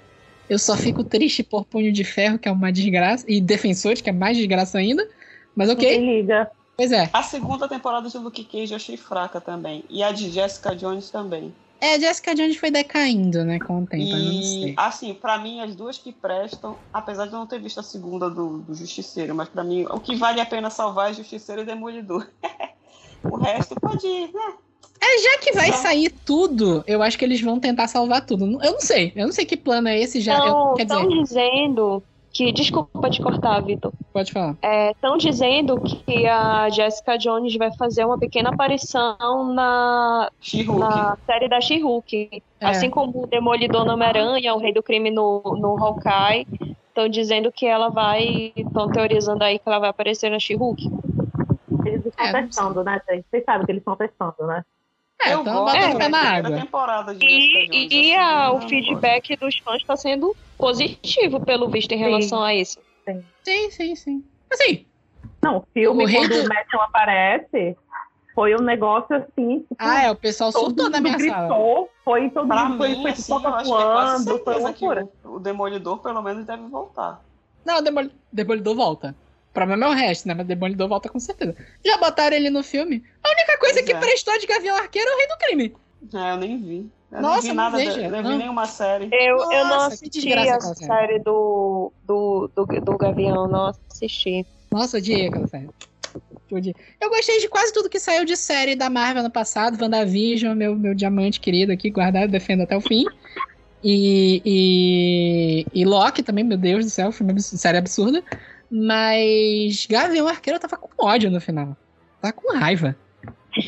Eu 0.48 0.58
só 0.58 0.76
fico 0.76 1.04
triste 1.04 1.42
por 1.42 1.64
Punho 1.64 1.92
de 1.92 2.04
Ferro, 2.04 2.38
que 2.38 2.48
é 2.48 2.52
uma 2.52 2.72
desgraça, 2.72 3.24
e 3.28 3.40
Defensores, 3.40 4.00
que 4.00 4.10
é 4.10 4.12
mais 4.12 4.36
desgraça 4.36 4.78
ainda. 4.78 5.06
Mas 5.54 5.68
ok, 5.70 5.98
Ninguém 5.98 6.20
liga. 6.22 6.50
pois 6.76 6.90
é. 6.92 7.10
A 7.12 7.22
segunda 7.22 7.68
temporada 7.68 8.08
de 8.08 8.18
Luke 8.18 8.44
Cage 8.44 8.72
eu 8.72 8.76
achei 8.76 8.96
fraca 8.96 9.40
também. 9.40 9.84
E 9.88 10.02
a 10.02 10.10
de 10.10 10.30
Jessica 10.30 10.74
Jones 10.74 11.10
também. 11.10 11.54
É, 11.80 12.00
Jessica 12.00 12.34
Jones 12.34 12.56
foi 12.56 12.70
decaindo, 12.70 13.44
né, 13.44 13.58
com 13.58 13.82
o 13.82 13.86
tempo, 13.86 14.16
eu 14.16 14.18
não 14.18 14.40
E, 14.40 14.60
sei. 14.60 14.74
assim, 14.76 15.14
pra 15.14 15.38
mim, 15.38 15.60
as 15.60 15.74
duas 15.76 15.98
que 15.98 16.12
prestam, 16.12 16.78
apesar 16.92 17.26
de 17.26 17.32
eu 17.34 17.38
não 17.38 17.46
ter 17.46 17.60
visto 17.60 17.78
a 17.78 17.82
segunda 17.82 18.30
do, 18.30 18.58
do 18.60 18.74
Justiceiro, 18.74 19.34
mas 19.34 19.48
pra 19.50 19.62
mim, 19.62 19.84
o 19.90 20.00
que 20.00 20.16
vale 20.16 20.40
a 20.40 20.46
pena 20.46 20.70
salvar 20.70 21.10
é 21.10 21.14
Justiceiro 21.14 21.60
e 21.60 21.64
Demolidor. 21.66 22.26
o 23.22 23.36
resto 23.36 23.76
pode 23.78 24.06
ir, 24.06 24.32
né? 24.32 24.54
É, 25.06 25.18
já 25.18 25.38
que 25.38 25.52
vai 25.52 25.68
Só- 25.72 25.78
sair 25.82 26.10
tudo, 26.24 26.82
eu 26.86 27.02
acho 27.02 27.18
que 27.18 27.24
eles 27.24 27.40
vão 27.40 27.60
tentar 27.60 27.86
salvar 27.88 28.24
tudo. 28.24 28.44
Eu 28.62 28.72
não 28.72 28.80
sei, 28.80 29.12
eu 29.14 29.26
não 29.26 29.32
sei 29.32 29.44
que 29.44 29.56
plano 29.56 29.88
é 29.88 29.98
esse 29.98 30.20
já. 30.20 30.38
estão 30.78 31.06
dizer, 31.08 31.22
dizendo 31.22 32.02
que. 32.32 32.50
Desculpa 32.52 33.10
te 33.10 33.22
cortar, 33.22 33.60
Vitor. 33.60 33.92
pode 34.12 34.32
falar. 34.32 34.56
Estão 34.90 35.16
dizendo 35.16 35.78
que 35.80 36.26
a 36.26 36.68
Jessica 36.70 37.16
Jones 37.18 37.54
vai 37.56 37.72
fazer 37.76 38.04
uma 38.04 38.18
pequena 38.18 38.48
aparição 38.50 39.52
na, 39.54 40.30
na 40.78 41.18
série 41.26 41.48
da 41.48 41.60
She-Hulk. 41.60 42.42
É. 42.60 42.66
Assim 42.66 42.88
como 42.90 43.24
o 43.24 43.26
Demolidor 43.26 43.84
no 43.84 43.92
Homem-Aranha, 43.92 44.54
o 44.54 44.58
Rei 44.58 44.72
do 44.72 44.82
Crime 44.82 45.10
no, 45.10 45.42
no 45.58 45.76
Hawkeye. 45.78 46.46
Estão 46.88 47.08
dizendo 47.08 47.50
que 47.52 47.66
ela 47.66 47.88
vai. 47.88 48.52
Estão 48.56 48.88
teorizando 48.90 49.42
aí 49.44 49.58
que 49.58 49.68
ela 49.68 49.78
vai 49.80 49.90
aparecer 49.90 50.30
na 50.30 50.38
She-Hulk. 50.38 50.88
Eles 51.84 52.06
estão 52.06 52.24
É, 52.26 52.42
testando, 52.42 52.82
né, 52.84 53.00
gente? 53.10 53.26
Vocês 53.30 53.44
sabem 53.44 53.66
que 53.66 53.72
eles 53.72 53.80
estão 53.80 53.96
testando, 53.96 54.34
né? 54.46 54.64
É, 55.26 55.34
eu 55.34 55.44
gosto 55.44 55.64
bota 55.64 55.76
é, 55.78 55.94
o 55.94 55.98
pé 55.98 56.08
na 56.08 56.18
água. 56.20 56.56
temporada 56.56 57.14
de 57.14 57.24
E, 57.26 58.10
e 58.10 58.14
a 58.14 58.20
a- 58.22 58.46
segunda, 58.50 58.64
o 58.66 58.68
feedback 58.68 59.36
dos 59.36 59.54
fãs 59.64 59.76
está 59.76 59.96
sendo 59.96 60.36
positivo, 60.58 61.44
pelo 61.44 61.68
visto, 61.68 61.92
em 61.92 61.98
Sim. 61.98 62.04
relação 62.04 62.42
a 62.42 62.54
isso. 62.54 62.80
Sim, 63.46 63.70
sim, 63.70 63.94
sim. 63.96 64.24
Assim, 64.52 64.86
Não, 65.42 65.58
o 65.58 65.64
filme, 65.72 66.04
O 66.04 66.10
quando 66.12 66.28
do- 66.30 66.44
o 66.44 66.48
Matthew 66.48 66.80
aparece, 66.80 67.76
foi 68.34 68.54
um 68.54 68.60
negócio 68.62 69.14
assim, 69.16 69.60
tipo, 69.60 69.76
ah, 69.78 70.02
é, 70.04 70.10
o 70.10 70.16
pessoal 70.16 70.50
surtou 70.52 70.88
na 70.90 71.00
minha 71.00 71.18
sala. 71.18 71.48
gritou, 71.48 71.90
foi 72.04 72.30
todo 72.30 72.48
Pra 72.48 72.64
mundo 72.66 72.78
foi, 72.78 72.88
mim, 72.94 73.02
foi 73.02 73.10
assim, 73.10 73.32
acho 73.34 73.42
que 73.42 73.58
é 73.58 73.64
voando, 73.64 74.38
foi 74.44 74.58
loucura. 74.58 75.08
o, 75.24 75.36
o 75.36 75.40
Demolidor, 75.40 75.98
pelo 75.98 76.22
menos, 76.22 76.46
deve 76.46 76.66
voltar. 76.68 77.20
Não, 77.64 77.78
o 77.78 77.82
Demol- 77.82 78.10
Demolidor 78.32 78.74
volta. 78.74 79.16
O 79.54 79.60
problema 79.64 79.86
é 79.86 79.88
o 79.88 79.92
resto, 79.92 80.26
né? 80.26 80.34
Mas 80.34 80.48
Demolidor 80.48 80.88
volta 80.88 81.08
com 81.08 81.20
certeza. 81.20 81.54
Já 81.86 81.96
botaram 81.96 82.36
ele 82.36 82.50
no 82.50 82.64
filme. 82.64 83.04
A 83.22 83.30
única 83.30 83.56
coisa 83.58 83.74
Pois 83.76 83.86
que 83.86 83.92
é. 83.92 84.00
prestou 84.00 84.36
de 84.36 84.48
Gavião 84.48 84.76
Arqueiro 84.76 85.08
é 85.08 85.14
o 85.14 85.16
Rei 85.16 85.28
do 85.28 85.38
Crime. 85.38 85.76
É, 86.12 86.32
eu 86.32 86.36
nem 86.36 86.60
vi. 86.60 86.90
Eu 87.12 87.22
Nossa, 87.22 87.36
não 87.36 87.42
vi 87.42 87.52
nada, 87.52 87.76
veja. 87.76 88.00
eu 88.00 88.10
não 88.10 88.22
vi 88.32 88.36
nenhuma 88.36 88.66
série. 88.66 89.08
Eu, 89.12 89.36
eu 89.36 89.64
não 89.64 89.68
Nossa, 89.68 89.96
que 89.98 90.08
assisti 90.08 90.32
a 90.32 90.60
série. 90.60 90.86
série 90.86 91.18
do, 91.20 91.92
do, 92.02 92.50
do, 92.52 92.66
do 92.66 92.98
Gavião, 92.98 93.46
não 93.46 93.72
assisti. 93.88 94.44
Nossa, 94.72 94.96
odiei 94.96 95.28
aquela 95.28 95.46
série. 95.46 95.68
Eu 97.00 97.08
gostei 97.10 97.38
de 97.38 97.48
quase 97.48 97.72
tudo 97.72 97.88
que 97.88 98.00
saiu 98.00 98.24
de 98.24 98.36
série 98.36 98.74
da 98.74 98.90
Marvel 98.90 99.20
ano 99.20 99.30
passado. 99.30 99.80
WandaVision, 99.80 100.56
meu, 100.56 100.74
meu 100.74 100.94
diamante 100.94 101.38
querido 101.38 101.70
aqui, 101.70 101.90
guardado, 101.90 102.28
defendo 102.28 102.64
até 102.64 102.76
o 102.76 102.80
fim. 102.80 103.04
E, 103.84 104.42
e, 104.44 105.66
e 105.72 105.84
Loki 105.84 106.22
também, 106.24 106.42
meu 106.42 106.56
Deus 106.58 106.84
do 106.86 106.90
céu, 106.90 107.12
foi 107.12 107.24
uma 107.24 107.38
série 107.38 107.78
absurda. 107.78 108.22
Mas 108.76 109.86
Gavião 109.86 110.26
Arqueiro 110.26 110.58
tava 110.58 110.76
com 110.76 110.88
ódio 111.06 111.30
no 111.30 111.40
final. 111.40 111.76
Tava 112.20 112.32
com 112.34 112.52
raiva. 112.58 112.96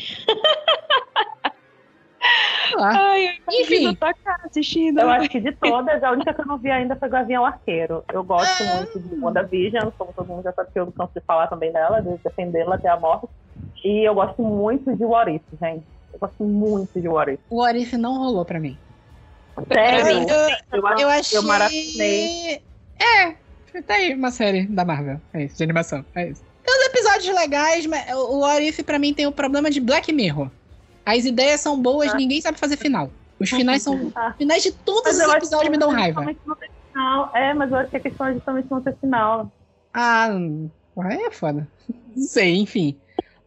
Ai, 2.79 3.27
eu 3.47 3.61
Enfim. 3.61 3.95
tá 3.95 4.13
cara 4.13 4.41
assistindo. 4.45 4.99
Eu 4.99 5.09
acho 5.09 5.29
que 5.29 5.39
de 5.39 5.51
todas, 5.53 6.03
a 6.03 6.11
única 6.11 6.33
que 6.33 6.41
eu 6.41 6.45
não 6.45 6.57
vi 6.57 6.69
ainda 6.69 6.95
foi 6.97 7.07
Gavião 7.09 7.45
Arqueiro. 7.45 8.03
Eu 8.13 8.23
gosto 8.23 8.61
Ah. 8.63 8.75
muito 8.77 8.99
de 8.99 9.15
WandaVision, 9.23 9.89
como 9.97 10.11
todo 10.13 10.27
mundo 10.27 10.43
já 10.43 10.51
sabe 10.51 10.69
que 10.73 10.79
eu 10.79 10.91
canso 10.91 11.13
de 11.15 11.21
falar 11.21 11.47
também 11.47 11.71
dela, 11.71 12.01
de 12.01 12.17
defendê-la 12.23 12.75
até 12.75 12.89
a 12.89 12.99
morte. 12.99 13.27
E 13.83 14.07
eu 14.07 14.13
gosto 14.13 14.41
muito 14.41 14.93
de 14.95 15.05
What 15.05 15.31
If, 15.31 15.41
gente. 15.59 15.85
Eu 16.13 16.19
gosto 16.19 16.43
muito 16.43 16.99
de 16.99 17.07
What 17.07 17.31
If. 17.31 17.39
O 17.49 17.61
Orif 17.61 17.95
não 17.97 18.17
rolou 18.17 18.43
pra 18.43 18.59
mim. 18.59 18.77
Sério? 19.71 20.27
Eu, 20.29 20.79
Eu, 20.79 20.97
eu 20.99 21.09
achei. 21.09 21.37
eu 21.37 21.43
maratonei. 21.43 22.61
É, 22.99 23.35
tá 23.81 23.95
aí 23.95 24.13
uma 24.13 24.31
série 24.31 24.65
da 24.65 24.83
Marvel. 24.85 25.19
É 25.33 25.43
isso, 25.45 25.57
de 25.57 25.63
animação. 25.63 26.05
É 26.15 26.29
isso. 26.29 26.41
Tem 26.63 26.75
uns 26.75 26.85
episódios 26.87 27.35
legais, 27.35 27.85
mas 27.85 28.11
o 28.13 28.39
What 28.39 28.67
If 28.67 28.83
pra 28.83 28.99
mim 28.99 29.13
tem 29.13 29.25
o 29.27 29.31
problema 29.31 29.69
de 29.69 29.79
Black 29.79 30.11
Mirror. 30.11 30.49
As 31.05 31.23
ideias 31.25 31.61
são 31.61 31.81
boas, 31.81 32.13
Ah. 32.13 32.17
ninguém 32.17 32.41
sabe 32.41 32.59
fazer 32.59 32.75
final. 32.77 33.09
Os 33.39 33.49
finais 33.49 33.83
são. 33.83 34.11
Ah. 34.15 34.33
Finais 34.37 34.63
de 34.63 34.71
todos 34.71 35.13
os 35.13 35.19
episódios 35.19 35.63
que 35.63 35.69
me 35.69 35.77
dão 35.77 35.91
raiva. 35.91 36.25
final. 36.91 37.31
É, 37.35 37.53
mas 37.53 37.71
eu 37.71 37.77
acho 37.77 37.89
que 37.91 37.97
a 37.97 37.99
questão 37.99 38.27
é 38.27 38.33
justamente 38.33 38.67
não 38.69 38.81
ter 38.81 38.95
final. 38.97 39.51
Ah, 39.93 40.29
é 41.11 41.31
foda. 41.31 41.67
Não 42.15 42.23
sei, 42.23 42.55
enfim. 42.57 42.97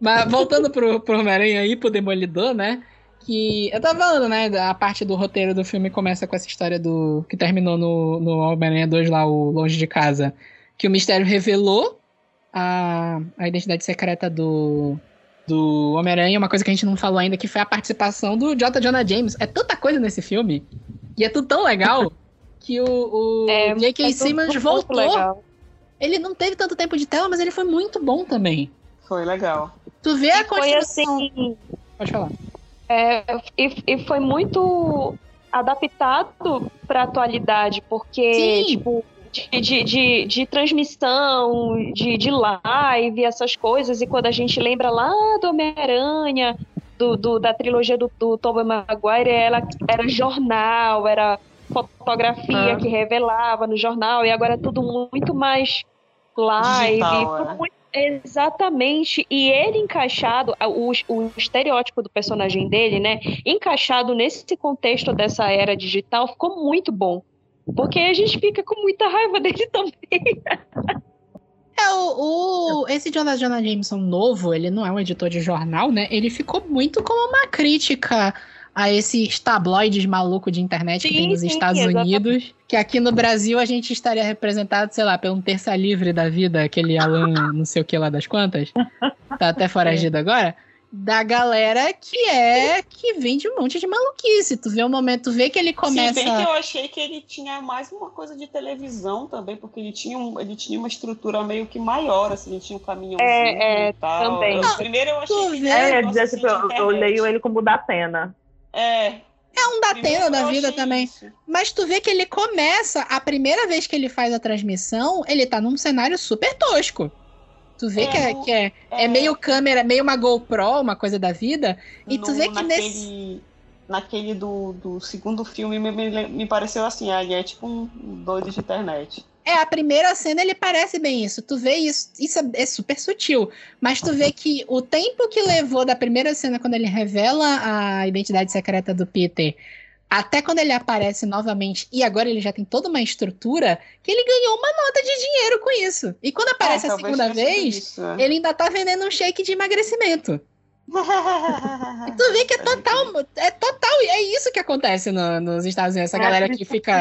Mas 0.00 0.30
voltando 0.30 0.70
pro, 0.70 1.00
pro 1.00 1.18
Homem-Aranha 1.18 1.60
aí, 1.60 1.76
pro 1.76 1.90
Demolidor, 1.90 2.54
né? 2.54 2.82
Que 3.20 3.70
eu 3.72 3.80
tava 3.80 3.98
falando, 3.98 4.28
né? 4.28 4.46
A 4.58 4.74
parte 4.74 5.04
do 5.04 5.14
roteiro 5.14 5.54
do 5.54 5.64
filme 5.64 5.90
começa 5.90 6.26
com 6.26 6.34
essa 6.34 6.46
história 6.48 6.78
do. 6.78 7.24
que 7.28 7.36
terminou 7.36 7.76
no, 7.76 8.18
no 8.20 8.38
Homem-Aranha 8.38 8.86
2 8.86 9.10
lá, 9.10 9.26
o 9.26 9.50
Longe 9.50 9.76
de 9.76 9.86
Casa. 9.86 10.34
Que 10.76 10.86
o 10.86 10.90
mistério 10.90 11.26
revelou 11.26 12.00
a, 12.52 13.20
a 13.38 13.48
identidade 13.48 13.84
secreta 13.84 14.28
do. 14.28 14.96
Do 15.46 15.94
Homem-Aranha, 15.94 16.38
uma 16.38 16.48
coisa 16.48 16.64
que 16.64 16.70
a 16.70 16.74
gente 16.74 16.86
não 16.86 16.96
falou 16.96 17.18
ainda, 17.18 17.36
que 17.36 17.48
foi 17.48 17.60
a 17.60 17.66
participação 17.66 18.36
do 18.36 18.54
J. 18.54 18.80
Jonah 18.80 19.04
James. 19.04 19.36
É 19.40 19.46
tanta 19.46 19.76
coisa 19.76 19.98
nesse 19.98 20.22
filme, 20.22 20.62
e 21.18 21.24
é 21.24 21.28
tudo 21.28 21.48
tão 21.48 21.64
legal, 21.64 22.12
que 22.60 22.80
o, 22.80 22.84
o 22.86 23.50
É, 23.50 23.74
J.K. 23.74 24.04
é 24.06 24.12
Simmons 24.12 24.54
voltou 24.56 24.96
ele 26.00 26.18
não 26.18 26.34
teve 26.34 26.56
tanto 26.56 26.74
tempo 26.74 26.96
de 26.96 27.04
tela, 27.06 27.28
mas 27.28 27.38
ele 27.40 27.50
foi 27.50 27.64
muito 27.64 28.02
bom 28.02 28.24
também. 28.24 28.70
Foi 29.06 29.24
legal. 29.24 29.76
Tu 30.02 30.16
vê 30.16 30.30
a 30.30 30.44
Foi 30.44 30.58
construção. 30.58 31.16
assim, 31.16 31.56
Pode 31.98 32.10
falar. 32.10 32.30
É, 32.90 33.24
e, 33.56 33.70
e 33.86 33.98
foi 34.04 34.18
muito 34.18 35.14
adaptado 35.52 36.70
para 36.88 37.02
a 37.02 37.04
atualidade, 37.04 37.80
porque, 37.88 38.34
Sim. 38.34 38.64
tipo, 38.66 39.04
de, 39.30 39.60
de, 39.60 39.84
de, 39.84 40.24
de 40.26 40.46
transmissão, 40.46 41.92
de, 41.92 42.16
de 42.18 42.30
live, 42.30 43.24
essas 43.24 43.54
coisas, 43.54 44.00
e 44.02 44.06
quando 44.08 44.26
a 44.26 44.32
gente 44.32 44.58
lembra 44.58 44.90
lá 44.90 45.12
do 45.40 45.50
Homem-Aranha, 45.50 46.56
do, 46.98 47.16
do- 47.16 47.38
da 47.38 47.54
trilogia 47.54 47.96
do, 47.96 48.10
do 48.18 48.36
Tobey 48.36 48.64
Maguire, 48.64 49.30
ela 49.30 49.62
era 49.88 50.08
jornal, 50.08 51.06
era 51.06 51.38
fotografia 51.72 52.74
Ah. 52.74 52.76
que 52.76 52.88
revelava 52.88 53.66
no 53.68 53.76
jornal, 53.76 54.24
e 54.26 54.30
agora 54.32 54.54
é 54.54 54.58
tudo 54.58 54.82
muito 55.12 55.32
mais 55.32 55.84
live, 56.36 56.98
Digital, 56.98 57.36
tudo 57.38 57.50
é. 57.50 57.54
muito 57.54 57.79
Exatamente. 57.92 59.26
E 59.28 59.50
ele 59.50 59.78
encaixado, 59.78 60.54
o, 60.68 60.92
o 61.08 61.32
estereótipo 61.36 62.02
do 62.02 62.10
personagem 62.10 62.68
dele, 62.68 63.00
né? 63.00 63.20
Encaixado 63.44 64.14
nesse 64.14 64.44
contexto 64.56 65.12
dessa 65.12 65.50
era 65.50 65.76
digital, 65.76 66.28
ficou 66.28 66.62
muito 66.64 66.92
bom. 66.92 67.22
Porque 67.76 67.98
a 67.98 68.14
gente 68.14 68.38
fica 68.38 68.62
com 68.62 68.80
muita 68.82 69.08
raiva 69.08 69.38
dele 69.40 69.66
também. 69.68 70.42
É, 71.78 71.92
o, 71.94 72.82
o- 72.82 72.88
esse 72.88 73.10
Jonah, 73.10 73.36
Jonah 73.36 73.62
Jameson 73.62 73.96
novo, 73.96 74.52
ele 74.52 74.70
não 74.70 74.84
é 74.84 74.90
um 74.92 75.00
editor 75.00 75.28
de 75.30 75.40
jornal, 75.40 75.90
né? 75.90 76.06
Ele 76.10 76.28
ficou 76.30 76.62
muito 76.68 77.02
como 77.02 77.28
uma 77.28 77.46
crítica 77.46 78.34
a 78.74 78.90
esses 78.92 79.38
tabloides 79.38 80.06
malucos 80.06 80.52
de 80.52 80.60
internet 80.60 81.02
que 81.02 81.08
Sim, 81.08 81.16
tem 81.20 81.28
nos 81.28 81.40
sim, 81.40 81.48
Estados 81.48 81.80
exatamente. 81.80 82.06
Unidos. 82.16 82.54
Que 82.68 82.76
aqui 82.76 83.00
no 83.00 83.10
Brasil 83.12 83.58
a 83.58 83.64
gente 83.64 83.92
estaria 83.92 84.22
representado, 84.22 84.92
sei 84.94 85.04
lá, 85.04 85.18
pelo 85.18 85.40
Terça 85.42 85.74
Livre 85.74 86.12
da 86.12 86.28
vida, 86.28 86.62
aquele 86.62 86.96
Alan 86.98 87.32
não 87.52 87.64
sei 87.64 87.82
o 87.82 87.84
que 87.84 87.98
lá 87.98 88.08
das 88.10 88.26
quantas. 88.26 88.72
Tá 89.38 89.48
até 89.48 89.66
foragido 89.68 90.16
agora. 90.16 90.54
Da 90.92 91.22
galera 91.22 91.92
que 91.92 92.16
é, 92.28 92.82
que 92.82 93.14
vende 93.14 93.48
um 93.48 93.60
monte 93.60 93.78
de 93.78 93.86
maluquice. 93.86 94.56
Tu 94.56 94.70
vê 94.70 94.82
o 94.82 94.88
momento, 94.88 95.24
tu 95.24 95.32
vê 95.32 95.48
que 95.48 95.56
ele 95.56 95.72
começa... 95.72 96.14
Se 96.14 96.24
bem 96.24 96.36
que 96.36 96.42
eu 96.42 96.52
achei 96.52 96.88
que 96.88 96.98
ele 96.98 97.20
tinha 97.20 97.62
mais 97.62 97.92
uma 97.92 98.10
coisa 98.10 98.36
de 98.36 98.48
televisão 98.48 99.28
também, 99.28 99.56
porque 99.56 99.78
ele 99.78 99.92
tinha, 99.92 100.18
um, 100.18 100.40
ele 100.40 100.56
tinha 100.56 100.76
uma 100.78 100.88
estrutura 100.88 101.44
meio 101.44 101.66
que 101.66 101.78
maior, 101.78 102.32
assim, 102.32 102.50
ele 102.50 102.60
tinha 102.60 102.76
um 102.76 102.82
caminhãozinho 102.82 103.20
É, 103.28 103.86
é, 103.86 103.88
e 103.90 103.92
tal. 103.92 104.32
também. 104.34 104.56
Eu- 104.56 104.76
primeiro 104.76 105.10
eu 105.10 105.20
achei 105.20 105.36
tu 105.36 105.50
que 105.52 105.62
um 105.62 105.66
É, 105.66 106.00
assim 106.00 106.36
tipo, 106.36 106.46
eu, 106.48 106.52
eu 106.58 106.64
internet. 106.66 107.00
leio 107.00 107.26
ele 107.26 107.38
como 107.38 107.62
da 107.62 107.78
pena. 107.78 108.34
É. 108.72 109.20
É 109.52 109.66
um 109.68 109.80
da 109.80 109.88
primeiro 109.90 110.24
tenda 110.24 110.30
da 110.30 110.44
vida 110.50 110.72
também. 110.72 111.04
isso. 111.04 111.26
Mas 111.46 111.72
tu 111.72 111.86
vê 111.86 112.00
que 112.00 112.08
ele 112.10 112.24
começa, 112.26 113.02
a 113.02 113.20
primeira 113.20 113.66
vez 113.66 113.86
que 113.86 113.96
ele 113.96 114.08
faz 114.08 114.32
a 114.32 114.38
transmissão, 114.38 115.22
ele 115.26 115.46
tá 115.46 115.60
num 115.60 115.76
cenário 115.76 116.16
super 116.16 116.54
tosco. 116.56 117.10
Tu 117.76 117.88
vê 117.88 118.02
É, 118.02 118.06
que, 118.06 118.16
é, 118.16 118.34
que 118.34 118.52
é, 118.52 118.72
é 118.90 119.08
meio 119.08 119.36
câmera, 119.36 119.82
meio 119.82 120.02
uma 120.02 120.16
GoPro, 120.16 120.80
uma 120.80 120.94
coisa 120.96 121.18
da 121.18 121.32
vida. 121.32 121.78
E 122.08 122.18
tu 122.18 122.28
no- 122.30 122.36
vê 122.36 122.48
que 122.48 122.54
naquele, 122.54 122.82
nesse. 122.82 123.44
Naquele 123.88 124.34
do, 124.34 124.72
do 124.74 125.00
segundo 125.00 125.44
filme 125.44 125.78
me, 125.80 125.90
me, 125.90 126.28
me 126.28 126.46
pareceu 126.46 126.84
assim, 126.86 127.10
ele 127.10 127.34
é 127.34 127.42
tipo 127.42 127.66
um 127.66 128.22
doido 128.24 128.50
de 128.50 128.60
internet. 128.60 129.24
É, 129.50 129.62
a 129.62 129.66
primeira 129.66 130.14
cena 130.14 130.42
ele 130.42 130.54
parece 130.54 130.98
bem 130.98 131.24
isso. 131.24 131.42
Tu 131.42 131.56
vê 131.58 131.74
isso, 131.76 132.10
isso 132.18 132.38
é, 132.38 132.42
é 132.62 132.66
super 132.66 132.98
sutil. 132.98 133.50
Mas 133.80 134.00
tu 134.00 134.12
vê 134.12 134.30
que 134.32 134.64
o 134.68 134.80
tempo 134.82 135.28
que 135.28 135.42
levou 135.42 135.84
da 135.84 135.96
primeira 135.96 136.34
cena, 136.34 136.58
quando 136.58 136.74
ele 136.74 136.86
revela 136.86 137.46
a 138.00 138.06
identidade 138.06 138.52
secreta 138.52 138.92
do 138.94 139.06
Peter, 139.06 139.56
até 140.08 140.42
quando 140.42 140.58
ele 140.58 140.72
aparece 140.72 141.24
novamente, 141.24 141.86
e 141.92 142.02
agora 142.02 142.28
ele 142.28 142.40
já 142.40 142.52
tem 142.52 142.64
toda 142.64 142.88
uma 142.88 143.00
estrutura, 143.00 143.78
que 144.02 144.10
ele 144.10 144.24
ganhou 144.24 144.56
uma 144.58 144.72
nota 144.84 145.02
de 145.02 145.24
dinheiro 145.24 145.60
com 145.60 145.70
isso. 145.82 146.14
E 146.22 146.32
quando 146.32 146.48
aparece 146.48 146.86
É, 146.86 146.90
a 146.90 146.96
segunda 146.96 147.32
vez, 147.32 147.76
isso, 147.76 148.02
é. 148.04 148.22
ele 148.22 148.34
ainda 148.34 148.52
tá 148.52 148.68
vendendo 148.68 149.04
um 149.06 149.10
shake 149.10 149.42
de 149.44 149.52
emagrecimento. 149.52 150.40
Tu 152.16 152.32
vê 152.32 152.44
que 152.44 152.54
é 152.54 152.58
total, 152.62 153.06
é 153.36 153.50
total, 153.52 154.02
e 154.02 154.06
é 154.08 154.22
isso 154.36 154.50
que 154.52 154.58
acontece 154.58 155.12
no- 155.12 155.40
nos 155.40 155.64
Estados 155.64 155.94
Unidos. 155.94 156.12
Essa 156.12 156.20
É, 156.20 156.26
galera 156.26 156.48
que 156.48 156.62
isso 156.62 156.72
fica 156.72 156.92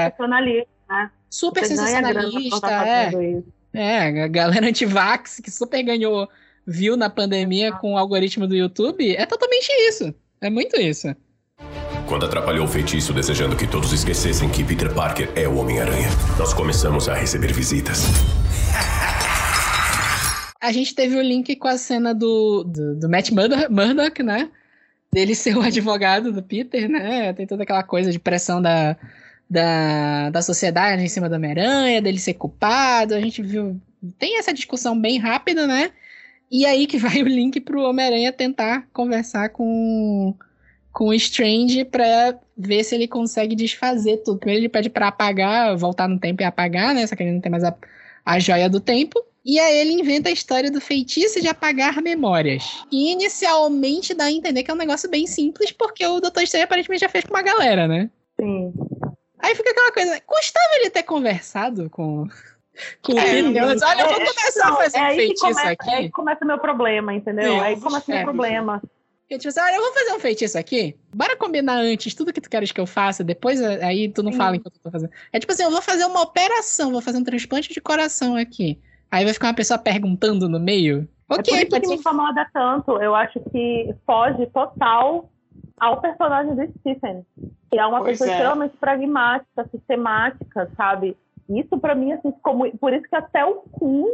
né? 0.88 1.12
Super 1.30 1.64
Você 1.66 1.76
pra 1.76 1.86
sensacionalista, 1.86 2.62
tá 2.62 2.88
é. 2.88 3.42
É, 3.74 4.24
a 4.24 4.28
galera 4.28 4.68
anti-vax 4.68 5.40
que 5.44 5.52
super 5.52 5.82
ganhou 5.84 6.28
view 6.66 6.98
na 6.98 7.10
pandemia 7.10 7.72
com 7.72 7.94
o 7.94 7.98
algoritmo 7.98 8.48
do 8.48 8.56
YouTube, 8.56 9.16
é 9.16 9.26
totalmente 9.26 9.70
isso. 9.88 10.14
É 10.42 10.50
muito 10.50 10.80
isso. 10.80 11.16
Quando 12.08 12.26
atrapalhou 12.26 12.66
o 12.66 12.68
feitiço 12.68 13.14
desejando 13.14 13.56
que 13.56 13.68
todos 13.68 13.94
esquecessem 13.94 14.50
que 14.50 14.64
Peter 14.64 14.94
Parker 14.94 15.30
é 15.36 15.48
o 15.48 15.58
Homem-Aranha, 15.58 16.08
nós 16.38 16.54
começamos 16.54 17.08
a 17.08 17.14
receber 17.14 17.54
visitas. 17.54 18.04
A 20.62 20.72
gente 20.72 20.94
teve 20.94 21.16
o 21.16 21.22
link 21.22 21.56
com 21.56 21.68
a 21.68 21.78
cena 21.78 22.14
do, 22.14 22.64
do, 22.64 22.96
do 22.96 23.10
Matt 23.10 23.32
Murdock, 23.32 23.72
Murdock, 23.72 24.24
né? 24.24 24.50
Dele 25.12 25.36
ser 25.36 25.58
o 25.58 25.62
advogado 25.64 26.32
do 26.32 26.44
Peter, 26.44 26.90
né? 26.90 27.32
Tem 27.34 27.46
toda 27.46 27.64
aquela 27.64 27.84
coisa 27.84 28.12
de 28.12 28.20
pressão 28.20 28.62
da, 28.62 28.98
da, 29.50 30.30
da 30.30 30.42
sociedade 30.42 31.04
em 31.04 31.08
cima 31.08 31.28
do 31.28 31.36
Homem-Aranha, 31.36 32.02
dele 32.02 32.20
ser 32.20 32.36
culpado. 32.36 33.16
A 33.16 33.20
gente 33.20 33.42
viu. 33.42 33.80
Tem 34.18 34.38
essa 34.38 34.54
discussão 34.54 35.00
bem 35.00 35.18
rápida, 35.18 35.66
né? 35.66 35.92
E 36.52 36.66
aí 36.66 36.86
que 36.86 36.98
vai 37.00 37.22
o 37.22 37.28
link 37.28 37.60
pro 37.62 37.90
Homem-Aranha 37.90 38.32
tentar 38.32 38.88
conversar 38.94 39.50
com, 39.50 40.36
com 40.92 41.08
o 41.08 41.14
Strange 41.14 41.84
pra 41.86 42.38
ver 42.56 42.84
se 42.84 42.94
ele 42.94 43.08
consegue 43.08 43.56
desfazer 43.56 44.18
tudo. 44.18 44.40
Primeiro 44.40 44.62
ele 44.62 44.70
pede 44.70 44.90
pra 44.90 45.08
apagar, 45.08 45.76
voltar 45.76 46.08
no 46.08 46.20
tempo 46.20 46.42
e 46.42 46.46
apagar, 46.46 46.94
né? 46.94 47.08
Só 47.08 47.16
que 47.16 47.24
ele 47.24 47.32
não 47.32 47.42
tem 47.42 47.52
mais 47.52 47.64
a, 47.64 47.76
a 48.24 48.40
joia 48.40 48.70
do 48.70 48.80
tempo. 48.80 49.20
E 49.44 49.58
aí 49.58 49.80
ele 49.80 49.94
inventa 49.94 50.30
a 50.30 50.32
história 50.32 50.70
do 50.70 50.82
feitiço 50.82 51.42
de 51.42 51.48
apagar 51.48 52.02
memórias. 52.02 52.84
E 52.92 53.12
inicialmente 53.14 54.14
dá 54.14 54.26
a 54.26 54.32
entender 54.32 54.62
que 54.64 54.70
é 54.70 54.74
um 54.74 54.78
negócio 54.78 55.10
bem 55.10 55.26
simples, 55.26 55.72
porque 55.72 56.06
o 56.06 56.20
Dr. 56.20 56.42
Estranho 56.44 56.66
aparentemente 56.66 57.02
já 57.02 57.10
fez 57.10 57.24
com 57.24 57.34
uma 57.34 57.42
galera, 57.42 57.88
né? 57.88 58.10
Sim. 58.40 58.74
Aí 59.40 59.56
fica 59.56 59.72
aquela 59.72 59.92
coisa, 59.92 60.22
custava 60.26 60.76
ele 60.76 60.90
ter 60.90 61.04
conversado 61.04 61.90
com, 61.90 62.28
com 63.02 63.14
o 63.14 63.20
É, 63.20 63.40
antes? 63.40 63.84
Olha, 63.84 64.02
eu 64.02 64.10
vou 64.10 64.22
é, 64.22 64.26
começar 64.26 64.68
a 64.68 64.70
não, 64.72 64.78
fazer 64.78 64.98
é 64.98 65.02
um 65.02 65.06
aí 65.06 65.16
feitiço 65.16 65.42
começa, 65.42 65.70
aqui. 65.70 65.90
É 65.90 65.96
aí 65.96 66.06
que 66.06 66.12
começa 66.12 66.44
o 66.44 66.48
meu 66.48 66.60
problema, 66.60 67.14
entendeu? 67.14 67.54
É, 67.54 67.60
aí 67.60 67.80
começa 67.80 68.06
o 68.06 68.12
meu 68.12 68.20
é. 68.20 68.24
problema. 68.24 68.82
Eu, 69.30 69.38
tipo 69.38 69.50
assim, 69.50 69.60
olha, 69.60 69.76
eu 69.76 69.82
vou 69.82 69.94
fazer 69.94 70.14
um 70.14 70.20
feitiço 70.20 70.58
aqui. 70.58 70.98
Bora 71.16 71.38
combinar 71.38 71.78
antes 71.78 72.16
tudo 72.16 72.34
que 72.34 72.42
tu 72.42 72.50
queres 72.50 72.72
que 72.72 72.82
eu 72.82 72.88
faça, 72.88 73.24
depois 73.24 73.62
eh, 73.62 73.84
aí 73.84 74.10
tu 74.10 74.24
não 74.24 74.32
Sim. 74.32 74.38
fala 74.40 74.56
enquanto 74.56 74.76
eu 74.78 74.82
tô 74.82 74.92
fazendo. 74.92 75.12
É 75.32 75.40
tipo 75.40 75.54
assim, 75.54 75.64
eu 75.64 75.72
vou 75.72 75.84
fazer 75.84 76.06
uma 76.06 76.22
operação, 76.22 76.92
vou 76.92 77.02
fazer 77.02 77.20
um 77.20 77.24
transplante 77.24 77.72
de 77.72 77.80
coração 77.80 78.36
aqui. 78.36 78.80
Aí 79.12 79.24
vai 79.24 79.34
ficar 79.34 79.48
uma 79.48 79.54
pessoa 79.54 79.78
perguntando 79.78 80.50
no 80.50 80.60
meio. 80.60 81.08
É 81.30 81.36
por 81.36 81.40
Ok, 81.42 81.58
isso 81.58 81.80
que 81.80 81.88
me 81.88 81.96
incomoda 81.96 82.50
tanto. 82.52 83.00
Eu 83.00 83.14
acho 83.14 83.40
que 83.52 83.94
foge 84.04 84.48
total 84.48 85.30
ao 85.80 86.02
personagem 86.02 86.56
do 86.56 86.74
Stephen. 86.80 87.24
Que 87.72 87.78
é 87.80 87.86
uma 87.86 88.00
Pois 88.00 88.18
pessoa 88.18 88.30
é. 88.30 88.34
extremamente 88.34 88.78
pragmática, 88.78 89.68
sistemática, 89.72 90.70
sabe? 90.76 91.16
Isso 91.50 91.78
pra 91.80 91.96
mim, 91.96 92.12
assim, 92.14 92.34
muito... 92.54 92.78
Por 92.78 92.94
isso 92.94 93.08
que 93.08 93.16
até 93.16 93.46
o 93.46 93.64
fim 93.78 94.06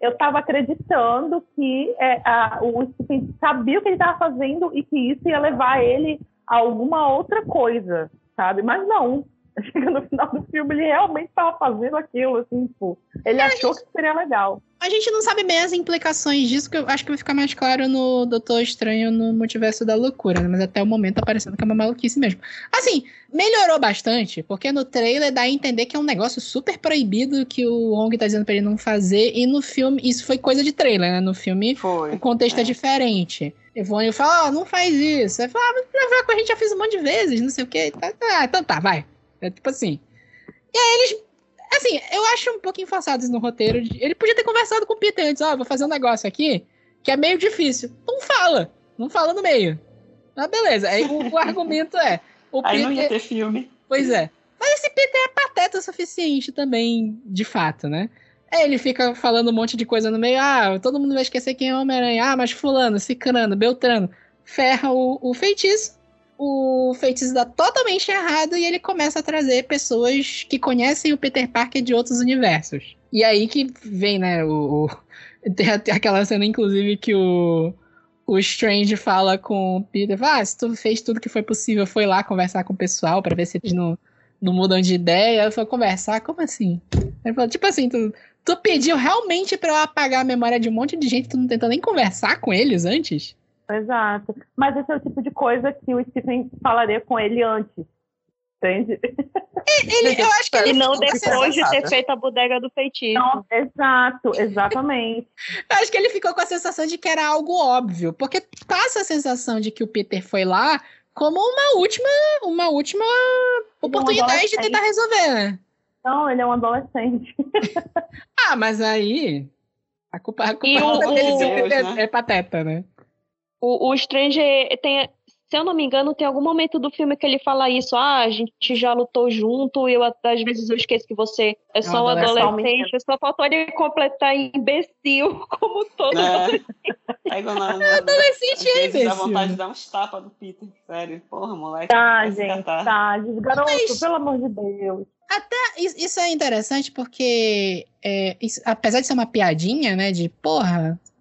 eu 0.00 0.16
tava 0.16 0.38
acreditando 0.38 1.42
que 1.54 1.94
é, 1.98 2.20
a- 2.24 2.58
o 2.62 2.84
Stephen 2.92 3.34
sabia 3.40 3.78
o 3.78 3.82
que 3.82 3.88
ele 3.88 3.96
tava 3.96 4.18
fazendo 4.18 4.70
e 4.76 4.82
que 4.82 4.98
isso 5.12 5.28
ia 5.28 5.38
levar 5.38 5.82
ele 5.82 6.20
a 6.46 6.56
alguma 6.56 7.08
outra 7.12 7.44
coisa, 7.44 8.10
sabe? 8.36 8.62
Mas 8.62 8.86
não. 8.86 9.24
Chega 9.72 9.90
no 9.90 10.02
final 10.08 10.30
do 10.32 10.44
filme, 10.50 10.74
ele 10.74 10.84
realmente 10.84 11.30
tava 11.34 11.56
fazendo 11.58 11.96
aquilo, 11.96 12.38
assim, 12.38 12.66
tipo... 12.66 12.98
Ele 13.24 13.40
achou 13.40 13.72
que 13.74 13.82
seria 13.94 14.12
legal. 14.12 14.60
A 14.80 14.88
gente 14.90 15.10
não 15.10 15.22
sabe 15.22 15.44
bem 15.44 15.60
as 15.60 15.72
implicações 15.72 16.48
disso, 16.48 16.68
que 16.68 16.76
eu 16.76 16.84
acho 16.88 17.04
que 17.04 17.10
vai 17.10 17.16
ficar 17.16 17.32
mais 17.34 17.54
claro 17.54 17.88
no 17.88 18.26
Doutor 18.26 18.60
Estranho 18.60 19.10
no 19.10 19.32
Multiverso 19.32 19.84
da 19.84 19.94
Loucura, 19.94 20.40
né? 20.40 20.48
Mas 20.48 20.60
até 20.60 20.82
o 20.82 20.86
momento 20.86 21.16
tá 21.16 21.22
parecendo 21.24 21.56
que 21.56 21.62
é 21.62 21.66
uma 21.66 21.74
maluquice 21.74 22.18
mesmo. 22.18 22.40
Assim, 22.72 23.04
melhorou 23.32 23.78
bastante, 23.78 24.42
porque 24.42 24.72
no 24.72 24.84
trailer 24.84 25.32
dá 25.32 25.42
a 25.42 25.48
entender 25.48 25.86
que 25.86 25.96
é 25.96 25.98
um 25.98 26.02
negócio 26.04 26.40
super 26.40 26.76
proibido 26.76 27.46
que 27.46 27.66
o 27.66 27.92
Wong 27.92 28.18
tá 28.18 28.26
dizendo 28.26 28.44
pra 28.44 28.54
ele 28.54 28.64
não 28.64 28.76
fazer, 28.76 29.32
e 29.34 29.46
no 29.46 29.62
filme, 29.62 30.02
isso 30.04 30.26
foi 30.26 30.36
coisa 30.36 30.62
de 30.62 30.72
trailer, 30.72 31.12
né? 31.12 31.20
No 31.20 31.32
filme, 31.32 31.76
Foi. 31.76 32.12
o 32.12 32.18
contexto 32.18 32.58
é, 32.58 32.62
É. 32.62 32.64
diferente. 32.64 33.54
Evônio 33.74 34.12
fala, 34.12 34.48
ó, 34.48 34.52
não 34.52 34.66
faz 34.66 34.94
isso. 34.94 35.40
Aí 35.42 35.48
fala, 35.48 35.64
ah, 35.64 36.24
mas 36.28 36.36
a 36.36 36.38
gente 36.38 36.48
já 36.48 36.56
fez 36.56 36.72
um 36.72 36.78
monte 36.78 36.96
de 36.96 37.02
vezes, 37.02 37.40
não 37.40 37.50
sei 37.50 37.64
o 37.64 37.66
quê. 37.66 37.90
Tá, 37.98 38.12
tá, 38.12 38.44
então 38.44 38.62
tá, 38.62 38.80
vai. 38.80 39.04
É 39.46 39.50
tipo 39.50 39.68
assim. 39.70 39.98
E 40.72 40.78
aí 40.78 40.98
eles. 41.00 41.24
Assim, 41.76 42.00
eu 42.12 42.24
acho 42.26 42.50
um 42.50 42.60
pouquinho 42.60 42.86
forçados 42.86 43.28
no 43.28 43.38
roteiro. 43.38 43.80
de- 43.82 44.02
ele 44.02 44.14
podia 44.14 44.34
ter 44.34 44.44
conversado 44.44 44.86
com 44.86 44.94
o 44.94 44.98
Peter 44.98 45.26
antes, 45.26 45.42
ó, 45.42 45.56
vou 45.56 45.64
fazer 45.64 45.84
um 45.84 45.88
negócio 45.88 46.26
aqui 46.28 46.64
que 47.02 47.10
é 47.10 47.16
meio 47.16 47.36
difícil. 47.36 47.90
Não 48.06 48.20
fala. 48.20 48.72
Não 48.96 49.10
fala 49.10 49.34
no 49.34 49.42
meio. 49.42 49.78
Mas 50.36 50.46
beleza. 50.48 50.88
Aí 50.88 51.04
o, 51.04 51.30
o 51.32 51.38
argumento 51.38 51.96
é. 51.96 52.20
O 52.52 52.62
Aí 52.64 52.82
não 52.82 52.92
ia 52.92 53.02
Peter. 53.02 53.20
ter 53.20 53.26
filme. 53.26 53.70
Pois 53.88 54.08
é. 54.10 54.30
Mas 54.58 54.74
esse 54.80 54.90
Peter 54.90 55.20
é 55.24 55.28
pateta 55.28 55.78
o 55.78 55.82
suficiente 55.82 56.50
também, 56.52 57.20
de 57.26 57.44
fato, 57.44 57.88
né? 57.88 58.08
Aí 58.52 58.62
ele 58.62 58.78
fica 58.78 59.14
falando 59.16 59.48
um 59.50 59.52
monte 59.52 59.76
de 59.76 59.84
coisa 59.84 60.10
no 60.10 60.18
meio. 60.18 60.38
Ah, 60.40 60.78
todo 60.80 60.98
mundo 61.00 61.12
vai 61.12 61.22
esquecer 61.22 61.54
quem 61.54 61.70
é 61.70 61.74
o 61.76 61.80
Homem-Aranha. 61.80 62.24
Ah, 62.24 62.36
mas 62.36 62.52
fulano, 62.52 62.98
cicrano, 63.00 63.56
beltrano. 63.56 64.08
Ferra 64.44 64.92
o, 64.92 65.18
o 65.20 65.34
feitiço. 65.34 65.93
O 66.36 66.94
feitiço 66.98 67.32
dá 67.32 67.44
totalmente 67.44 68.10
errado 68.10 68.56
e 68.56 68.64
ele 68.64 68.78
começa 68.78 69.20
a 69.20 69.22
trazer 69.22 69.64
pessoas 69.64 70.44
que 70.48 70.58
conhecem 70.58 71.12
o 71.12 71.16
Peter 71.18 71.48
Parker 71.48 71.80
de 71.82 71.94
outros 71.94 72.18
universos. 72.20 72.96
E 73.12 73.22
aí 73.22 73.46
que 73.46 73.72
vem, 73.84 74.18
né, 74.18 74.44
o... 74.44 74.86
o- 74.86 74.90
tem 75.54 75.68
aquela 75.68 76.24
cena, 76.24 76.44
inclusive, 76.44 76.96
que 76.96 77.14
o... 77.14 77.72
O 78.26 78.38
Strange 78.38 78.96
fala 78.96 79.36
com 79.36 79.76
o 79.76 79.82
Peter, 79.84 80.18
ah, 80.24 80.42
se 80.42 80.56
tu 80.56 80.74
fez 80.74 81.02
tudo 81.02 81.20
que 81.20 81.28
foi 81.28 81.42
possível, 81.42 81.86
foi 81.86 82.06
lá 82.06 82.24
conversar 82.24 82.64
com 82.64 82.72
o 82.72 82.76
pessoal 82.76 83.22
pra 83.22 83.36
ver 83.36 83.44
se 83.44 83.58
eles 83.62 83.74
não, 83.74 83.98
não 84.40 84.50
mudam 84.50 84.80
de 84.80 84.94
ideia. 84.94 85.44
Eu 85.44 85.52
falei, 85.52 85.68
conversar? 85.68 86.22
Como 86.22 86.40
assim? 86.40 86.80
Ele 87.22 87.34
falou, 87.34 87.50
tipo 87.50 87.66
assim, 87.66 87.86
tu, 87.86 88.14
tu 88.42 88.56
pediu 88.56 88.96
realmente 88.96 89.58
pra 89.58 89.68
eu 89.68 89.76
apagar 89.76 90.22
a 90.22 90.24
memória 90.24 90.58
de 90.58 90.70
um 90.70 90.72
monte 90.72 90.96
de 90.96 91.06
gente, 91.06 91.28
tu 91.28 91.36
não 91.36 91.46
tentou 91.46 91.68
nem 91.68 91.78
conversar 91.78 92.40
com 92.40 92.50
eles 92.50 92.86
antes? 92.86 93.36
Exato. 93.70 94.34
Mas 94.56 94.76
esse 94.76 94.90
é 94.92 94.96
o 94.96 95.00
tipo 95.00 95.22
de 95.22 95.30
coisa 95.30 95.72
que 95.72 95.94
o 95.94 96.04
Stephen 96.10 96.50
falaria 96.62 97.00
com 97.00 97.18
ele 97.18 97.42
antes. 97.42 97.84
Entende? 98.62 98.98
Ele, 99.02 100.20
eu 100.22 100.26
acho 100.40 100.50
que 100.50 100.56
ele 100.56 100.70
E 100.70 100.72
não 100.72 100.98
depois 100.98 101.54
de 101.54 101.68
ter 101.70 101.86
feito 101.86 102.08
a 102.10 102.16
bodega 102.16 102.58
do 102.60 102.70
feitiço. 102.70 103.12
Não, 103.18 103.44
exato, 103.50 104.32
exatamente. 104.38 105.28
Eu 105.70 105.76
acho 105.76 105.90
que 105.90 105.98
ele 105.98 106.08
ficou 106.10 106.32
com 106.34 106.40
a 106.40 106.46
sensação 106.46 106.86
de 106.86 106.96
que 106.96 107.08
era 107.08 107.26
algo 107.26 107.52
óbvio, 107.54 108.12
porque 108.12 108.42
passa 108.66 109.00
a 109.00 109.04
sensação 109.04 109.60
de 109.60 109.70
que 109.70 109.84
o 109.84 109.86
Peter 109.86 110.22
foi 110.26 110.44
lá 110.46 110.80
como 111.12 111.38
uma 111.38 111.76
última, 111.78 112.08
uma 112.42 112.68
última 112.70 113.04
oportunidade 113.82 114.48
de 114.48 114.56
tentar 114.56 114.80
resolver, 114.80 115.28
né? 115.34 115.58
Não, 116.04 116.28
ele 116.30 116.40
é 116.42 116.46
um 116.46 116.52
adolescente. 116.52 117.34
Ah, 118.46 118.56
mas 118.56 118.80
aí 118.80 119.48
a 120.12 120.20
culpa, 120.20 120.44
a 120.44 120.48
culpa 120.54 120.66
E 120.68 120.80
o- 120.82 121.02
é 121.02 121.14
dele 121.14 121.32
se 121.38 121.44
o 121.44 121.68
Deus, 121.68 121.94
né? 121.94 122.02
é 122.02 122.06
pateta, 122.06 122.62
né? 122.62 122.84
O, 123.60 123.90
o 123.90 123.96
Stranger 123.96 124.68
tem. 124.82 125.08
Se 125.50 125.58
eu 125.58 125.62
não 125.64 125.74
me 125.74 125.84
engano, 125.84 126.14
tem 126.14 126.26
algum 126.26 126.40
momento 126.40 126.78
do 126.80 126.90
filme 126.90 127.16
que 127.16 127.24
ele 127.24 127.38
fala 127.38 127.70
isso. 127.70 127.94
Ah, 127.94 128.20
a 128.22 128.30
gente 128.30 128.74
já 128.74 128.92
lutou 128.92 129.30
junto, 129.30 129.88
e 129.88 129.92
eu 129.94 130.02
às 130.02 130.42
vezes 130.42 130.68
eu 130.68 130.76
esqueço 130.76 131.06
que 131.06 131.14
você 131.14 131.54
é 131.72 131.82
só 131.82 132.02
um 132.04 132.08
adolescente. 132.08 132.38
adolescente. 132.42 133.04
Só 133.04 133.16
faltou 133.18 133.44
ele 133.44 133.70
completar 133.72 134.34
imbecil, 134.34 135.46
como 135.60 135.84
todo 135.96 136.18
É. 136.18 136.58
Quando 137.42 137.54
não, 137.54 137.62
Adolescente 137.98 138.68
é 138.68 138.74
vezes 138.74 138.92
dá 138.92 139.00
imbecil. 139.00 139.14
vontade 139.26 139.50
de 139.52 139.56
dar 139.58 139.68
uns 139.68 139.86
tapas 139.90 140.24
do 140.24 140.30
Peter. 140.30 140.68
Sério. 140.86 141.22
Porra, 141.30 141.54
moleque. 141.54 141.88
Tá, 141.88 142.28
gente, 142.30 142.64
catar. 142.64 142.84
tá. 142.84 143.18
Garoto, 143.18 143.70
Mas- 143.70 144.00
pelo 144.00 144.14
amor 144.16 144.38
de 144.38 144.48
Deus. 144.48 145.06
Isso 145.76 145.96
isso 146.04 146.20
é 146.20 146.30
interessante 146.30 146.90
porque, 146.90 147.86
é, 148.04 148.36
isso- 148.40 148.60
apesar 148.64 149.00
de 149.00 149.06
ser 149.06 149.12
uma 149.12 149.26
piadinha, 149.26 149.94
né? 149.94 150.10
De 150.10 150.28
porra, 150.28 150.98
por 151.04 151.13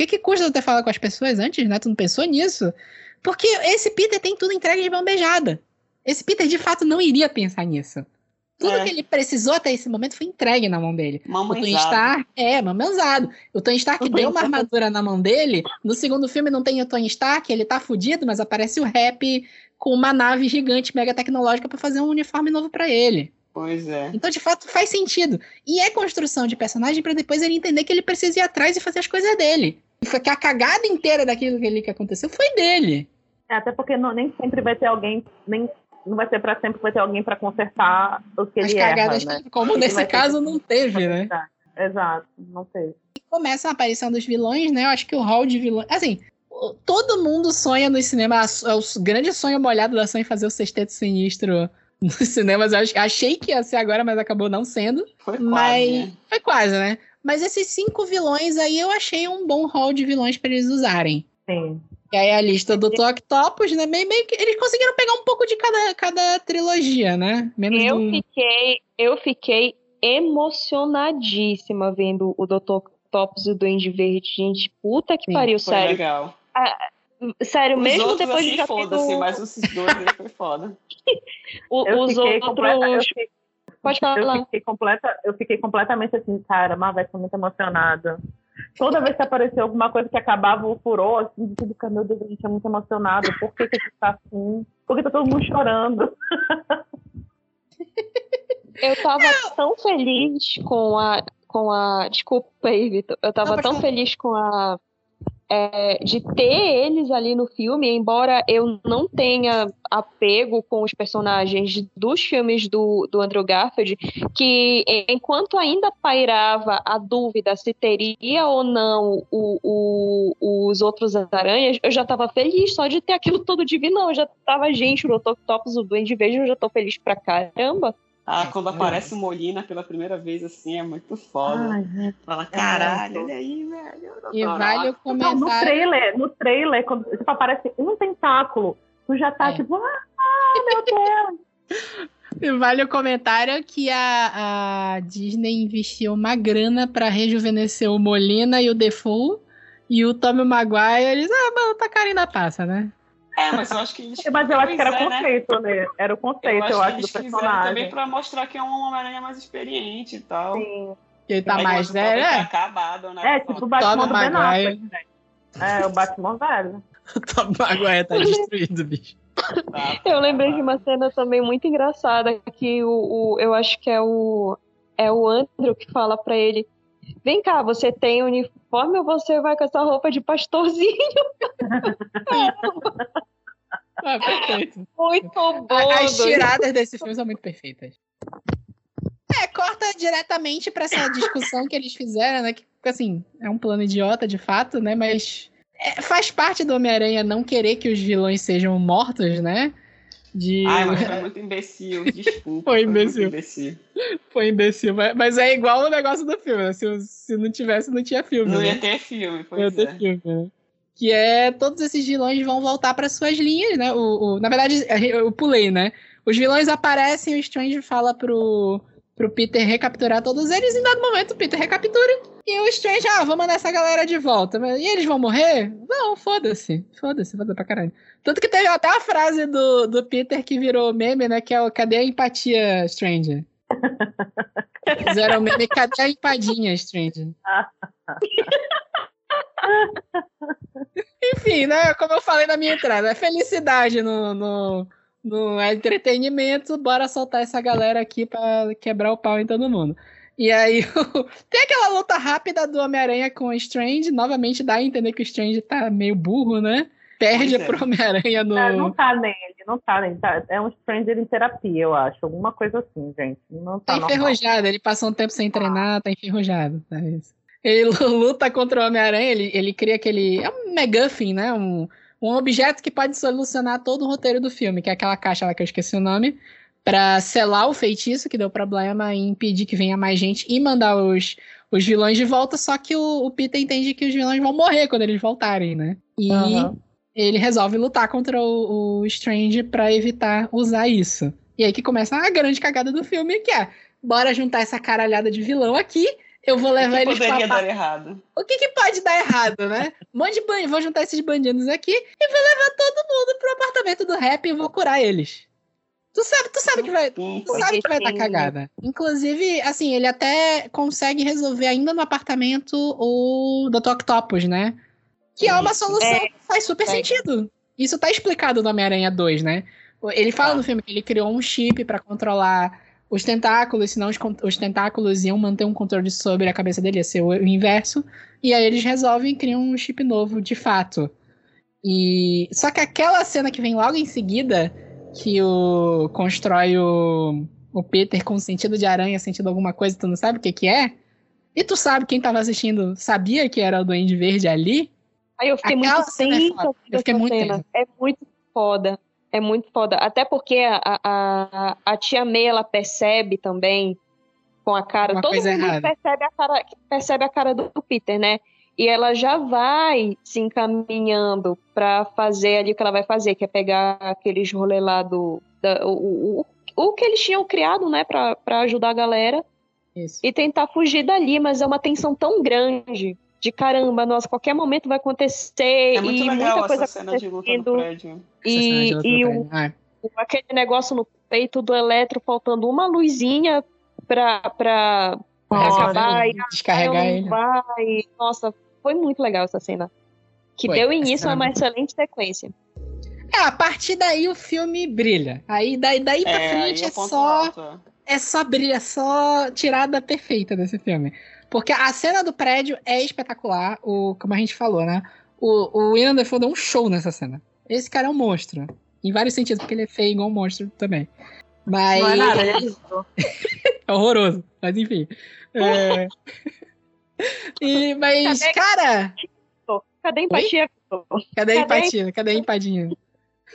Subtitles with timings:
[0.00, 1.78] que, que custa tu ter falado com as pessoas antes, né?
[1.78, 2.72] Tu não pensou nisso?
[3.22, 5.60] Porque esse Peter tem tudo entregue de mão beijada.
[6.04, 8.04] Esse Peter de fato não iria pensar nisso.
[8.58, 8.84] Tudo É.
[8.84, 11.22] que ele precisou até esse momento foi entregue na mão dele.
[11.26, 11.84] O Tony Mamãezado.
[11.84, 13.30] Stark, é, mamãozado.
[13.54, 15.62] O Tony Stark deu uma armadura na mão dele.
[15.82, 19.48] No segundo filme não tem o Tony Stark, ele tá fudido, mas aparece o Rap
[19.78, 23.32] com uma nave gigante, mega tecnológica, pra fazer um uniforme novo pra ele.
[23.52, 24.10] Pois é.
[24.12, 25.40] Então, de fato, faz sentido.
[25.66, 28.80] E é construção de personagem pra depois ele entender que ele precisa ir atrás e
[28.80, 29.78] fazer as coisas dele.
[30.02, 33.08] E foi que a cagada inteira daquilo que, ele, que aconteceu foi dele.
[33.48, 35.68] É, até porque não- nem sempre vai ter alguém, nem
[36.06, 38.78] não vai ser pra sempre que vai ter alguém pra consertar o que As ele
[38.80, 39.44] cagadas, erra, né?
[39.50, 41.28] como Ele nesse caso, não teve, né?
[41.76, 42.94] Exato, não teve.
[43.28, 44.84] começa a aparição dos vilões, né?
[44.84, 45.86] Eu acho que o hall de vilões.
[45.90, 46.18] Assim,
[46.86, 48.36] todo mundo sonha no cinema.
[48.66, 51.68] É o grande sonho molhado da Sony fazer o sexteto sinistro
[52.00, 52.72] nos cinemas.
[52.72, 55.04] Eu ach- achei que ia ser agora, mas acabou não sendo.
[55.18, 56.12] Foi quase, mas né?
[56.28, 56.98] foi quase, né?
[57.22, 61.24] Mas esses cinco vilões aí eu achei um bom hall de vilões pra eles usarem.
[61.48, 61.80] Sim.
[62.12, 63.86] E aí a lista do Octopus, né?
[63.86, 67.52] Meio, meio que eles conseguiram pegar um pouco de cada, cada trilogia, né?
[67.56, 68.10] Menos Eu do...
[68.10, 72.72] fiquei, eu fiquei emocionadíssima vendo o Dr.
[72.72, 74.28] Octopus e o Duende Verde.
[74.36, 75.90] Gente, puta que Sim, pariu, Foi sério.
[75.90, 76.38] legal.
[77.42, 80.28] Sério, Os mesmo depois de assim, já ter foda-se, o- mas esses dois aí foi
[80.30, 80.76] foda.
[81.70, 83.06] o- Eu os outros.
[83.80, 84.38] Eu, Pode eu, falar.
[84.44, 88.18] fiquei completa, eu fiquei completamente assim, cara, mas vai ser muito emocionada.
[88.76, 92.22] Toda vez que apareceu alguma coisa que acabava o furor, assim, de tudo, meu Deus,
[92.22, 93.28] a gente é muito emocionado.
[93.38, 94.66] Por que, que a gente tá assim?
[94.86, 96.16] Por que tá todo mundo chorando?
[98.82, 99.24] Eu tava
[99.56, 101.22] tão feliz com a.
[101.46, 102.08] Com a.
[102.08, 103.16] Desculpa aí, Vitor.
[103.22, 103.82] Eu tava Não, tão falar.
[103.82, 104.78] feliz com a.
[105.50, 106.44] é, de ter
[106.86, 113.08] eles ali no filme, embora eu não tenha apego com os personagens dos filmes do,
[113.10, 113.96] do Andrew Garfield,
[114.34, 119.58] que enquanto ainda pairava a dúvida se teria ou não o,
[120.40, 124.10] o- os outros aranhas, eu já tava feliz só de ter aquilo todo de vilão.
[124.10, 125.20] Eu já tava, gente, o.
[125.20, 127.94] Octopus, o Duende Verde, eu já tô feliz pra caramba.
[128.32, 131.68] Ah, quando aparece o Molina pela primeira vez, assim, é muito foda.
[131.72, 132.16] Ai, gente.
[132.24, 134.12] Fala, caralho, olha aí, velho.
[134.32, 135.66] E vale o Não, no comentário.
[135.66, 139.54] trailer, no trailer, quando tipo, aparece um tentáculo, tu já tá É.
[139.54, 141.40] tipo, ah, meu Deus.
[142.40, 148.62] E vale o comentário que a, a Disney investiu uma grana pra rejuvenescer o Molina
[148.62, 149.38] e o Defoe.
[149.92, 152.92] E o Tommy Maguire, eles, ah, mano, tá carinho da passa, né?
[153.38, 154.20] É, mas eu acho que eles...
[154.30, 155.16] Mas eu acho que era o é, né?
[155.16, 155.86] conceito, né?
[155.98, 157.68] Era o conceito, eu acho, que do eles fizeram personagem.
[157.68, 160.54] também pra mostrar que é um Homem-Aranha mais experiente e tal.
[160.56, 160.96] Sim.
[161.26, 162.40] Que ele tá Aí mais Tobey velho, tá é.
[162.40, 163.36] acabado, né?
[163.36, 164.26] É, tipo o Batman do Ben.
[164.36, 165.00] Affleck, né?
[165.60, 166.82] É, o Batman velho.
[167.16, 169.16] O Tommy Maguire tá destruído, bicho.
[169.34, 170.56] Tá, Eu lembrei tá.
[170.56, 172.88] de uma cena também muito engraçada que o,
[173.34, 174.56] o- eu acho que é o
[174.96, 176.68] é o Andrew que fala pra ele:
[177.24, 180.96] "Vem cá, você tem uniforme ou você vai com essa roupa de pastorzinho?"
[184.02, 184.86] Ah, perfeito.
[184.96, 185.90] Muito bom.
[185.92, 187.96] As tiradas desse filme são muito perfeitas.
[189.42, 192.52] É, corta diretamente pra essa discussão que eles fizeram, né?
[192.52, 194.94] Que, assim, é um plano idiota de fato, né?
[194.94, 199.72] Mas é, faz parte do Homem-Aranha não querer que os vilões sejam mortos, né?
[200.34, 200.64] De...
[200.66, 202.70] Ai, mas foi muito imbecil, desculpa.
[202.70, 203.28] Foi imbecil.
[203.28, 203.76] imbecil.
[204.30, 206.72] Foi imbecil, mas, é igual o negócio do filme, né?
[206.72, 208.50] Se, se não tivesse, não tinha filme.
[208.50, 208.68] Não né?
[208.68, 209.94] ia ter filme, Ia pois ter é.
[209.94, 210.46] filme, né?
[210.94, 213.92] Que é todos esses vilões vão voltar para suas linhas, né?
[213.92, 215.92] O, o- na verdade, eu pulei, né?
[216.24, 218.80] Os vilões aparecem, o Strange fala pro,
[219.20, 222.22] pro Peter recapturar todos eles, e em dado momento o Peter recaptura.
[222.46, 224.58] E o Strange, ah, vou mandar essa galera de volta.
[224.78, 225.70] E eles vão morrer?
[225.86, 226.86] Não, foda-se.
[226.98, 227.92] Foda-se, foda pra caralho.
[228.24, 231.42] Tanto que teve até a frase do, do Peter que virou meme, né?
[231.42, 233.44] Que é o cadê a empatia, Stranger?
[235.06, 237.28] Fizeram o meme, cadê a empadinha, Stranger?
[241.34, 241.92] Enfim, né?
[241.94, 244.88] Como eu falei na minha entrada, é felicidade no, no,
[245.22, 246.76] no entretenimento.
[246.78, 249.96] Bora soltar essa galera aqui pra quebrar o pau em todo mundo.
[250.38, 250.82] E aí,
[251.50, 254.10] tem aquela luta rápida do Homem-Aranha com o Strange.
[254.10, 256.88] Novamente dá a entender que o Strange tá meio burro, né?
[257.18, 257.66] Perde Pois é.
[257.66, 258.56] pro Homem-Aranha no.
[258.56, 259.34] É, não tá nele,
[259.66, 260.16] não tá nele.
[260.16, 262.16] Tá- é um Stranger em terapia, eu acho.
[262.22, 263.38] Alguma coisa assim, gente.
[263.50, 264.10] Não tá, Tá normal.
[264.30, 266.82] enferrujado, ele passou um tempo sem treinar, tá enferrujado.
[266.88, 267.34] Tá isso.
[267.62, 270.42] Ele luta contra o Homem-Aranha, ele, ele cria aquele.
[270.42, 271.52] É um MacGuffin, né?
[271.52, 271.86] Um,
[272.20, 275.54] um objeto que pode solucionar todo o roteiro do filme, que é aquela caixa lá
[275.54, 276.38] que eu esqueci o nome,
[276.84, 280.96] pra selar o feitiço que deu problema e impedir que venha mais gente e mandar
[280.96, 281.36] os,
[281.70, 282.56] os vilões de volta.
[282.56, 285.96] Só que o, o Peter entende que os vilões vão morrer quando eles voltarem, né?
[286.18, 286.76] E Aham.
[287.14, 291.32] ele resolve lutar contra o, o Strange pra evitar usar isso.
[291.56, 293.68] E aí que começa a grande cagada do filme, que é
[294.02, 296.06] bora juntar essa caralhada de vilão aqui,
[296.46, 297.26] eu vou O levar que eles pra...
[297.28, 298.22] poderia pa- dar errado?
[298.36, 299.92] O que, que pode dar errado, né?
[300.14, 303.52] Um monte de bandido, vou juntar esses bandidos aqui e vou levar todo mundo pro
[303.52, 305.42] apartamento do rap e vou curar eles.
[306.12, 307.10] Tu sabe, tu sabe que vai.
[307.12, 308.70] Tu sabe que vai dar cagada.
[308.82, 313.90] Inclusive, assim, ele até consegue resolver ainda no apartamento o Dr.
[313.90, 314.74] Octopus, né?
[315.36, 316.20] Que é uma solução É.
[316.28, 316.90] que faz super É.
[316.90, 317.48] sentido.
[317.78, 319.62] Isso tá explicado no Homem-Aranha 2, né?
[320.12, 320.56] Ele fala Tá.
[320.56, 322.76] no filme que ele criou um chip pra controlar
[323.10, 327.04] os tentáculos, senão os, os tentáculos iam manter um controle sobre a cabeça dele, ia
[327.04, 328.04] ser o, o inverso.
[328.40, 331.10] E aí eles resolvem e criam um chip novo, de fato.
[331.84, 334.72] E só que aquela cena que vem logo em seguida,
[335.20, 340.16] que o constrói o, o Peter com sentido de aranha, sentindo alguma coisa, tu não
[340.16, 340.92] sabe o que que é?
[341.54, 344.88] E tu sabe, quem tava assistindo sabia que era o Duende Verde ali?
[345.40, 346.74] Aí eu fiquei Aquela muito é tensa foda.
[346.92, 347.64] Eu fiquei muito tensa.
[347.74, 348.98] É muito foda.
[349.32, 349.96] É muito foda.
[349.96, 353.96] Até porque a, a, a tia May, ela percebe também
[354.64, 355.12] com a cara.
[355.12, 355.80] Uma todo mundo errada.
[355.80, 358.40] percebe a cara, percebe a cara do Peter, né?
[358.76, 363.44] E ela já vai se encaminhando pra fazer ali o que ela vai fazer, que
[363.44, 365.42] é pegar aqueles rolê lá do.
[365.60, 369.44] da- o, o, o que eles tinham criado, né, pra, pra ajudar a galera
[369.94, 370.18] Isso.
[370.22, 373.16] e tentar fugir dali, mas é uma tensão tão grande.
[373.40, 377.16] De caramba, nossa, qualquer momento vai acontecer É muito e legal muita coisa essa cena
[377.16, 378.22] de luta no prédio.
[378.44, 379.48] Essa cena de E, luta e o, prédio.
[379.50, 379.72] Ah,
[380.02, 383.64] o- aquele negócio no peito do Eletro faltando uma luzinha
[384.06, 385.18] pra, pra
[385.50, 387.28] Nossa, acabar e descarregar ele.
[387.28, 388.04] vai.
[388.18, 389.90] Nossa, foi muito legal essa cena.
[390.56, 392.50] Que Foi, deu início a uma muito- excelente sequência.
[393.34, 395.42] É, a partir daí o filme brilha.
[395.48, 397.44] Aí daí, daí pra É, frente é é só.
[397.44, 397.60] alto.
[398.06, 398.14] é.
[398.14, 401.12] é só brilha, é só tirada perfeita desse filme.
[401.50, 405.02] Porque a cena do prédio é espetacular, o, como a gente falou, né?
[405.38, 407.42] O, o William Dafoe deu um show nessa cena.
[407.68, 408.66] Esse cara é um monstro.
[409.02, 411.08] Em vários sentidos, porque ele é feio igual um monstro também.
[411.66, 413.06] Mas Não é nada, ele é lindo.
[413.88, 414.44] é horroroso.
[414.62, 415.08] Mas enfim.
[415.54, 416.08] É...
[417.60, 419.14] E, mas, Cadê- cara,
[420.02, 420.70] Cadê a empatia?
[421.36, 422.12] cadê a empatia?
[422.12, 422.90] Cadê a empadinha?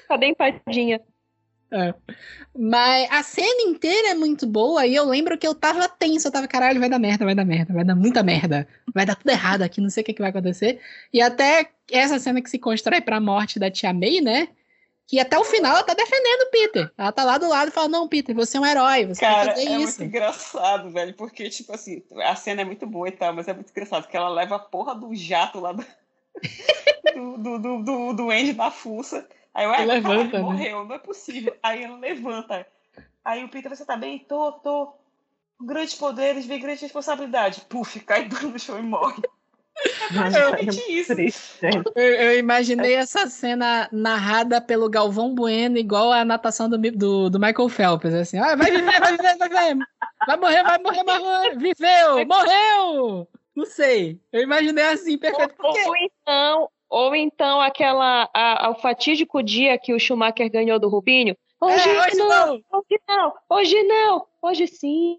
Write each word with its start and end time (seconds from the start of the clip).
Cadê 0.07 0.25
a 0.25 0.29
empadinha? 0.29 1.01
Mas 2.57 3.11
a 3.11 3.21
cena 3.21 3.63
inteira 3.63 4.09
é 4.09 4.13
muito 4.13 4.47
boa 4.47 4.85
e 4.85 4.95
eu 4.95 5.03
lembro 5.05 5.37
que 5.37 5.45
eu 5.45 5.53
tava 5.53 5.89
tenso, 5.89 6.27
eu 6.27 6.31
tava, 6.31 6.47
caralho, 6.47 6.79
vai 6.79 6.89
dar 6.89 6.99
merda, 6.99 7.25
vai 7.25 7.35
dar 7.35 7.45
merda, 7.45 7.73
vai 7.73 7.83
dar 7.83 7.95
muita 7.95 8.23
merda, 8.23 8.67
vai 8.93 9.05
dar 9.05 9.15
tudo 9.15 9.29
errado 9.29 9.61
aqui, 9.61 9.81
não 9.81 9.89
sei 9.89 10.01
o 10.01 10.05
que, 10.05 10.13
que 10.13 10.21
vai 10.21 10.29
acontecer. 10.29 10.79
E 11.11 11.21
até 11.21 11.69
essa 11.91 12.17
cena 12.17 12.41
que 12.41 12.49
se 12.49 12.57
constrói 12.57 13.01
pra 13.01 13.19
morte 13.19 13.59
da 13.59 13.69
tia 13.69 13.93
May, 13.93 14.21
né? 14.21 14.47
Que 15.07 15.19
até 15.19 15.37
o 15.37 15.43
final 15.43 15.73
ela 15.73 15.83
tá 15.83 15.93
defendendo 15.93 16.41
o 16.47 16.49
Peter. 16.49 16.91
Ela 16.97 17.11
tá 17.11 17.23
lá 17.23 17.37
do 17.37 17.47
lado 17.47 17.67
e 17.67 17.71
fala: 17.71 17.87
Não, 17.87 18.07
Peter, 18.07 18.33
você 18.33 18.57
é 18.57 18.59
um 18.59 18.65
herói, 18.65 19.05
você 19.05 19.23
vai 19.23 19.35
Cara, 19.35 19.51
fazer 19.51 19.67
é 19.67 19.77
isso. 19.77 19.99
muito 19.99 20.03
engraçado, 20.03 20.89
velho, 20.89 21.13
porque, 21.13 21.49
tipo 21.49 21.73
assim, 21.73 22.01
a 22.23 22.35
cena 22.35 22.61
é 22.61 22.65
muito 22.65 22.87
boa 22.87 23.07
e 23.07 23.11
tal, 23.11 23.33
mas 23.33 23.47
é 23.47 23.53
muito 23.53 23.69
engraçado 23.69 24.07
que 24.07 24.17
ela 24.17 24.29
leva 24.29 24.55
a 24.55 24.59
porra 24.59 24.95
do 24.95 25.13
jato 25.13 25.59
lá 25.59 25.73
do, 25.73 25.85
do, 27.13 27.37
do, 27.37 27.59
do, 27.59 27.83
do, 27.83 28.13
do 28.13 28.31
Andy 28.31 28.53
na 28.53 28.71
fuça. 28.71 29.27
Aí 29.55 29.65
eu, 29.65 29.73
ah, 29.73 29.85
levanta, 29.85 30.31
caralho, 30.31 30.31
né? 30.31 30.39
morreu, 30.39 30.85
não 30.85 30.95
é 30.95 30.99
possível. 30.99 31.55
Aí 31.63 31.81
ela 31.81 31.97
levanta. 31.97 32.67
Aí 33.23 33.41
o 33.41 33.47
Peter, 33.47 33.73
você 33.73 33.85
tá 33.85 33.95
bem? 33.95 34.19
Tô, 34.19 34.51
tô. 34.51 34.93
Com 35.57 35.65
Grandes 35.65 35.95
poderes, 35.95 36.45
vem 36.45 36.59
grande 36.59 36.81
responsabilidade. 36.81 37.61
Puf, 37.69 37.97
cai 38.01 38.27
no 38.43 38.59
chão 38.59 38.77
e 38.77 38.81
morre. 38.81 39.23
É 40.11 40.91
isso. 40.91 41.15
Triste. 41.15 41.59
Eu, 41.95 42.03
eu 42.03 42.37
imaginei 42.37 42.95
essa 42.95 43.27
cena 43.27 43.87
narrada 43.91 44.59
pelo 44.59 44.89
Galvão 44.89 45.33
Bueno, 45.33 45.77
igual 45.77 46.11
a 46.11 46.25
natação 46.25 46.69
do, 46.69 46.77
do, 46.77 47.29
do 47.29 47.39
Michael 47.39 47.69
Phelps. 47.69 48.13
Assim, 48.13 48.37
ah, 48.37 48.55
vai 48.55 48.71
viver, 48.71 48.99
vai 48.99 49.11
viver, 49.11 49.37
vai 49.37 49.49
viver. 49.49 49.85
Vai 50.27 50.37
morrer, 50.37 50.63
vai 50.63 50.79
morrer, 50.79 51.03
vai 51.05 51.19
morrer. 51.19 51.57
Viveu, 51.57 52.25
morreu! 52.25 53.27
Não 53.55 53.65
sei. 53.65 54.19
Eu 54.33 54.41
imaginei 54.41 54.83
assim, 54.85 55.17
perfeito. 55.17 55.55
Ou, 55.59 55.69
ou 55.69 55.95
então, 55.95 56.69
ou 56.89 57.15
então 57.15 57.61
aquela, 57.61 58.29
a, 58.33 58.67
a- 58.67 58.69
o 58.71 58.75
fatídico 58.75 59.41
dia 59.43 59.77
que 59.77 59.93
o 59.93 59.99
Schumacher 59.99 60.49
ganhou 60.51 60.79
do 60.79 60.89
Rubinho. 60.89 61.35
Hoje, 61.61 61.89
É, 61.89 62.01
hoje 62.01 62.17
não, 62.17 62.27
não. 62.27 62.53
hoje 62.71 63.01
não, 63.07 63.33
hoje 63.49 63.83
não, 63.83 64.27
hoje 64.41 64.67
sim. 64.67 65.17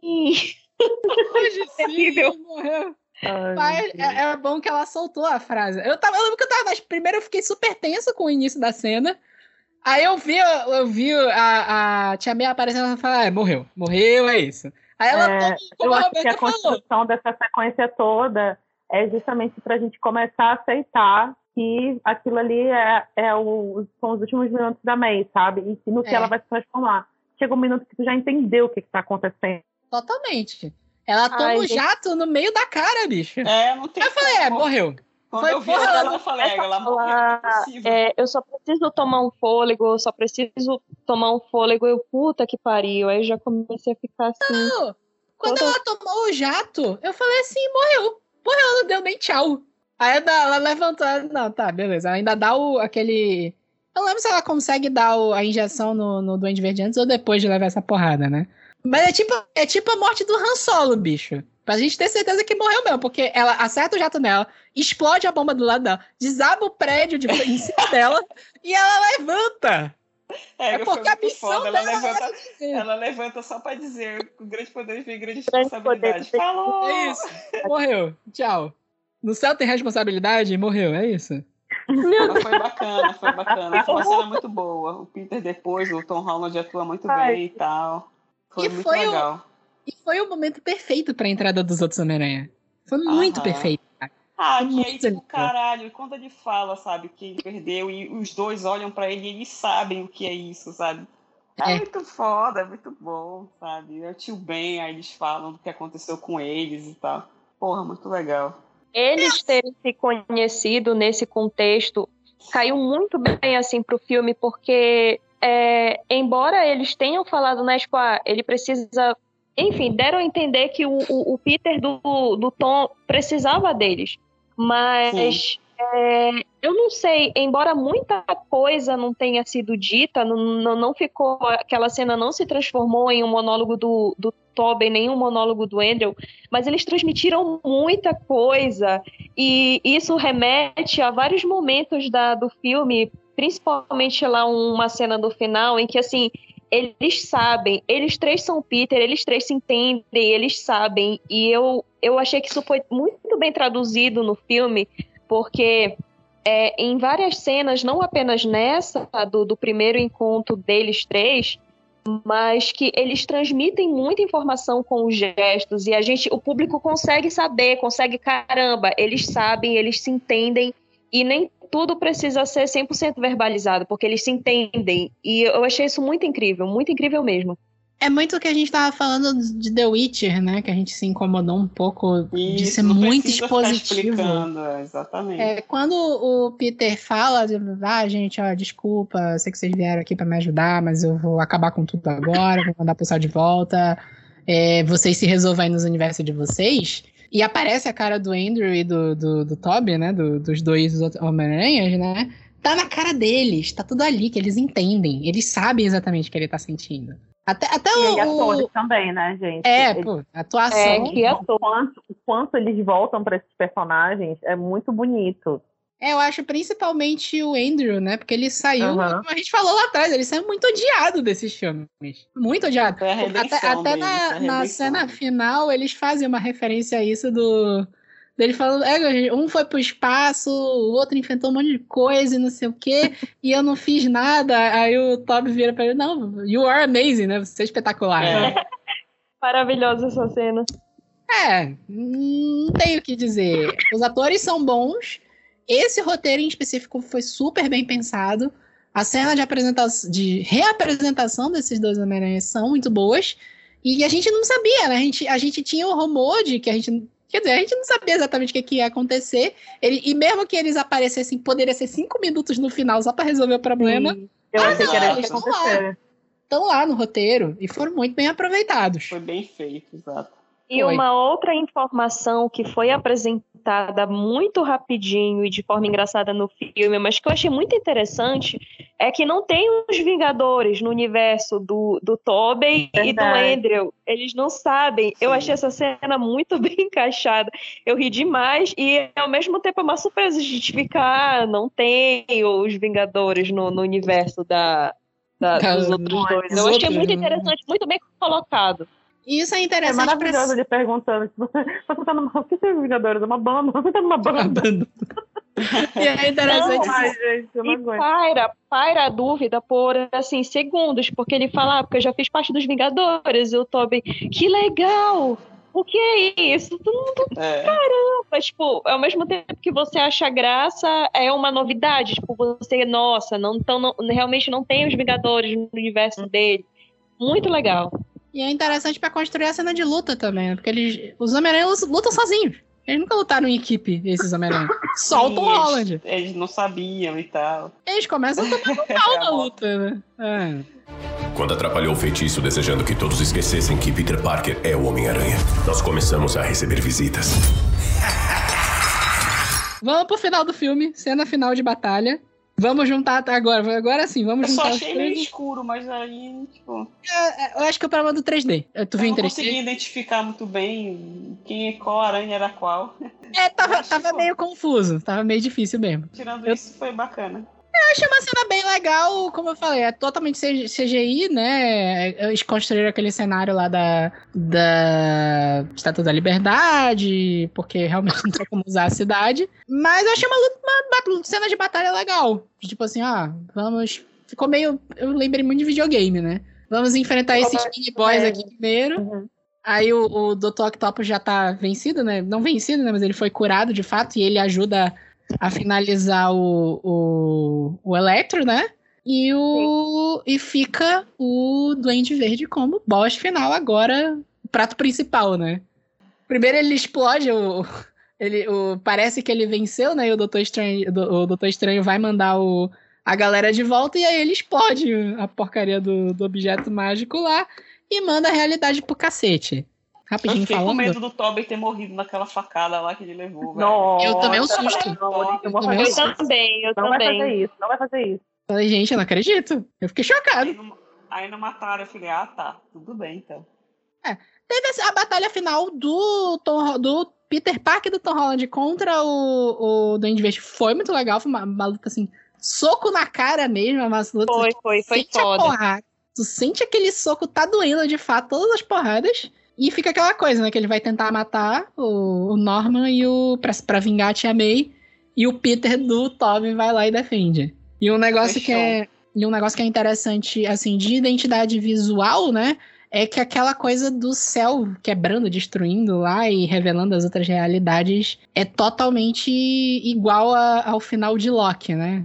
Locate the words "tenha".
129.15-129.47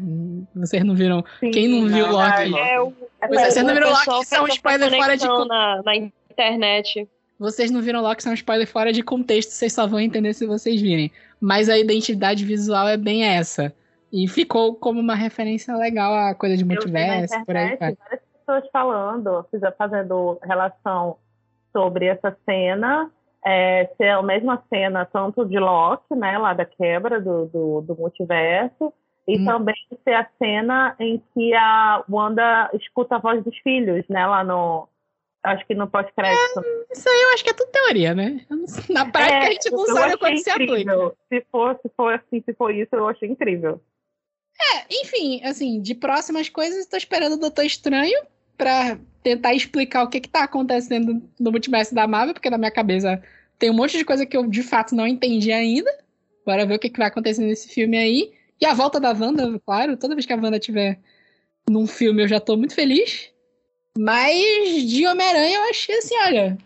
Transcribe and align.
Vocês 0.55 0.83
não 0.85 0.95
viram? 0.95 1.23
Sim, 1.39 1.51
Quem 1.51 1.67
não 1.67 1.87
viu 1.87 2.07
Não, 2.07 2.13
Loki? 2.13 2.57
É, 2.57 2.79
o, 2.81 2.93
Vocês 3.27 3.47
Essa- 3.49 3.63
não 3.63 3.73
viram 3.73 3.87
o 3.87 3.91
Loki, 3.91 4.23
isso 4.23 4.35
é 4.35 4.41
um 4.41 4.47
spoiler 4.47 4.89
fora 4.95 5.17
de 5.17 5.27
na, 5.27 5.81
na 5.83 5.95
internet. 5.95 7.07
Vocês 7.41 7.71
não 7.71 7.81
viram 7.81 8.03
Loki, 8.03 8.19
isso 8.19 8.29
é 8.29 8.33
um 8.33 8.35
spoiler 8.35 8.67
fora 8.67 8.93
de 8.93 9.01
contexto, 9.01 9.49
vocês 9.49 9.73
só 9.73 9.87
vão 9.87 9.99
entender 9.99 10.31
se 10.35 10.45
vocês 10.45 10.79
virem. 10.79 11.11
Mas 11.41 11.69
a 11.69 11.79
identidade 11.79 12.45
visual 12.45 12.87
é 12.87 12.95
bem 12.95 13.23
essa. 13.23 13.73
E 14.13 14.27
ficou 14.27 14.75
como 14.75 14.99
uma 14.99 15.15
referência 15.15 15.75
legal 15.75 16.13
à 16.13 16.35
coisa 16.35 16.55
de 16.55 16.63
multiverso, 16.63 17.33
por 17.43 17.57
aí 17.57 17.75
vai. 17.77 17.95
várias 17.95 18.21
pessoas 18.45 18.69
falando, 18.71 19.43
fazendo 19.75 20.37
relação 20.43 21.17
sobre 21.73 22.05
essa 22.05 22.37
cena, 22.45 23.09
é, 23.43 23.89
ser 23.97 24.09
a 24.09 24.21
mesma 24.21 24.61
cena 24.69 25.03
tanto 25.11 25.43
de 25.43 25.57
Loki, 25.57 26.13
né, 26.13 26.37
lá 26.37 26.53
da 26.53 26.65
quebra 26.65 27.19
do, 27.19 27.47
do, 27.47 27.81
do 27.81 27.95
multiverso, 27.95 28.93
e 29.27 29.39
Hum. 29.39 29.45
também 29.45 29.75
ser 30.03 30.13
a 30.13 30.27
cena 30.37 30.95
em 30.99 31.19
que 31.33 31.55
a 31.55 32.03
Wanda 32.07 32.69
escuta 32.73 33.15
a 33.15 33.19
voz 33.19 33.43
dos 33.43 33.57
filhos, 33.59 34.05
né, 34.07 34.27
lá 34.27 34.43
no, 34.43 34.87
acho 35.43 35.65
que 35.65 35.73
no 35.73 35.87
pós-crédito. 35.89 36.63
Isso 36.91 37.09
aí 37.09 37.21
eu 37.23 37.33
acho 37.33 37.43
que 37.43 37.49
é 37.49 37.53
tudo 37.53 37.71
teoria, 37.71 38.13
né? 38.13 38.45
Na 38.89 39.05
prática 39.09 39.47
a 39.47 39.51
gente 39.51 39.71
não 39.71 39.83
É, 39.83 39.93
sabe 39.93 40.17
quando 40.17 40.37
se 40.37 40.49
incrível. 40.49 41.15
Se 41.29 41.45
for, 41.51 41.79
se 41.81 41.91
for 41.95 42.13
assim, 42.13 42.43
se 42.45 42.53
for 42.53 42.73
isso, 42.73 42.89
eu 42.93 43.07
achei 43.07 43.29
incrível. 43.29 43.81
É, 44.73 44.85
enfim, 45.01 45.41
assim, 45.43 45.81
de 45.81 45.95
próximas 45.95 46.49
coisas, 46.49 46.85
tô 46.85 46.95
esperando 46.95 47.33
o 47.33 47.39
Doutor 47.39 47.65
Estranho 47.65 48.21
pra 48.57 48.99
tentar 49.23 49.53
explicar 49.53 50.03
o 50.03 50.09
que 50.09 50.19
que 50.19 50.29
tá 50.29 50.43
acontecendo 50.43 51.21
no 51.39 51.51
multiverso 51.51 51.95
da 51.95 52.05
Marvel, 52.05 52.33
porque 52.33 52.49
na 52.49 52.57
minha 52.57 52.71
cabeça 52.71 53.21
tem 53.57 53.71
um 53.71 53.73
monte 53.73 53.97
de 53.97 54.05
coisa 54.05 54.25
que 54.25 54.37
eu 54.37 54.47
de 54.47 54.61
fato 54.61 54.93
não 54.93 55.07
entendi 55.07 55.51
ainda. 55.51 55.91
Bora 56.45 56.65
ver 56.65 56.75
o 56.75 56.79
que, 56.79 56.89
que 56.89 56.97
vai 56.97 57.07
acontecer 57.07 57.41
nesse 57.41 57.69
filme 57.69 57.97
aí. 57.97 58.31
E 58.59 58.65
a 58.65 58.73
volta 58.73 58.99
da 58.99 59.11
Wanda, 59.11 59.59
claro, 59.65 59.97
toda 59.97 60.13
vez 60.13 60.25
que 60.25 60.33
a 60.33 60.35
Wanda 60.35 60.59
tiver 60.59 60.99
num 61.69 61.87
filme 61.87 62.23
eu 62.23 62.27
já 62.27 62.39
tô 62.39 62.55
muito 62.57 62.75
feliz. 62.75 63.31
Mas 63.97 64.83
de 64.89 65.05
Homem-Aranha 65.05 65.57
eu 65.57 65.69
achei 65.69 65.97
assim, 65.97 66.15
olha, 66.25 66.57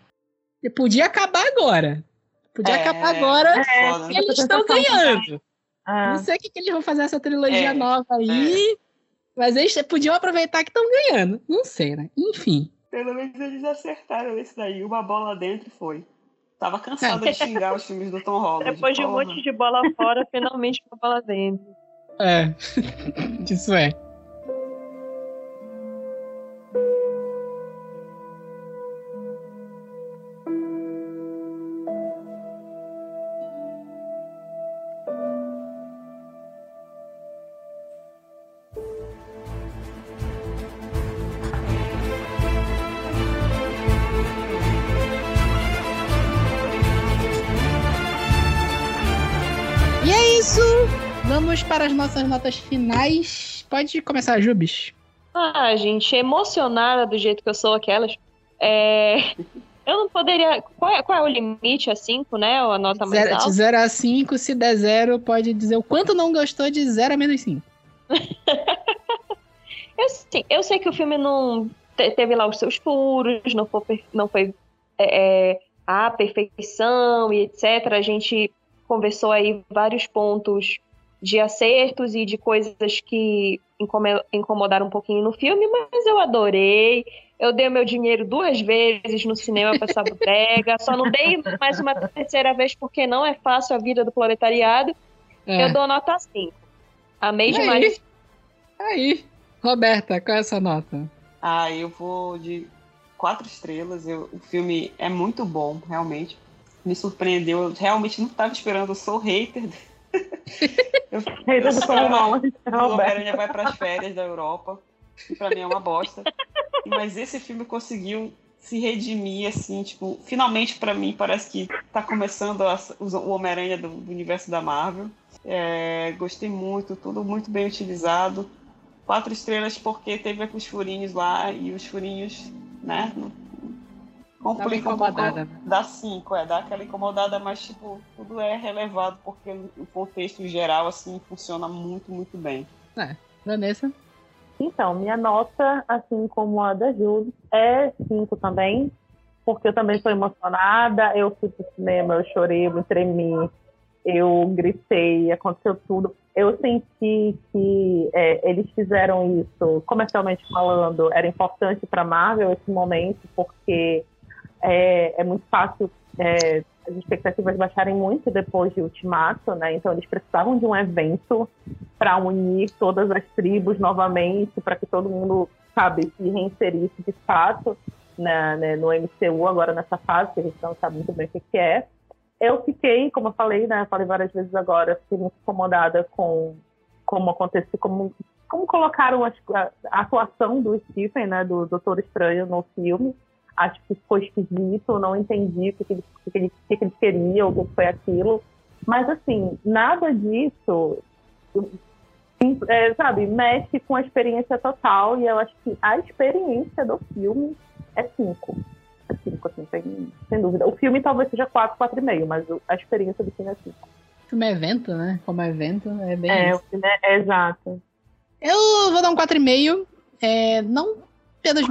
podia 0.74 1.06
acabar 1.06 1.44
agora. 1.46 2.04
Podia 2.54 2.74
É, 2.76 2.80
acabar 2.82 3.16
agora, 3.16 3.50
É, 3.50 3.56
né? 3.56 3.98
porque 3.98 4.18
eles 4.18 4.38
estão 4.38 4.64
ganhando. 4.64 5.40
Ah, 5.84 6.14
Não 6.14 6.18
sei 6.18 6.36
o 6.36 6.38
que, 6.38 6.50
que 6.50 6.58
eles 6.60 6.72
vão 6.72 6.82
fazer 6.82 7.02
essa 7.02 7.20
trilogia 7.20 7.70
É, 7.70 7.74
nova 7.74 8.06
aí. 8.16 8.76
Mas 9.36 9.54
eles 9.56 9.80
podiam 9.82 10.14
aproveitar 10.14 10.64
que 10.64 10.70
estão 10.70 10.82
ganhando. 10.90 11.40
Não 11.48 11.64
sei, 11.64 11.94
né? 11.94 12.08
Enfim. 12.16 12.72
Pelo 12.90 13.12
menos 13.12 13.38
eles 13.38 13.62
acertaram 13.62 14.34
nesse 14.34 14.56
daí. 14.56 14.82
Uma 14.82 15.02
bola 15.02 15.36
dentro 15.36 15.70
foi. 15.70 16.04
Tava 16.58 16.78
cansada 16.80 17.26
de 17.26 17.34
xingar 17.34 17.74
os 17.74 17.84
filmes 17.86 18.10
do 18.10 18.22
Tom 18.22 18.38
Holland. 18.40 18.72
Depois 18.72 18.96
de 18.96 19.04
um 19.04 19.10
porra. 19.12 19.24
monte 19.26 19.42
de 19.42 19.52
bola 19.52 19.82
fora, 19.94 20.26
finalmente 20.30 20.82
uma 20.90 20.98
bola 20.98 21.20
dentro. 21.20 21.66
É. 22.18 22.54
Isso 23.52 23.74
é. 23.74 23.90
As 51.86 51.92
nossas 51.92 52.28
notas 52.28 52.56
finais. 52.56 53.64
Pode 53.70 54.00
começar, 54.02 54.40
Jubes. 54.40 54.92
Ah, 55.34 55.74
gente, 55.76 56.14
emocionada 56.14 57.06
do 57.06 57.16
jeito 57.18 57.42
que 57.42 57.48
eu 57.48 57.54
sou 57.54 57.74
aquelas. 57.74 58.14
É... 58.60 59.32
Eu 59.86 59.98
não 59.98 60.08
poderia. 60.08 60.62
Qual 60.76 60.90
é, 60.96 61.02
qual 61.02 61.18
é 61.18 61.22
o 61.22 61.28
limite? 61.28 61.90
É 61.90 61.94
5, 61.94 62.36
né? 62.36 62.62
Ou 62.64 62.72
a 62.72 62.78
nota 62.78 63.06
mais 63.06 63.22
Zero- 63.22 63.34
alta? 63.34 63.44
De 63.46 63.52
0 63.52 63.76
a 63.78 63.88
5, 63.88 64.38
se 64.38 64.54
der 64.54 64.74
0, 64.76 65.20
pode 65.20 65.52
dizer 65.54 65.76
o 65.76 65.82
quanto 65.82 66.12
não 66.14 66.32
gostou 66.32 66.68
de 66.70 66.84
0 66.90 67.14
a 67.14 67.16
menos 67.16 67.40
5. 67.42 67.62
Eu, 69.98 70.08
sim, 70.10 70.44
eu 70.50 70.62
sei 70.62 70.78
que 70.78 70.88
o 70.90 70.92
filme 70.92 71.16
não 71.16 71.70
te- 71.96 72.10
teve 72.10 72.34
lá 72.34 72.46
os 72.46 72.58
seus 72.58 72.76
furos, 72.76 73.54
não 73.54 73.64
foi, 73.64 74.04
não 74.12 74.28
foi 74.28 74.54
é, 74.98 75.52
é, 75.52 75.58
a 75.86 76.10
perfeição 76.10 77.32
e 77.32 77.44
etc. 77.44 77.92
A 77.92 78.02
gente 78.02 78.52
conversou 78.86 79.32
aí 79.32 79.62
vários 79.70 80.06
pontos 80.06 80.76
de 81.22 81.40
acertos 81.40 82.14
e 82.14 82.24
de 82.24 82.36
coisas 82.36 83.00
que 83.00 83.60
incomodaram 84.32 84.86
um 84.86 84.90
pouquinho 84.90 85.22
no 85.22 85.32
filme, 85.32 85.66
mas 85.66 86.06
eu 86.06 86.18
adorei. 86.18 87.04
Eu 87.38 87.52
dei 87.52 87.68
o 87.68 87.70
meu 87.70 87.84
dinheiro 87.84 88.24
duas 88.24 88.60
vezes 88.60 89.24
no 89.26 89.36
cinema 89.36 89.78
para 89.78 89.90
essa 89.90 90.02
bodega, 90.02 90.76
só 90.80 90.96
não 90.96 91.10
dei 91.10 91.42
mais 91.60 91.78
uma 91.78 91.94
terceira 91.94 92.54
vez 92.54 92.74
porque 92.74 93.06
não 93.06 93.26
é 93.26 93.34
fácil 93.34 93.76
a 93.76 93.78
vida 93.78 94.04
do 94.04 94.10
proletariado. 94.12 94.94
É. 95.46 95.64
Eu 95.64 95.72
dou 95.72 95.86
nota 95.86 96.18
5. 96.18 96.52
Amei 97.20 97.50
E 97.50 97.56
aí? 97.56 97.60
demais. 97.60 98.02
Aí. 98.78 99.24
Roberta, 99.62 100.20
qual 100.20 100.36
é 100.36 100.40
essa 100.40 100.60
nota? 100.60 101.10
Ah, 101.42 101.70
eu 101.70 101.88
vou 101.88 102.38
de 102.38 102.66
quatro 103.16 103.46
estrelas. 103.46 104.06
Eu, 104.06 104.28
o 104.32 104.38
filme 104.38 104.92
é 104.98 105.08
muito 105.08 105.44
bom, 105.44 105.80
realmente. 105.88 106.38
Me 106.84 106.94
surpreendeu. 106.94 107.64
Eu 107.64 107.72
realmente 107.72 108.20
não 108.20 108.28
estava 108.28 108.52
esperando. 108.52 108.90
Eu 108.90 108.94
sou 108.94 109.18
hater. 109.18 109.68
Eu, 111.10 111.20
Hater 111.46 111.74
do 111.74 111.80
Tom 111.86 112.08
Holland, 112.08 112.54
O. 112.66 112.76
Homem-Aranha 112.92 113.36
vai 113.36 113.48
para 113.48 113.68
as 113.68 113.76
férias 113.76 114.14
da 114.14 114.24
Europa. 114.24 114.80
Que 115.26 115.34
pra 115.34 115.48
mim 115.50 115.60
é 115.60 115.66
uma 115.66 115.80
bosta. 115.80 116.22
Mas 116.86 117.16
esse 117.16 117.40
filme 117.40 117.64
conseguiu 117.64 118.32
se 118.58 118.78
redimir, 118.78 119.48
assim, 119.48 119.82
tipo, 119.82 120.18
finalmente 120.24 120.78
pra 120.78 120.92
mim 120.92 121.14
parece 121.16 121.50
que 121.50 121.68
tá 121.92 122.02
começando 122.02 122.62
a- 122.62 122.78
o 123.00 123.30
Homem-Aranha 123.30 123.78
do, 123.78 123.88
do 123.88 124.10
universo 124.10 124.50
da 124.50 124.60
Marvel. 124.60 125.08
É, 125.44 126.12
gostei 126.18 126.48
muito, 126.48 126.96
tudo 126.96 127.22
muito 127.24 127.50
bem 127.50 127.66
utilizado. 127.66 128.50
Quatro 129.06 129.32
estrelas 129.32 129.78
porque 129.78 130.18
teve 130.18 130.42
aqueles 130.42 130.66
furinhos 130.66 131.12
lá 131.14 131.50
e 131.52 131.72
os 131.72 131.86
furinhos, 131.86 132.50
né? 132.82 133.12
Complica 134.46 134.90
um 134.90 134.96
pouco. 134.96 135.12
incomodada? 135.12 135.48
Dá 135.64 135.82
cinco, 135.82 136.36
é, 136.36 136.46
dá 136.46 136.58
aquela 136.58 136.84
incomodada, 136.84 137.38
mas 137.38 137.66
tipo, 137.66 138.00
tudo 138.16 138.40
é 138.40 138.56
relevado 138.56 139.18
porque 139.24 139.50
o 139.76 139.86
contexto 139.86 140.46
geral, 140.46 140.86
assim, 140.86 141.20
funciona 141.28 141.68
muito, 141.68 142.12
muito 142.12 142.36
bem. 142.36 142.66
Vanessa? 143.44 143.90
Então, 144.58 144.94
minha 144.94 145.16
nota, 145.16 145.84
assim 145.86 146.26
como 146.28 146.60
a 146.62 146.74
da 146.74 146.92
Júlia, 146.92 147.32
é 147.52 147.92
5 148.08 148.36
também, 148.36 148.90
porque 149.44 149.68
eu 149.68 149.72
também 149.72 149.96
estou 149.96 150.10
emocionada. 150.10 151.16
Eu 151.16 151.36
fui 151.38 151.48
pro 151.48 151.64
cinema, 151.76 152.14
eu 152.14 152.24
chorei, 152.32 152.66
eu 152.66 152.72
me 152.72 152.82
tremi, 152.82 153.50
eu 154.04 154.46
gritei, 154.54 155.30
aconteceu 155.30 155.78
tudo. 155.86 156.14
Eu 156.34 156.58
senti 156.58 157.38
que 157.52 158.10
é, 158.12 158.50
eles 158.50 158.68
fizeram 158.74 159.40
isso, 159.40 159.82
comercialmente 159.86 160.44
falando, 160.50 161.12
era 161.12 161.26
importante 161.26 161.86
para 161.86 162.04
Marvel 162.04 162.52
esse 162.52 162.70
momento, 162.70 163.20
porque 163.34 164.04
é, 164.62 165.20
é 165.20 165.24
muito 165.24 165.44
fácil 165.50 165.90
é, 166.18 166.62
as 166.88 166.96
expectativas 166.96 167.56
baixarem 167.56 167.94
muito 167.94 168.30
depois 168.30 168.72
de 168.74 168.80
Ultimato, 168.80 169.54
né? 169.54 169.74
Então 169.74 169.92
eles 169.92 170.06
precisavam 170.06 170.58
de 170.58 170.66
um 170.66 170.74
evento 170.74 171.48
para 171.98 172.16
unir 172.16 172.70
todas 172.78 173.10
as 173.10 173.24
tribos 173.34 173.78
novamente, 173.78 174.60
para 174.60 174.76
que 174.76 174.86
todo 174.86 175.08
mundo, 175.08 175.48
sabe, 175.74 176.12
se 176.16 176.28
reinserisse 176.28 177.02
de 177.04 177.12
fato 177.26 177.76
né, 178.18 178.56
né, 178.56 178.76
no 178.76 178.88
MCU 178.88 179.46
agora 179.46 179.72
nessa 179.74 179.96
fase, 179.98 180.32
que 180.32 180.40
a 180.40 180.42
gente 180.42 180.62
não 180.62 180.74
sabe 180.76 180.96
muito 180.96 181.12
bem 181.12 181.26
o 181.26 181.30
que, 181.30 181.40
que 181.40 181.58
é. 181.58 181.86
Eu 182.40 182.62
fiquei, 182.64 183.10
como 183.10 183.28
eu 183.28 183.32
falei, 183.32 183.66
né, 183.66 183.86
falei 183.90 184.06
várias 184.06 184.32
vezes 184.32 184.54
agora, 184.54 184.96
fiquei 185.02 185.18
muito 185.18 185.34
incomodada 185.42 186.04
com 186.10 186.56
como 187.04 187.30
aconteceu, 187.30 187.78
como, 187.78 188.12
como 188.48 188.66
colocaram 188.66 189.24
a, 189.24 189.32
a, 189.90 190.00
atuação 190.00 190.60
do 190.60 190.78
Stephen, 190.90 191.26
né, 191.26 191.44
do 191.44 191.66
Doutor 191.66 191.98
Estranho 191.98 192.46
no 192.46 192.64
filme. 192.74 193.14
Acho 193.56 193.80
que 193.86 193.94
ficou 193.94 194.18
esquisito, 194.18 194.98
não 194.98 195.16
entendi 195.16 195.70
o 195.70 195.72
que, 195.72 195.84
que, 195.84 195.92
ele, 195.94 196.04
o 196.26 196.30
que, 196.30 196.38
ele, 196.38 196.46
o 196.46 196.50
que 196.68 196.74
o 197.42 197.66
que 197.66 197.74
foi 197.74 197.86
aquilo. 197.86 198.42
Mas, 198.86 199.08
assim, 199.08 199.58
nada 199.64 200.12
disso, 200.12 200.98
é, 202.68 202.94
sabe, 202.94 203.26
mexe 203.26 203.80
com 203.80 203.96
a 203.96 204.00
experiência 204.00 204.58
total. 204.58 205.18
E 205.18 205.26
eu 205.26 205.38
acho 205.38 205.54
que 205.64 205.76
a 205.80 205.98
experiência 205.98 206.84
do 206.84 207.00
filme 207.14 207.56
é 207.94 208.04
cinco. 208.16 208.56
É 209.08 209.14
cinco, 209.24 209.48
assim, 209.48 209.66
sem, 209.70 210.12
sem 210.28 210.40
dúvida. 210.40 210.66
O 210.66 210.76
filme 210.76 211.00
talvez 211.00 211.30
seja 211.30 211.46
quatro, 211.46 211.78
quatro 211.78 211.98
e 211.98 212.02
meio, 212.02 212.26
mas 212.26 212.44
a 212.68 212.74
experiência 212.74 213.24
do 213.24 213.30
filme 213.30 213.52
é 213.52 213.56
cinco. 213.64 213.88
O 214.26 214.28
filme 214.28 214.46
é 214.46 214.50
evento, 214.50 214.92
né? 214.92 215.20
Como 215.24 215.40
é 215.40 215.48
evento, 215.48 215.88
é 216.02 216.16
bem. 216.16 216.30
É, 216.30 216.50
isso. 216.50 216.58
o 216.58 216.70
filme 216.70 216.86
é, 216.86 217.14
é 217.14 217.18
exato. 217.18 217.80
Eu 218.40 218.92
vou 218.92 219.00
dar 219.00 219.10
um 219.10 219.16
4,5. 219.16 219.86
É, 220.20 220.62
não. 220.62 221.05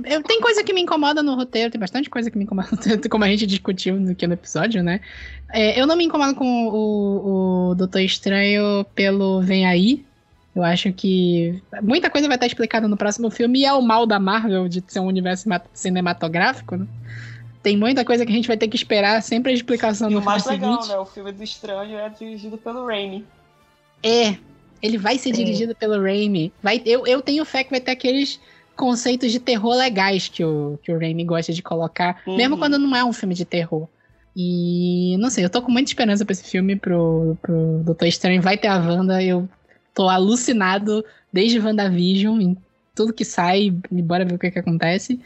Eu, 0.06 0.24
tem 0.24 0.40
coisa 0.42 0.64
que 0.64 0.74
me 0.74 0.82
incomoda 0.82 1.22
no 1.22 1.36
roteiro, 1.36 1.72
tem 1.72 1.80
bastante 1.80 2.10
coisa 2.10 2.30
que 2.32 2.38
me 2.38 2.44
incomoda 2.44 2.70
no 2.72 2.78
roteiro, 2.78 3.10
como 3.10 3.24
a 3.24 3.28
gente 3.28 3.46
discutiu 3.46 3.96
aqui 4.10 4.28
no 4.28 4.34
episódio, 4.34 4.84
né? 4.84 5.02
É, 5.52 5.80
eu 5.80 5.86
não 5.88 5.96
me 5.96 6.06
incomodo 6.06 6.36
com 6.36 6.68
o, 6.68 7.70
o 7.72 7.76
Doutor 7.76 8.02
Estranho 8.02 8.86
pelo 8.96 9.42
Vem 9.42 9.66
Aí. 9.66 10.06
Eu 10.56 10.64
acho 10.64 10.94
que 10.94 11.62
muita 11.82 12.10
coisa 12.10 12.28
vai 12.28 12.38
estar 12.38 12.48
explicada 12.48 12.88
no 12.88 12.96
próximo 12.96 13.30
filme 13.30 13.60
e 13.60 13.66
é 13.66 13.74
o 13.74 13.82
mal 13.82 14.06
da 14.06 14.18
Marvel 14.20 14.70
de 14.70 14.82
ser 14.88 15.02
um 15.02 15.08
universo 15.08 15.50
cinematográfico, 15.74 16.78
né? 16.78 16.88
Tem 17.62 17.76
muita 17.76 18.06
coisa 18.06 18.26
que 18.26 18.32
a 18.32 18.36
gente 18.36 18.48
vai 18.48 18.56
ter 18.56 18.68
que 18.68 18.76
esperar 18.76 19.22
sempre 19.24 19.52
a 19.52 19.56
explicação 19.56 20.10
E 20.10 20.14
no 20.14 20.22
o 20.22 20.24
mais 20.24 20.44
filme 20.44 20.60
legal, 20.60 20.74
seguinte. 20.82 20.94
né? 20.94 21.00
O 21.00 21.06
filme 21.06 21.32
do 21.32 21.44
Estranho 21.44 21.98
é 21.98 22.08
dirigido 22.10 22.58
pelo 22.58 22.86
Raimi. 22.86 23.26
É, 24.04 24.38
ele 24.82 24.98
vai 24.98 25.18
ser 25.18 25.32
dirigido 25.32 25.76
pelo 25.76 26.00
Raimi. 26.02 26.54
Vai, 26.62 26.82
eu, 26.86 27.08
eu 27.08 27.22
tenho 27.22 27.44
fé 27.44 27.64
que 27.64 27.72
vai 27.72 27.82
ter 27.82 27.92
aqueles 27.92 28.40
conceitos 28.76 29.32
de 29.32 29.40
terror 29.40 29.76
legais 29.76 30.28
que 30.28 30.44
o, 30.44 30.78
que 30.84 30.92
o 30.92 31.00
Raimi 31.00 31.24
gosta 31.24 31.52
de 31.54 31.62
colocar, 31.64 32.22
Uhum. 32.28 32.36
mesmo 32.38 32.58
quando 32.58 32.78
não 32.78 32.96
é 32.96 33.04
um 33.04 33.14
filme 33.14 33.34
de 33.34 33.46
terror. 33.46 33.88
E 34.36 35.16
não 35.18 35.30
sei, 35.30 35.46
eu 35.46 35.50
tô 35.50 35.62
com 35.62 35.72
muita 35.72 35.90
esperança 35.90 36.26
pra 36.26 36.34
esse 36.34 36.44
filme, 36.44 36.76
pro, 36.76 37.38
pro 37.42 37.82
Doutor 37.86 38.06
Estranho. 38.06 38.42
Vai 38.42 38.58
ter 38.58 38.68
a 38.68 38.78
Wanda, 38.78 39.24
eu 39.24 39.48
tô 39.94 40.10
alucinado 40.10 41.06
desde 41.32 41.58
WandaVision, 41.60 42.42
em 42.42 42.58
tudo 42.94 43.14
que 43.14 43.24
sai, 43.24 43.74
e 43.92 44.02
bora 44.02 44.26
ver 44.26 44.36
o 44.36 44.40
que, 44.40 44.52
que 44.52 44.60
acontece. 44.60 45.20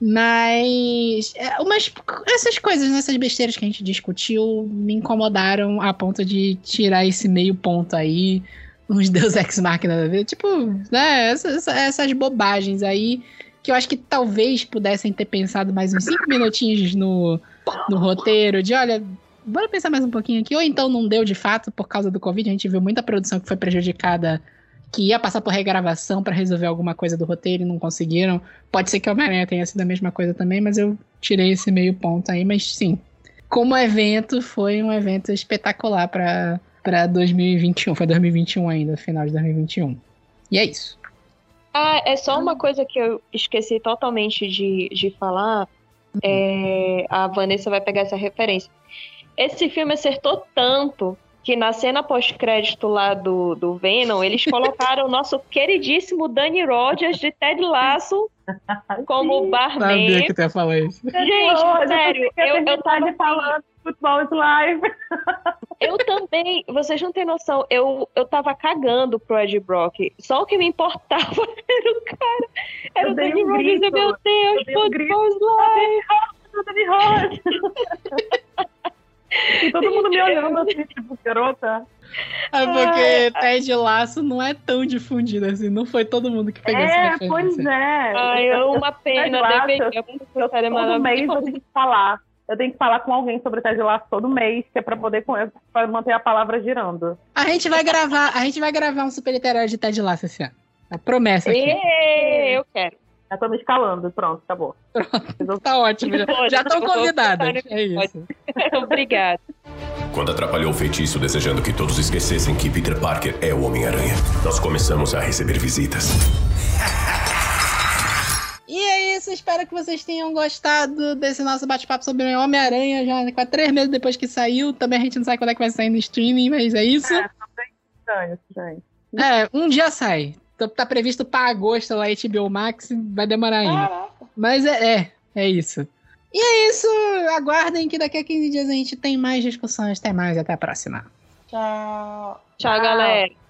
Mas 0.00 1.32
é, 1.36 1.60
umas, 1.60 1.90
essas 2.28 2.58
coisas, 2.58 2.90
né, 2.90 2.98
essas 2.98 3.16
besteiras 3.16 3.56
que 3.56 3.64
a 3.64 3.68
gente 3.68 3.82
discutiu, 3.82 4.68
me 4.70 4.94
incomodaram 4.94 5.80
a 5.80 5.92
ponto 5.92 6.24
de 6.24 6.56
tirar 6.62 7.06
esse 7.06 7.28
meio 7.28 7.54
ponto 7.54 7.96
aí, 7.96 8.42
uns 8.88 9.08
Deus 9.08 9.36
Ex 9.36 9.58
Machina 9.58 9.96
da 9.96 10.08
vida. 10.08 10.24
Tipo, 10.24 10.48
né, 10.90 11.30
essas, 11.30 11.66
essas 11.66 12.12
bobagens 12.12 12.82
aí, 12.82 13.22
que 13.62 13.70
eu 13.70 13.74
acho 13.74 13.88
que 13.88 13.96
talvez 13.96 14.64
pudessem 14.64 15.12
ter 15.12 15.24
pensado 15.24 15.72
mais 15.72 15.92
uns 15.92 16.04
cinco 16.04 16.24
minutinhos 16.28 16.94
no, 16.94 17.40
no 17.88 17.98
roteiro, 17.98 18.62
de 18.62 18.74
olha, 18.74 19.02
bora 19.44 19.68
pensar 19.68 19.90
mais 19.90 20.04
um 20.04 20.10
pouquinho 20.10 20.40
aqui. 20.40 20.54
Ou 20.54 20.62
então 20.62 20.88
não 20.88 21.06
deu 21.06 21.24
de 21.24 21.34
fato 21.34 21.70
por 21.70 21.88
causa 21.88 22.10
do 22.10 22.20
Covid, 22.20 22.48
a 22.48 22.52
gente 22.52 22.68
viu 22.68 22.80
muita 22.80 23.02
produção 23.02 23.40
que 23.40 23.48
foi 23.48 23.56
prejudicada 23.56 24.40
que 24.92 25.08
ia 25.08 25.18
passar 25.18 25.40
por 25.40 25.52
regravação 25.52 26.22
pra 26.22 26.32
resolver 26.34 26.66
alguma 26.66 26.94
coisa 26.94 27.16
do 27.16 27.24
roteiro 27.24 27.62
e 27.62 27.66
não 27.66 27.78
conseguiram. 27.78 28.40
Pode 28.70 28.88
ser 28.90 29.00
que 29.00 29.08
o 29.08 29.12
Homem-Aranha 29.12 29.46
tenha 29.46 29.66
sido 29.66 29.80
a 29.80 29.84
mesma 29.84 30.12
coisa 30.12 30.32
também, 30.32 30.60
mas 30.60 30.78
eu 30.78 30.96
tirei 31.20 31.50
esse 31.50 31.70
meio 31.70 31.92
ponto 31.92 32.30
aí. 32.30 32.44
Mas 32.44 32.74
sim, 32.74 32.98
como 33.48 33.76
evento, 33.76 34.40
foi 34.40 34.82
um 34.82 34.92
evento 34.92 35.32
espetacular 35.32 36.08
pra, 36.08 36.60
pra 36.86 37.04
2021. 37.08 37.96
Foi 37.96 38.06
2021 38.06 38.68
ainda, 38.68 38.96
final 38.96 39.26
de 39.26 39.32
2021. 39.32 39.98
E 40.52 40.58
é 40.58 40.64
isso. 40.64 40.96
Ah, 41.74 42.00
é 42.06 42.14
só 42.14 42.38
uma 42.38 42.56
coisa 42.56 42.84
que 42.84 42.96
eu 42.96 43.20
esqueci 43.32 43.80
totalmente 43.80 44.46
de, 44.46 44.88
de 44.92 45.10
falar. 45.18 45.66
É, 46.22 47.04
a 47.10 47.26
Vanessa 47.26 47.68
vai 47.68 47.80
pegar 47.80 48.02
essa 48.02 48.14
referência. 48.14 48.70
Esse 49.36 49.68
filme 49.68 49.94
acertou 49.94 50.46
tanto 50.54 51.18
que 51.42 51.56
na 51.56 51.72
cena 51.72 52.04
pós-crédito 52.04 52.86
lá 52.86 53.14
do, 53.14 53.56
do 53.56 53.74
Venom, 53.74 54.22
eles 54.22 54.44
colocaram 54.46 55.06
o 55.06 55.10
nosso 55.10 55.40
queridíssimo 55.50 56.28
Danny 56.28 56.64
Rogers 56.64 57.18
de 57.18 57.32
Ted 57.32 57.60
Lasso 57.60 58.30
como 59.06 59.50
barman. 59.50 59.80
Sabia 59.80 60.26
que 60.26 60.34
tu 60.34 60.40
ia 60.40 60.50
falar 60.50 60.78
isso. 60.78 61.00
Gente, 61.04 61.88
sério, 61.88 62.30
eu, 62.36 62.46
eu, 62.46 62.64
eu 62.64 62.82
tava 62.82 63.10
de 63.10 63.16
falando 63.16 63.64
futebol 63.86 64.20
is 64.22 64.30
live. 64.30 64.80
Eu 65.80 65.96
também, 66.04 66.64
vocês 66.68 67.00
não 67.00 67.12
têm 67.12 67.24
noção, 67.24 67.64
eu, 67.70 68.08
eu 68.16 68.24
tava 68.26 68.54
cagando 68.54 69.18
pro 69.18 69.38
Ed 69.38 69.58
Brock. 69.60 70.12
Só 70.18 70.42
o 70.42 70.46
que 70.46 70.58
me 70.58 70.66
importava 70.66 71.24
era 71.68 71.90
o 71.92 72.02
cara. 72.04 72.48
Era 72.94 73.08
Eu 73.08 73.12
o 73.12 73.14
dei 73.14 73.28
Danny 73.30 73.44
um 73.44 73.48
Rogers. 73.52 73.80
grito, 73.80 73.92
Meu 73.92 74.02
eu 74.08 74.16
Deus, 74.24 74.64
dei 74.66 74.76
um 74.76 74.90
grito. 74.90 75.14
Football 75.14 75.56
Live. 75.56 76.02
Dani 76.64 76.84
Rocha. 76.86 77.42
E 79.62 79.70
todo 79.70 79.90
mundo 79.90 80.08
me 80.08 80.20
olhando 80.22 80.58
assim, 80.60 80.84
tipo, 80.84 81.18
garota. 81.22 81.86
É 82.52 82.64
porque 82.66 83.30
Ted 83.40 83.74
Laço 83.74 84.22
não 84.22 84.40
é 84.40 84.54
tão 84.54 84.86
difundido 84.86 85.44
assim. 85.46 85.68
Não 85.68 85.84
foi 85.84 86.04
todo 86.04 86.30
mundo 86.30 86.52
que 86.52 86.60
pegou 86.62 86.80
essa 86.80 86.94
É, 86.94 87.02
referência. 87.10 87.28
pois 87.28 87.58
é. 87.58 88.12
Ai, 88.16 88.48
é 88.48 88.64
uma 88.64 88.92
pena, 88.92 89.42
deveria. 89.66 90.02
Todo 90.02 91.00
mês 91.02 91.28
eu 91.28 91.42
tenho 91.42 91.60
que 91.60 91.66
falar. 91.74 92.20
Eu 92.48 92.56
tenho 92.56 92.70
que 92.72 92.78
falar 92.78 93.00
com 93.00 93.12
alguém 93.12 93.40
sobre 93.42 93.60
Ted 93.60 93.76
Lasso 93.80 94.04
todo 94.10 94.28
mês, 94.28 94.64
que 94.72 94.78
é 94.78 94.82
pra 94.82 94.96
poder 94.96 95.24
com- 95.24 95.34
pra 95.72 95.86
manter 95.86 96.12
a 96.12 96.20
palavra 96.20 96.62
girando. 96.62 97.18
A 97.34 97.44
gente 97.44 97.68
vai 97.68 97.82
gravar, 97.82 98.30
a 98.34 98.44
gente 98.44 98.60
vai 98.60 98.70
gravar 98.70 99.04
um 99.04 99.10
super 99.10 99.32
literário 99.32 99.68
de 99.68 99.76
Ted 99.76 100.00
Lasso 100.00 100.26
esse 100.26 100.42
ano. 100.42 100.52
A 100.90 100.96
promessa 100.96 101.50
aqui. 101.50 101.58
Ê, 101.60 102.56
Eu 102.56 102.64
quero. 102.72 102.96
Já 103.28 103.36
tô 103.36 103.48
me 103.48 103.56
escalando, 103.56 104.08
pronto, 104.12 104.40
acabou. 104.44 104.76
Tá 105.60 105.78
ótimo. 105.80 106.16
Já, 106.16 106.26
Pode, 106.26 106.48
já 106.50 106.60
estão 106.62 106.80
convidadas. 106.80 107.48
no 107.54 107.60
É 107.72 107.82
isso. 107.82 108.24
Obrigada. 108.84 109.40
Quando 110.14 110.30
atrapalhou 110.30 110.70
o 110.70 110.72
feitiço 110.74 111.18
desejando 111.18 111.60
que 111.60 111.72
todos 111.72 111.98
esquecessem 111.98 112.54
que 112.54 112.70
Peter 112.70 112.98
Parker 113.00 113.36
é 113.42 113.52
o 113.52 113.64
Homem-Aranha, 113.64 114.14
nós 114.44 114.60
começamos 114.60 115.12
a 115.12 115.18
receber 115.20 115.58
visitas. 115.58 116.12
E 118.68 118.78
é 118.78 119.16
isso, 119.16 119.30
espero 119.30 119.66
que 119.66 119.72
vocês 119.72 120.02
tenham 120.02 120.32
gostado 120.32 121.14
desse 121.14 121.42
nosso 121.42 121.66
bate-papo 121.66 122.04
sobre 122.04 122.34
o 122.34 122.40
Homem-Aranha, 122.40 123.06
já 123.06 123.32
quase 123.32 123.50
três 123.50 123.70
meses 123.70 123.90
depois 123.90 124.16
que 124.16 124.26
saiu. 124.26 124.72
Também 124.72 124.98
a 124.98 125.02
gente 125.02 125.18
não 125.18 125.24
sabe 125.24 125.38
quando 125.38 125.50
é 125.50 125.54
que 125.54 125.60
vai 125.60 125.70
sair 125.70 125.88
no 125.88 125.96
streaming, 125.96 126.50
mas 126.50 126.74
é 126.74 126.84
isso. 126.84 127.12
É, 127.14 127.30
tá 128.04 128.28
estranho. 128.34 128.82
É, 129.16 129.48
um 129.52 129.68
dia 129.68 129.90
sai. 129.90 130.34
Tá- 130.74 130.86
previsto 130.86 131.24
pra 131.24 131.48
agosto 131.48 131.94
lá 131.94 132.06
HBO 132.06 132.50
Max, 132.50 132.88
vai 132.90 133.26
demorar 133.26 133.58
ainda. 133.58 133.88
Caraca. 133.88 134.10
Mas 134.36 134.64
é, 134.64 134.94
é, 134.94 135.12
é 135.34 135.48
isso. 135.48 135.86
E 136.32 136.38
é 136.38 136.68
isso, 136.68 136.86
aguardem 137.36 137.88
que 137.88 137.98
daqui 137.98 138.18
a 138.18 138.24
15 138.24 138.50
dias 138.50 138.68
a 138.68 138.72
gente 138.72 138.96
tem 138.96 139.16
mais 139.16 139.42
discussões. 139.42 139.98
Até 139.98 140.12
mais, 140.12 140.36
até 140.36 140.52
a 140.52 140.56
próxima. 140.56 141.06
Tchau. 141.48 142.44
Tchau, 142.58 142.80
galera. 142.80 143.45